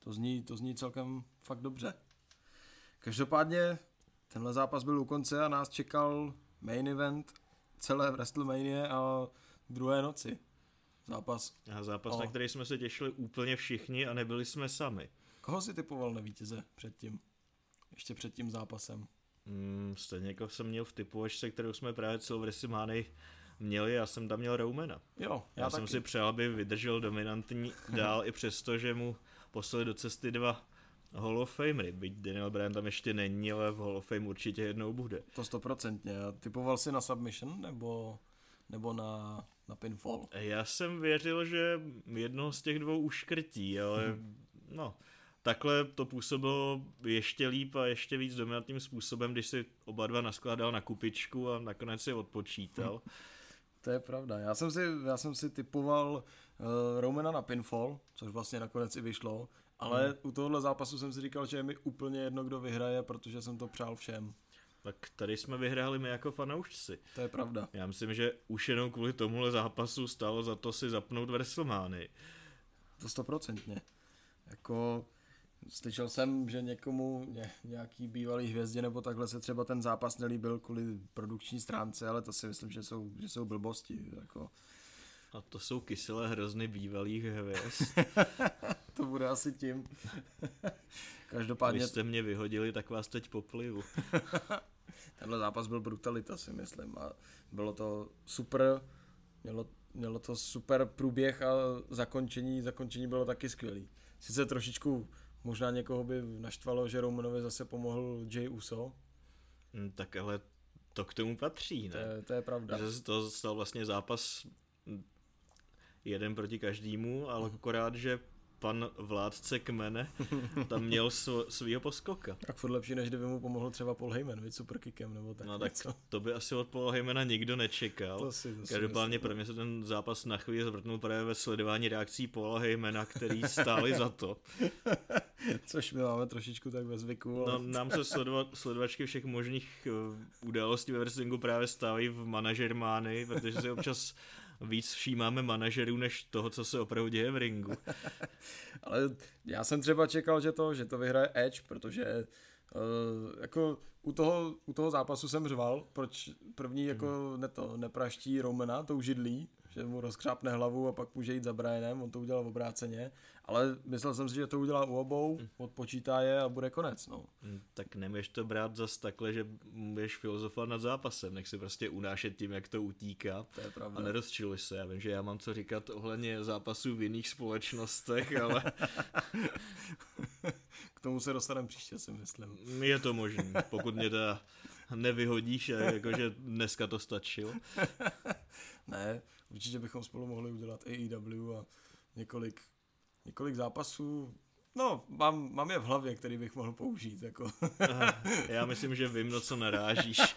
To 0.00 0.12
zní, 0.12 0.42
to 0.42 0.56
zní 0.56 0.74
celkem 0.74 1.24
fakt 1.42 1.60
dobře. 1.60 1.94
Každopádně 2.98 3.78
tenhle 4.32 4.52
zápas 4.52 4.84
byl 4.84 5.00
u 5.00 5.04
konce 5.04 5.44
a 5.44 5.48
nás 5.48 5.68
čekal 5.68 6.34
main 6.62 6.88
event 6.88 7.32
celé 7.78 8.10
WrestleMania 8.10 8.86
a 8.86 9.26
druhé 9.70 10.02
noci. 10.02 10.38
Zápas. 11.08 11.56
A 11.72 11.82
zápas, 11.82 12.14
O. 12.14 12.20
na 12.20 12.26
který 12.26 12.48
jsme 12.48 12.64
se 12.64 12.78
těšili 12.78 13.10
úplně 13.10 13.56
všichni 13.56 14.06
a 14.06 14.14
nebyli 14.14 14.44
jsme 14.44 14.68
sami. 14.68 15.10
Koho 15.40 15.60
si 15.60 15.74
typoval 15.74 16.14
na 16.14 16.20
vítěze 16.20 16.64
předtím? 16.74 17.20
Ještě 17.92 18.14
před 18.14 18.34
tím 18.34 18.50
zápasem. 18.50 19.06
Mm, 19.46 19.94
stejně 19.98 20.28
jako 20.28 20.48
jsem 20.48 20.66
měl 20.66 20.84
v 20.84 20.92
typovačce, 20.92 21.50
kterou 21.50 21.72
jsme 21.72 21.92
právě 21.92 22.18
celou 22.18 22.40
Wrestlemania 22.40 23.04
měli, 23.60 23.94
já 23.94 24.06
jsem 24.06 24.28
tam 24.28 24.38
měl 24.38 24.56
Romana. 24.56 25.00
Jo, 25.18 25.42
já, 25.56 25.62
Já, 25.62 25.70
taky. 25.70 25.76
jsem 25.76 25.86
si 25.88 26.00
přál, 26.00 26.28
aby 26.28 26.48
vydržel 26.48 27.00
dominantní 27.00 27.72
dál 27.88 28.26
i 28.26 28.32
přesto, 28.32 28.78
že 28.78 28.94
mu 28.94 29.16
poslali 29.50 29.84
do 29.84 29.94
cesty 29.94 30.30
dva 30.30 30.66
Hall 31.14 31.38
of 31.38 31.54
Famery, 31.54 31.92
byť 31.92 32.12
Daniel 32.12 32.50
Bryan 32.50 32.72
tam 32.72 32.86
ještě 32.86 33.14
není, 33.14 33.52
ale 33.52 33.72
v 33.72 33.76
Hall 33.76 33.96
of 33.96 34.06
Fame 34.06 34.28
určitě 34.28 34.62
jednou 34.62 34.92
bude. 34.92 35.22
To 35.34 35.44
stoprocentně. 35.44 36.12
Typoval 36.40 36.76
jsi 36.76 36.92
na 36.92 37.00
submission 37.00 37.60
nebo, 37.60 38.18
nebo 38.70 38.92
na, 38.92 39.44
na 39.68 39.76
pinfall? 39.76 40.26
Já 40.32 40.64
jsem 40.64 41.00
věřil, 41.00 41.44
že 41.44 41.80
jednoho 42.06 42.52
z 42.52 42.62
těch 42.62 42.78
dvou 42.78 43.00
uškrtí, 43.00 43.80
ale 43.80 44.18
no, 44.70 44.94
takhle 45.42 45.84
to 45.84 46.04
působilo 46.04 46.82
ještě 47.04 47.48
líp 47.48 47.74
a 47.74 47.86
ještě 47.86 48.16
víc 48.16 48.34
dominantním 48.34 48.80
způsobem, 48.80 49.32
když 49.32 49.46
si 49.46 49.64
oba 49.84 50.06
dva 50.06 50.20
naskládal 50.20 50.72
na 50.72 50.80
kupičku 50.80 51.50
a 51.50 51.58
nakonec 51.58 52.02
si 52.02 52.12
odpočítal. 52.12 53.02
To 53.80 53.90
je 53.90 54.00
pravda. 54.00 54.38
Já 54.38 54.54
jsem 54.54 54.70
si, 54.70 54.80
já 55.06 55.16
jsem 55.16 55.34
si 55.34 55.50
typoval 55.50 56.14
uh, 56.14 56.66
Romana 57.00 57.30
na 57.30 57.42
pinfall, 57.42 58.00
což 58.14 58.28
vlastně 58.28 58.60
nakonec 58.60 58.96
i 58.96 59.00
vyšlo, 59.00 59.48
ale 59.82 60.06
Hmm. 60.06 60.16
u 60.22 60.32
tohohle 60.32 60.60
zápasu 60.60 60.98
jsem 60.98 61.12
si 61.12 61.20
říkal, 61.20 61.46
že 61.46 61.56
je 61.56 61.62
mi 61.62 61.76
úplně 61.76 62.20
jedno, 62.20 62.44
kdo 62.44 62.60
vyhraje, 62.60 63.02
protože 63.02 63.42
jsem 63.42 63.58
to 63.58 63.68
přál 63.68 63.96
všem. 63.96 64.34
Tak 64.82 64.96
tady 65.16 65.36
jsme 65.36 65.58
vyhráli 65.58 65.98
my 65.98 66.08
jako 66.08 66.32
fanoušci. 66.32 66.98
To 67.14 67.20
je 67.20 67.28
pravda. 67.28 67.68
Já 67.72 67.86
myslím, 67.86 68.14
že 68.14 68.32
už 68.48 68.68
jenom 68.68 68.90
kvůli 68.90 69.12
tomuhle 69.12 69.50
zápasu 69.50 70.08
stálo 70.08 70.42
za 70.42 70.54
to 70.56 70.72
si 70.72 70.90
zapnout 70.90 71.30
WrestleMania. 71.30 72.08
To 73.00 73.08
stoprocentně. 73.08 73.82
Jako, 74.50 75.06
slyšel 75.68 76.08
jsem, 76.08 76.48
že 76.48 76.62
někomu, 76.62 77.24
ně, 77.28 77.50
nějaký 77.64 78.08
bývalý 78.08 78.46
hvězdě 78.46 78.82
nebo 78.82 79.00
takhle 79.00 79.28
se 79.28 79.40
třeba 79.40 79.64
ten 79.64 79.82
zápas 79.82 80.18
nelíbil 80.18 80.58
kvůli 80.58 81.00
produkční 81.14 81.60
stránce, 81.60 82.08
ale 82.08 82.22
to 82.22 82.32
si 82.32 82.46
myslím, 82.46 82.70
že 82.70 82.82
jsou, 82.82 83.10
že 83.20 83.28
jsou 83.28 83.44
blbosti. 83.44 84.10
Jako. 84.20 84.50
A 85.32 85.40
to 85.40 85.58
jsou 85.58 85.80
kyselé 85.80 86.28
hrozny 86.28 86.68
bývalých 86.68 87.24
hvězd. 87.24 87.98
to 88.94 89.04
bude 89.04 89.28
asi 89.28 89.52
tím. 89.52 89.88
Každopádně... 91.26 91.78
Když 91.78 91.90
jste 91.90 92.02
mě 92.02 92.22
vyhodili, 92.22 92.72
tak 92.72 92.90
vás 92.90 93.08
teď 93.08 93.28
poplivu. 93.28 93.82
Tenhle 95.18 95.38
zápas 95.38 95.66
byl 95.66 95.80
brutalita, 95.80 96.36
si 96.36 96.52
myslím. 96.52 96.98
A 96.98 97.12
bylo 97.52 97.72
to 97.72 98.08
super, 98.26 98.80
mělo, 99.44 99.66
mělo 99.94 100.18
to 100.18 100.36
super 100.36 100.86
průběh 100.86 101.42
a 101.42 101.52
zakončení, 101.90 102.62
zakončení 102.62 103.06
bylo 103.06 103.24
taky 103.24 103.48
skvělý. 103.48 103.88
Sice 104.20 104.46
trošičku 104.46 105.08
možná 105.44 105.70
někoho 105.70 106.04
by 106.04 106.22
naštvalo, 106.22 106.88
že 106.88 107.00
Romanovi 107.00 107.40
zase 107.40 107.64
pomohl 107.64 108.26
Jay 108.30 108.48
Uso. 108.48 108.92
Hmm, 109.74 109.90
tak 109.90 110.16
ale 110.16 110.40
to 110.92 111.04
k 111.04 111.14
tomu 111.14 111.36
patří, 111.36 111.88
ne? 111.88 111.92
To 111.92 111.98
je, 111.98 112.22
to 112.22 112.32
je 112.32 112.42
pravda. 112.42 112.78
Že 112.78 113.02
to 113.02 113.30
stal 113.30 113.54
vlastně 113.54 113.86
zápas 113.86 114.46
jeden 116.04 116.34
proti 116.34 116.58
každému, 116.58 117.30
ale 117.30 117.50
akorát, 117.54 117.94
že 117.94 118.18
pan 118.58 118.90
vládce 118.98 119.58
kmene 119.58 120.10
tam 120.68 120.84
měl 120.84 121.08
sv- 121.08 121.44
svýho 121.48 121.80
poskoka. 121.80 122.36
Tak 122.46 122.56
furt 122.56 122.70
lepší, 122.70 122.94
než 122.94 123.08
kdyby 123.08 123.26
mu 123.26 123.40
pomohl 123.40 123.70
třeba 123.70 123.94
Paul 123.94 124.12
Heyman, 124.12 124.40
víc 124.40 124.56
superkickem 124.56 125.14
nebo 125.14 125.34
tak 125.34 125.46
No 125.46 125.58
tak 125.58 125.72
něco. 125.72 125.94
to 126.08 126.20
by 126.20 126.32
asi 126.32 126.54
od 126.54 126.68
Paul 126.68 126.90
Heymana 126.90 127.24
nikdo 127.24 127.56
nečekal. 127.56 128.18
To 128.18 128.32
si, 128.32 128.54
to 128.54 128.60
Každopádně 128.68 129.18
pro 129.18 129.34
mě 129.34 129.46
se 129.46 129.54
ten 129.54 129.84
zápas 129.84 130.24
na 130.24 130.36
chvíli 130.36 130.64
zvrtnul 130.64 130.98
právě 130.98 131.24
ve 131.24 131.34
sledování 131.34 131.88
reakcí 131.88 132.26
Paula 132.26 132.58
Heymana, 132.58 133.04
který 133.04 133.42
stáli 133.46 133.94
za 133.94 134.08
to. 134.08 134.36
Což 135.66 135.92
my 135.92 136.02
máme 136.02 136.26
trošičku 136.26 136.70
tak 136.70 136.86
ve 136.86 136.98
zvyku. 136.98 137.48
Ale... 137.48 137.52
No, 137.52 137.58
nám 137.68 137.90
se 137.90 138.04
sledovat, 138.04 138.48
sledovačky 138.54 139.06
všech 139.06 139.24
možných 139.24 139.88
uh, 140.10 140.48
událostí 140.48 140.92
ve 140.92 140.98
wrestlingu 140.98 141.38
právě 141.38 141.66
stávají 141.66 142.08
v 142.08 142.26
manažermány, 142.26 143.26
protože 143.26 143.60
si 143.60 143.70
občas 143.70 144.14
víc 144.62 144.92
všímáme 144.92 145.42
manažerů, 145.42 145.96
než 145.96 146.24
toho, 146.24 146.50
co 146.50 146.64
se 146.64 146.80
opravdu 146.80 147.08
děje 147.08 147.30
v 147.30 147.36
ringu. 147.36 147.72
Ale 148.82 149.00
já 149.44 149.64
jsem 149.64 149.80
třeba 149.80 150.06
čekal, 150.06 150.40
že 150.40 150.52
to, 150.52 150.74
že 150.74 150.84
to 150.84 150.98
vyhraje 150.98 151.30
Edge, 151.34 151.62
protože 151.68 152.26
Uh, 152.74 153.40
jako 153.40 153.78
u 154.02 154.12
toho, 154.12 154.54
u 154.66 154.72
toho 154.72 154.90
zápasu 154.90 155.28
jsem 155.28 155.48
řval, 155.48 155.86
proč 155.92 156.30
první 156.54 156.84
jako 156.84 157.06
hmm. 157.06 157.40
ne 157.40 157.48
to, 157.48 157.76
nepraští 157.76 158.40
Romana 158.40 158.82
tou 158.82 159.00
židlí, 159.00 159.48
že 159.74 159.86
mu 159.86 160.00
rozkřápne 160.00 160.50
hlavu 160.50 160.88
a 160.88 160.92
pak 160.92 161.14
může 161.14 161.34
jít 161.34 161.44
za 161.44 161.52
Brianem, 161.52 162.02
on 162.02 162.10
to 162.10 162.20
udělal 162.20 162.44
v 162.44 162.46
obráceně, 162.46 163.12
ale 163.44 163.78
myslel 163.84 164.14
jsem 164.14 164.28
si, 164.28 164.34
že 164.34 164.46
to 164.46 164.60
udělá 164.60 164.84
u 164.84 164.96
obou, 164.96 165.36
hmm. 165.36 165.48
odpočítá 165.56 166.20
je 166.20 166.40
a 166.40 166.48
bude 166.48 166.70
konec. 166.70 167.06
No. 167.06 167.24
Hmm, 167.42 167.62
tak 167.74 167.94
nemůžeš 167.94 168.28
to 168.28 168.44
brát 168.44 168.76
zas 168.76 168.98
takhle, 168.98 169.32
že 169.32 169.46
budeš 169.72 170.16
filozofovat 170.16 170.68
nad 170.68 170.80
zápasem, 170.80 171.34
nech 171.34 171.48
si 171.48 171.58
prostě 171.58 171.88
unášet 171.88 172.36
tím, 172.36 172.52
jak 172.52 172.68
to 172.68 172.82
utíká 172.82 173.46
to 173.54 173.60
je 173.60 173.70
pravda. 173.70 173.98
a 173.98 174.02
nerozčiluj 174.02 174.58
se. 174.58 174.76
Já 174.76 174.86
vím, 174.86 175.00
že 175.00 175.10
já 175.10 175.22
mám 175.22 175.38
co 175.38 175.54
říkat 175.54 175.90
ohledně 175.90 176.44
zápasů 176.44 176.96
v 176.96 177.02
jiných 177.02 177.28
společnostech, 177.28 178.36
ale... 178.40 178.62
K 180.94 181.00
tomu 181.00 181.20
se 181.20 181.32
dostaneme 181.32 181.68
příště, 181.68 181.98
si 181.98 182.12
myslím. 182.12 182.58
Je 182.82 182.98
to 182.98 183.12
možné, 183.12 183.64
pokud 183.70 183.94
mě 183.94 184.10
teda 184.10 184.42
nevyhodíš, 184.94 185.68
jakože 185.68 186.30
dneska 186.30 186.86
to 186.86 186.98
stačilo. 186.98 187.52
ne, 188.88 189.22
určitě 189.52 189.78
bychom 189.78 190.04
spolu 190.04 190.26
mohli 190.26 190.52
udělat 190.52 190.84
AEW 190.86 191.56
a 191.56 191.66
několik, 192.16 192.60
několik 193.24 193.54
zápasů. 193.54 194.34
No, 194.74 195.04
mám, 195.08 195.54
mám 195.54 195.70
je 195.70 195.78
v 195.78 195.84
hlavě, 195.84 196.14
který 196.14 196.36
bych 196.36 196.54
mohl 196.54 196.72
použít. 196.72 197.22
Jako. 197.22 197.50
Aha, 197.90 198.22
já 198.48 198.66
myslím, 198.66 198.94
že 198.94 199.08
vím, 199.08 199.30
na 199.30 199.40
co 199.40 199.56
narážíš. 199.56 200.20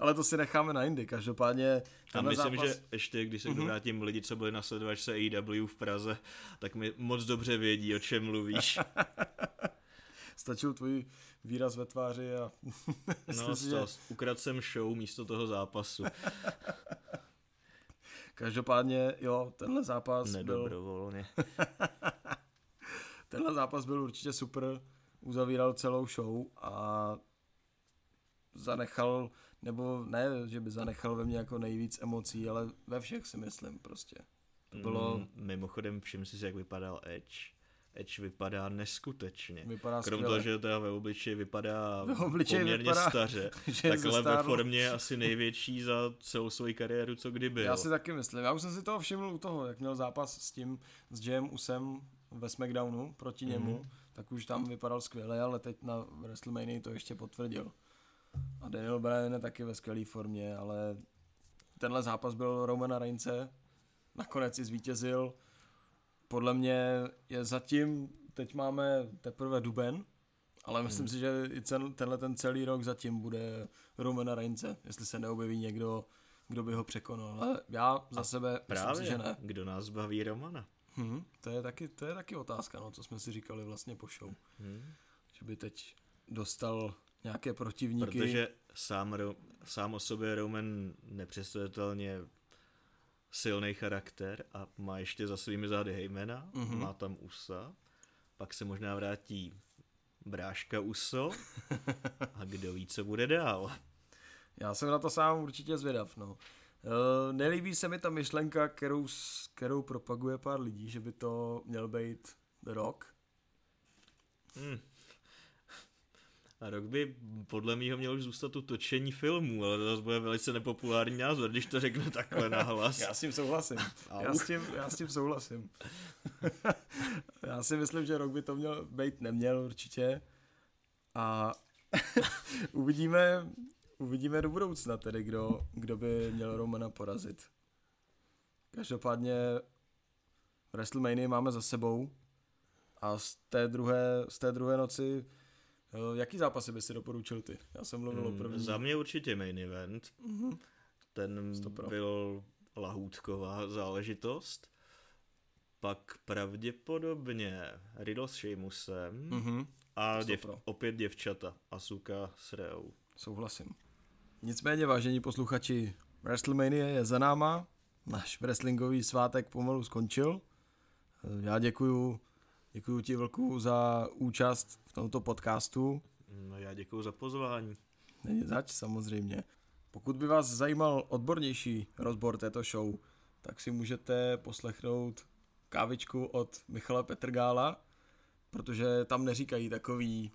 Ale 0.00 0.14
to 0.14 0.24
si 0.24 0.36
necháme 0.36 0.72
na 0.72 0.84
jindy, 0.84 1.06
každopádně. 1.06 1.82
A 2.14 2.22
myslím, 2.22 2.56
zápas... 2.56 2.68
že 2.68 2.82
ještě, 2.92 3.24
když 3.24 3.42
se 3.42 3.48
mm-hmm. 3.48 3.64
vrátím 3.64 4.02
lidi, 4.02 4.22
co 4.22 4.36
byli 4.36 4.52
na 4.52 4.62
sledovačce 4.62 5.12
AEW 5.12 5.66
v 5.66 5.74
Praze, 5.74 6.18
tak 6.58 6.74
mi 6.74 6.92
moc 6.96 7.24
dobře 7.24 7.56
vědí, 7.56 7.94
o 7.94 7.98
čem 7.98 8.24
mluvíš. 8.24 8.78
Stačil 10.36 10.74
tvůj 10.74 11.06
výraz 11.44 11.76
ve 11.76 11.86
tváři 11.86 12.34
a... 12.34 12.52
no, 13.36 13.56
si, 13.56 13.70
že... 13.70 13.76
ukrad 14.08 14.38
jsem 14.38 14.60
show 14.60 14.96
místo 14.96 15.24
toho 15.24 15.46
zápasu. 15.46 16.04
Každopádně, 18.40 19.14
jo, 19.20 19.52
tenhle 19.56 19.84
zápas 19.84 20.32
Nedobrovolně. 20.32 21.26
byl... 21.36 21.44
tenhle 23.28 23.54
zápas 23.54 23.84
byl 23.84 24.02
určitě 24.02 24.32
super, 24.32 24.80
uzavíral 25.20 25.74
celou 25.74 26.06
show 26.06 26.46
a 26.56 27.16
zanechal, 28.54 29.30
nebo 29.62 30.04
ne, 30.04 30.48
že 30.48 30.60
by 30.60 30.70
zanechal 30.70 31.16
ve 31.16 31.24
mně 31.24 31.36
jako 31.36 31.58
nejvíc 31.58 32.02
emocí, 32.02 32.48
ale 32.48 32.68
ve 32.86 33.00
všech 33.00 33.26
si 33.26 33.36
myslím 33.36 33.78
prostě. 33.78 34.16
To 34.70 34.78
bylo... 34.78 35.18
Mm, 35.18 35.28
mimochodem, 35.34 36.00
všim 36.00 36.24
si, 36.24 36.44
jak 36.46 36.54
vypadal 36.54 37.00
Edge. 37.04 37.36
Edge 37.94 38.22
vypadá 38.22 38.68
neskutečně. 38.68 39.64
Vypadá 39.66 40.02
Krom 40.02 40.22
toho, 40.22 40.40
že 40.40 40.58
teda 40.58 40.78
ve 40.78 40.90
obličeji 40.90 41.36
vypadá 41.36 42.04
ve 42.14 42.14
obličeji 42.14 42.60
poměrně 42.60 42.84
vypadá, 42.84 43.10
staře, 43.10 43.50
takhle 43.82 44.22
ve 44.22 44.42
formě 44.42 44.78
je 44.78 44.90
asi 44.90 45.16
největší 45.16 45.82
za 45.82 46.14
celou 46.20 46.50
svoji 46.50 46.74
kariéru, 46.74 47.14
co 47.14 47.30
kdy 47.30 47.50
byl. 47.50 47.64
Já 47.64 47.76
si 47.76 47.88
taky 47.88 48.12
myslím. 48.12 48.44
Já 48.44 48.52
už 48.52 48.62
jsem 48.62 48.74
si 48.74 48.82
toho 48.82 48.98
všiml 48.98 49.26
u 49.26 49.38
toho, 49.38 49.66
jak 49.66 49.80
měl 49.80 49.94
zápas 49.94 50.40
s 50.40 50.52
tím, 50.52 50.78
s 51.10 51.26
Jam 51.26 51.52
Usem 51.52 52.00
ve 52.30 52.48
SmackDownu 52.48 53.14
proti 53.16 53.46
němu, 53.46 53.78
mm. 53.78 53.88
tak 54.12 54.32
už 54.32 54.46
tam 54.46 54.64
vypadal 54.64 55.00
skvěle, 55.00 55.40
ale 55.40 55.58
teď 55.58 55.82
na 55.82 56.06
WrestleMania 56.20 56.80
to 56.80 56.90
ještě 56.90 57.14
potvrdil. 57.14 57.72
A 58.60 58.68
Daniel 58.68 59.00
Bryan 59.00 59.32
je 59.32 59.38
taky 59.38 59.64
ve 59.64 59.74
skvělé 59.74 60.04
formě, 60.04 60.56
ale 60.56 60.96
tenhle 61.78 62.02
zápas 62.02 62.34
byl 62.34 62.66
Romana 62.66 62.98
Reince, 62.98 63.48
nakonec 64.14 64.54
si 64.54 64.64
zvítězil. 64.64 65.34
Podle 66.30 66.54
mě 66.54 66.84
je 67.28 67.44
zatím, 67.44 68.08
teď 68.34 68.54
máme 68.54 69.08
teprve 69.20 69.60
duben, 69.60 70.04
ale 70.64 70.82
myslím 70.82 71.06
hmm. 71.06 71.08
si, 71.08 71.18
že 71.18 71.48
i 71.52 71.60
ten, 71.60 71.92
tenhle 71.92 72.18
ten 72.18 72.36
celý 72.36 72.64
rok 72.64 72.82
zatím 72.82 73.20
bude 73.20 73.68
Romana 73.98 74.34
Reince, 74.34 74.76
jestli 74.84 75.06
se 75.06 75.18
neobjeví 75.18 75.58
někdo, 75.58 76.04
kdo 76.48 76.62
by 76.62 76.74
ho 76.74 76.84
překonal. 76.84 77.42
Ale 77.42 77.60
já 77.68 78.06
za 78.10 78.20
A 78.20 78.24
sebe 78.24 78.60
právě, 78.66 78.90
myslím 78.90 79.06
si, 79.06 79.12
že 79.12 79.18
ne. 79.18 79.36
kdo 79.38 79.64
nás 79.64 79.88
baví 79.88 80.22
Romana? 80.22 80.68
Hmm, 80.92 81.24
to, 81.40 81.50
je 81.50 81.62
taky, 81.62 81.88
to 81.88 82.06
je 82.06 82.14
taky 82.14 82.36
otázka, 82.36 82.80
no, 82.80 82.90
co 82.90 83.02
jsme 83.02 83.18
si 83.18 83.32
říkali 83.32 83.64
vlastně 83.64 83.96
po 83.96 84.06
show. 84.18 84.34
Hmm. 84.58 84.84
Že 85.32 85.44
by 85.44 85.56
teď 85.56 85.96
dostal 86.28 86.94
nějaké 87.24 87.52
protivníky. 87.52 88.06
Protože 88.06 88.48
sám, 88.74 89.16
sám 89.64 89.94
o 89.94 90.00
sobě 90.00 90.34
Roman 90.34 90.94
nepředstavitelně 91.02 92.18
silný 93.30 93.74
charakter 93.74 94.44
a 94.52 94.66
má 94.78 94.98
ještě 94.98 95.26
za 95.26 95.36
svými 95.36 95.68
zády 95.68 95.92
Heymana, 95.92 96.50
mm-hmm. 96.54 96.78
má 96.78 96.92
tam 96.92 97.16
Usa, 97.20 97.72
pak 98.36 98.54
se 98.54 98.64
možná 98.64 98.94
vrátí 98.94 99.60
bráška 100.26 100.80
Uso 100.80 101.30
a 102.34 102.44
kdo 102.44 102.72
ví, 102.72 102.86
co 102.86 103.04
bude 103.04 103.26
dál. 103.26 103.72
Já 104.56 104.74
jsem 104.74 104.88
na 104.88 104.98
to 104.98 105.10
sám 105.10 105.42
určitě 105.42 105.78
zvědav, 105.78 106.16
no. 106.16 106.26
Uh, 106.82 107.32
nelíbí 107.32 107.74
se 107.74 107.88
mi 107.88 107.98
ta 107.98 108.10
myšlenka, 108.10 108.68
kterou, 108.68 109.06
kterou 109.54 109.82
propaguje 109.82 110.38
pár 110.38 110.60
lidí, 110.60 110.90
že 110.90 111.00
by 111.00 111.12
to 111.12 111.62
měl 111.64 111.88
být 111.88 112.36
The 112.62 112.72
Rock. 112.72 113.04
A 116.60 116.70
rok 116.70 116.84
by 116.84 117.16
podle 117.46 117.76
mého 117.76 117.98
mělo 117.98 118.14
už 118.14 118.22
zůstat 118.22 118.56
u 118.56 118.62
točení 118.62 119.12
filmů, 119.12 119.64
ale 119.64 119.78
to 119.78 119.84
zase 119.84 120.02
bude 120.02 120.18
velice 120.18 120.52
nepopulární 120.52 121.18
názor, 121.18 121.50
když 121.50 121.66
to 121.66 121.80
řeknu 121.80 122.10
takhle 122.10 122.50
nahlas. 122.50 123.00
Já 123.00 123.14
s 123.14 123.20
tím 123.20 123.32
souhlasím. 123.32 123.78
Já 124.20 124.34
s 124.34 124.46
tím, 124.46 124.60
já 124.74 124.90
s 124.90 124.96
tím 124.96 125.08
souhlasím. 125.08 125.70
já 127.46 127.62
si 127.62 127.76
myslím, 127.76 128.06
že 128.06 128.18
rok 128.18 128.32
by 128.32 128.42
to 128.42 128.56
měl 128.56 128.84
být 128.84 129.20
neměl 129.20 129.58
určitě. 129.58 130.22
A 131.14 131.52
uvidíme, 132.72 133.50
uvidíme 133.98 134.42
do 134.42 134.48
budoucna 134.48 134.96
tedy, 134.96 135.22
kdo, 135.22 135.66
kdo 135.72 135.96
by 135.96 136.32
měl 136.32 136.56
Romana 136.56 136.90
porazit. 136.90 137.42
Každopádně 138.70 139.34
WrestleMania 140.72 141.28
máme 141.28 141.52
za 141.52 141.62
sebou 141.62 142.10
a 143.00 143.18
z 143.18 143.36
té 143.48 143.68
druhé, 143.68 144.24
z 144.28 144.38
té 144.38 144.52
druhé 144.52 144.76
noci 144.76 145.26
jaký 146.14 146.38
zápasy 146.38 146.72
by 146.72 146.82
si 146.82 146.94
doporučil 146.94 147.42
ty? 147.42 147.58
Já 147.74 147.84
jsem 147.84 148.00
mluvil 148.00 148.22
mm, 148.22 148.34
o 148.34 148.38
první. 148.38 148.64
Za 148.64 148.78
mě 148.78 148.96
určitě 148.96 149.36
main 149.36 149.58
event. 149.58 150.12
Mm-hmm. 150.26 150.58
Ten 151.12 151.54
Stopro. 151.54 151.88
byl 151.88 152.44
lahůdková 152.76 153.66
záležitost. 153.68 154.70
Pak 155.80 156.18
pravděpodobně 156.24 157.62
Riddle 157.96 158.28
s 158.28 158.32
Sheamusem. 158.32 159.30
Mm-hmm. 159.30 159.66
A 159.96 160.22
děv, 160.22 160.46
opět 160.64 160.94
děvčata. 160.94 161.56
Asuka 161.70 162.30
s 162.36 162.52
Reou. 162.52 162.92
Souhlasím. 163.16 163.66
Nicméně, 164.42 164.86
vážení 164.86 165.20
posluchači, 165.20 165.94
WrestleMania 166.22 166.86
je 166.86 167.04
za 167.04 167.18
náma, 167.18 167.66
náš 168.06 168.40
wrestlingový 168.40 169.02
svátek 169.02 169.48
pomalu 169.48 169.84
skončil. 169.84 170.40
Já 171.40 171.58
děkuju, 171.58 172.20
děkuju 172.72 173.00
ti, 173.00 173.16
Vlku, 173.16 173.58
za 173.58 174.08
účast 174.14 174.80
v 174.86 174.92
tomto 174.92 175.20
podcastu. 175.20 176.02
No 176.28 176.58
já 176.58 176.74
děkuji 176.74 177.02
za 177.02 177.12
pozvání. 177.12 177.76
Není 178.24 178.42
zač, 178.42 178.70
samozřejmě. 178.70 179.44
Pokud 179.90 180.16
by 180.16 180.26
vás 180.26 180.46
zajímal 180.46 181.04
odbornější 181.08 181.86
rozbor 181.98 182.38
této 182.38 182.62
show, 182.62 182.94
tak 183.42 183.60
si 183.60 183.70
můžete 183.70 184.36
poslechnout 184.36 185.26
kávičku 185.68 186.24
od 186.24 186.60
Michala 186.68 187.02
Petrgála, 187.02 187.84
protože 188.50 189.04
tam 189.04 189.24
neříkají 189.24 189.70
takový 189.70 190.32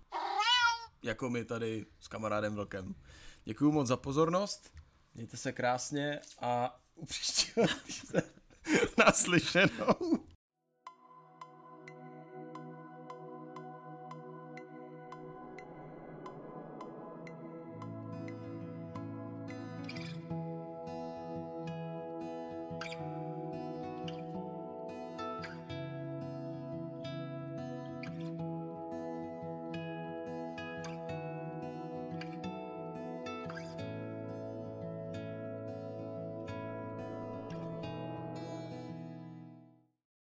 jako 1.03 1.29
my 1.29 1.45
tady 1.45 1.85
s 1.99 2.07
kamarádem 2.07 2.55
Vlkem. 2.55 2.95
Děkuji 3.43 3.71
moc 3.71 3.87
za 3.87 3.97
pozornost, 3.97 4.73
mějte 5.13 5.37
se 5.37 5.51
krásně 5.51 6.19
a 6.39 6.79
u 6.95 7.05
příštího 7.05 7.67
týdne 7.67 8.21
naslyšenou. 9.05 10.25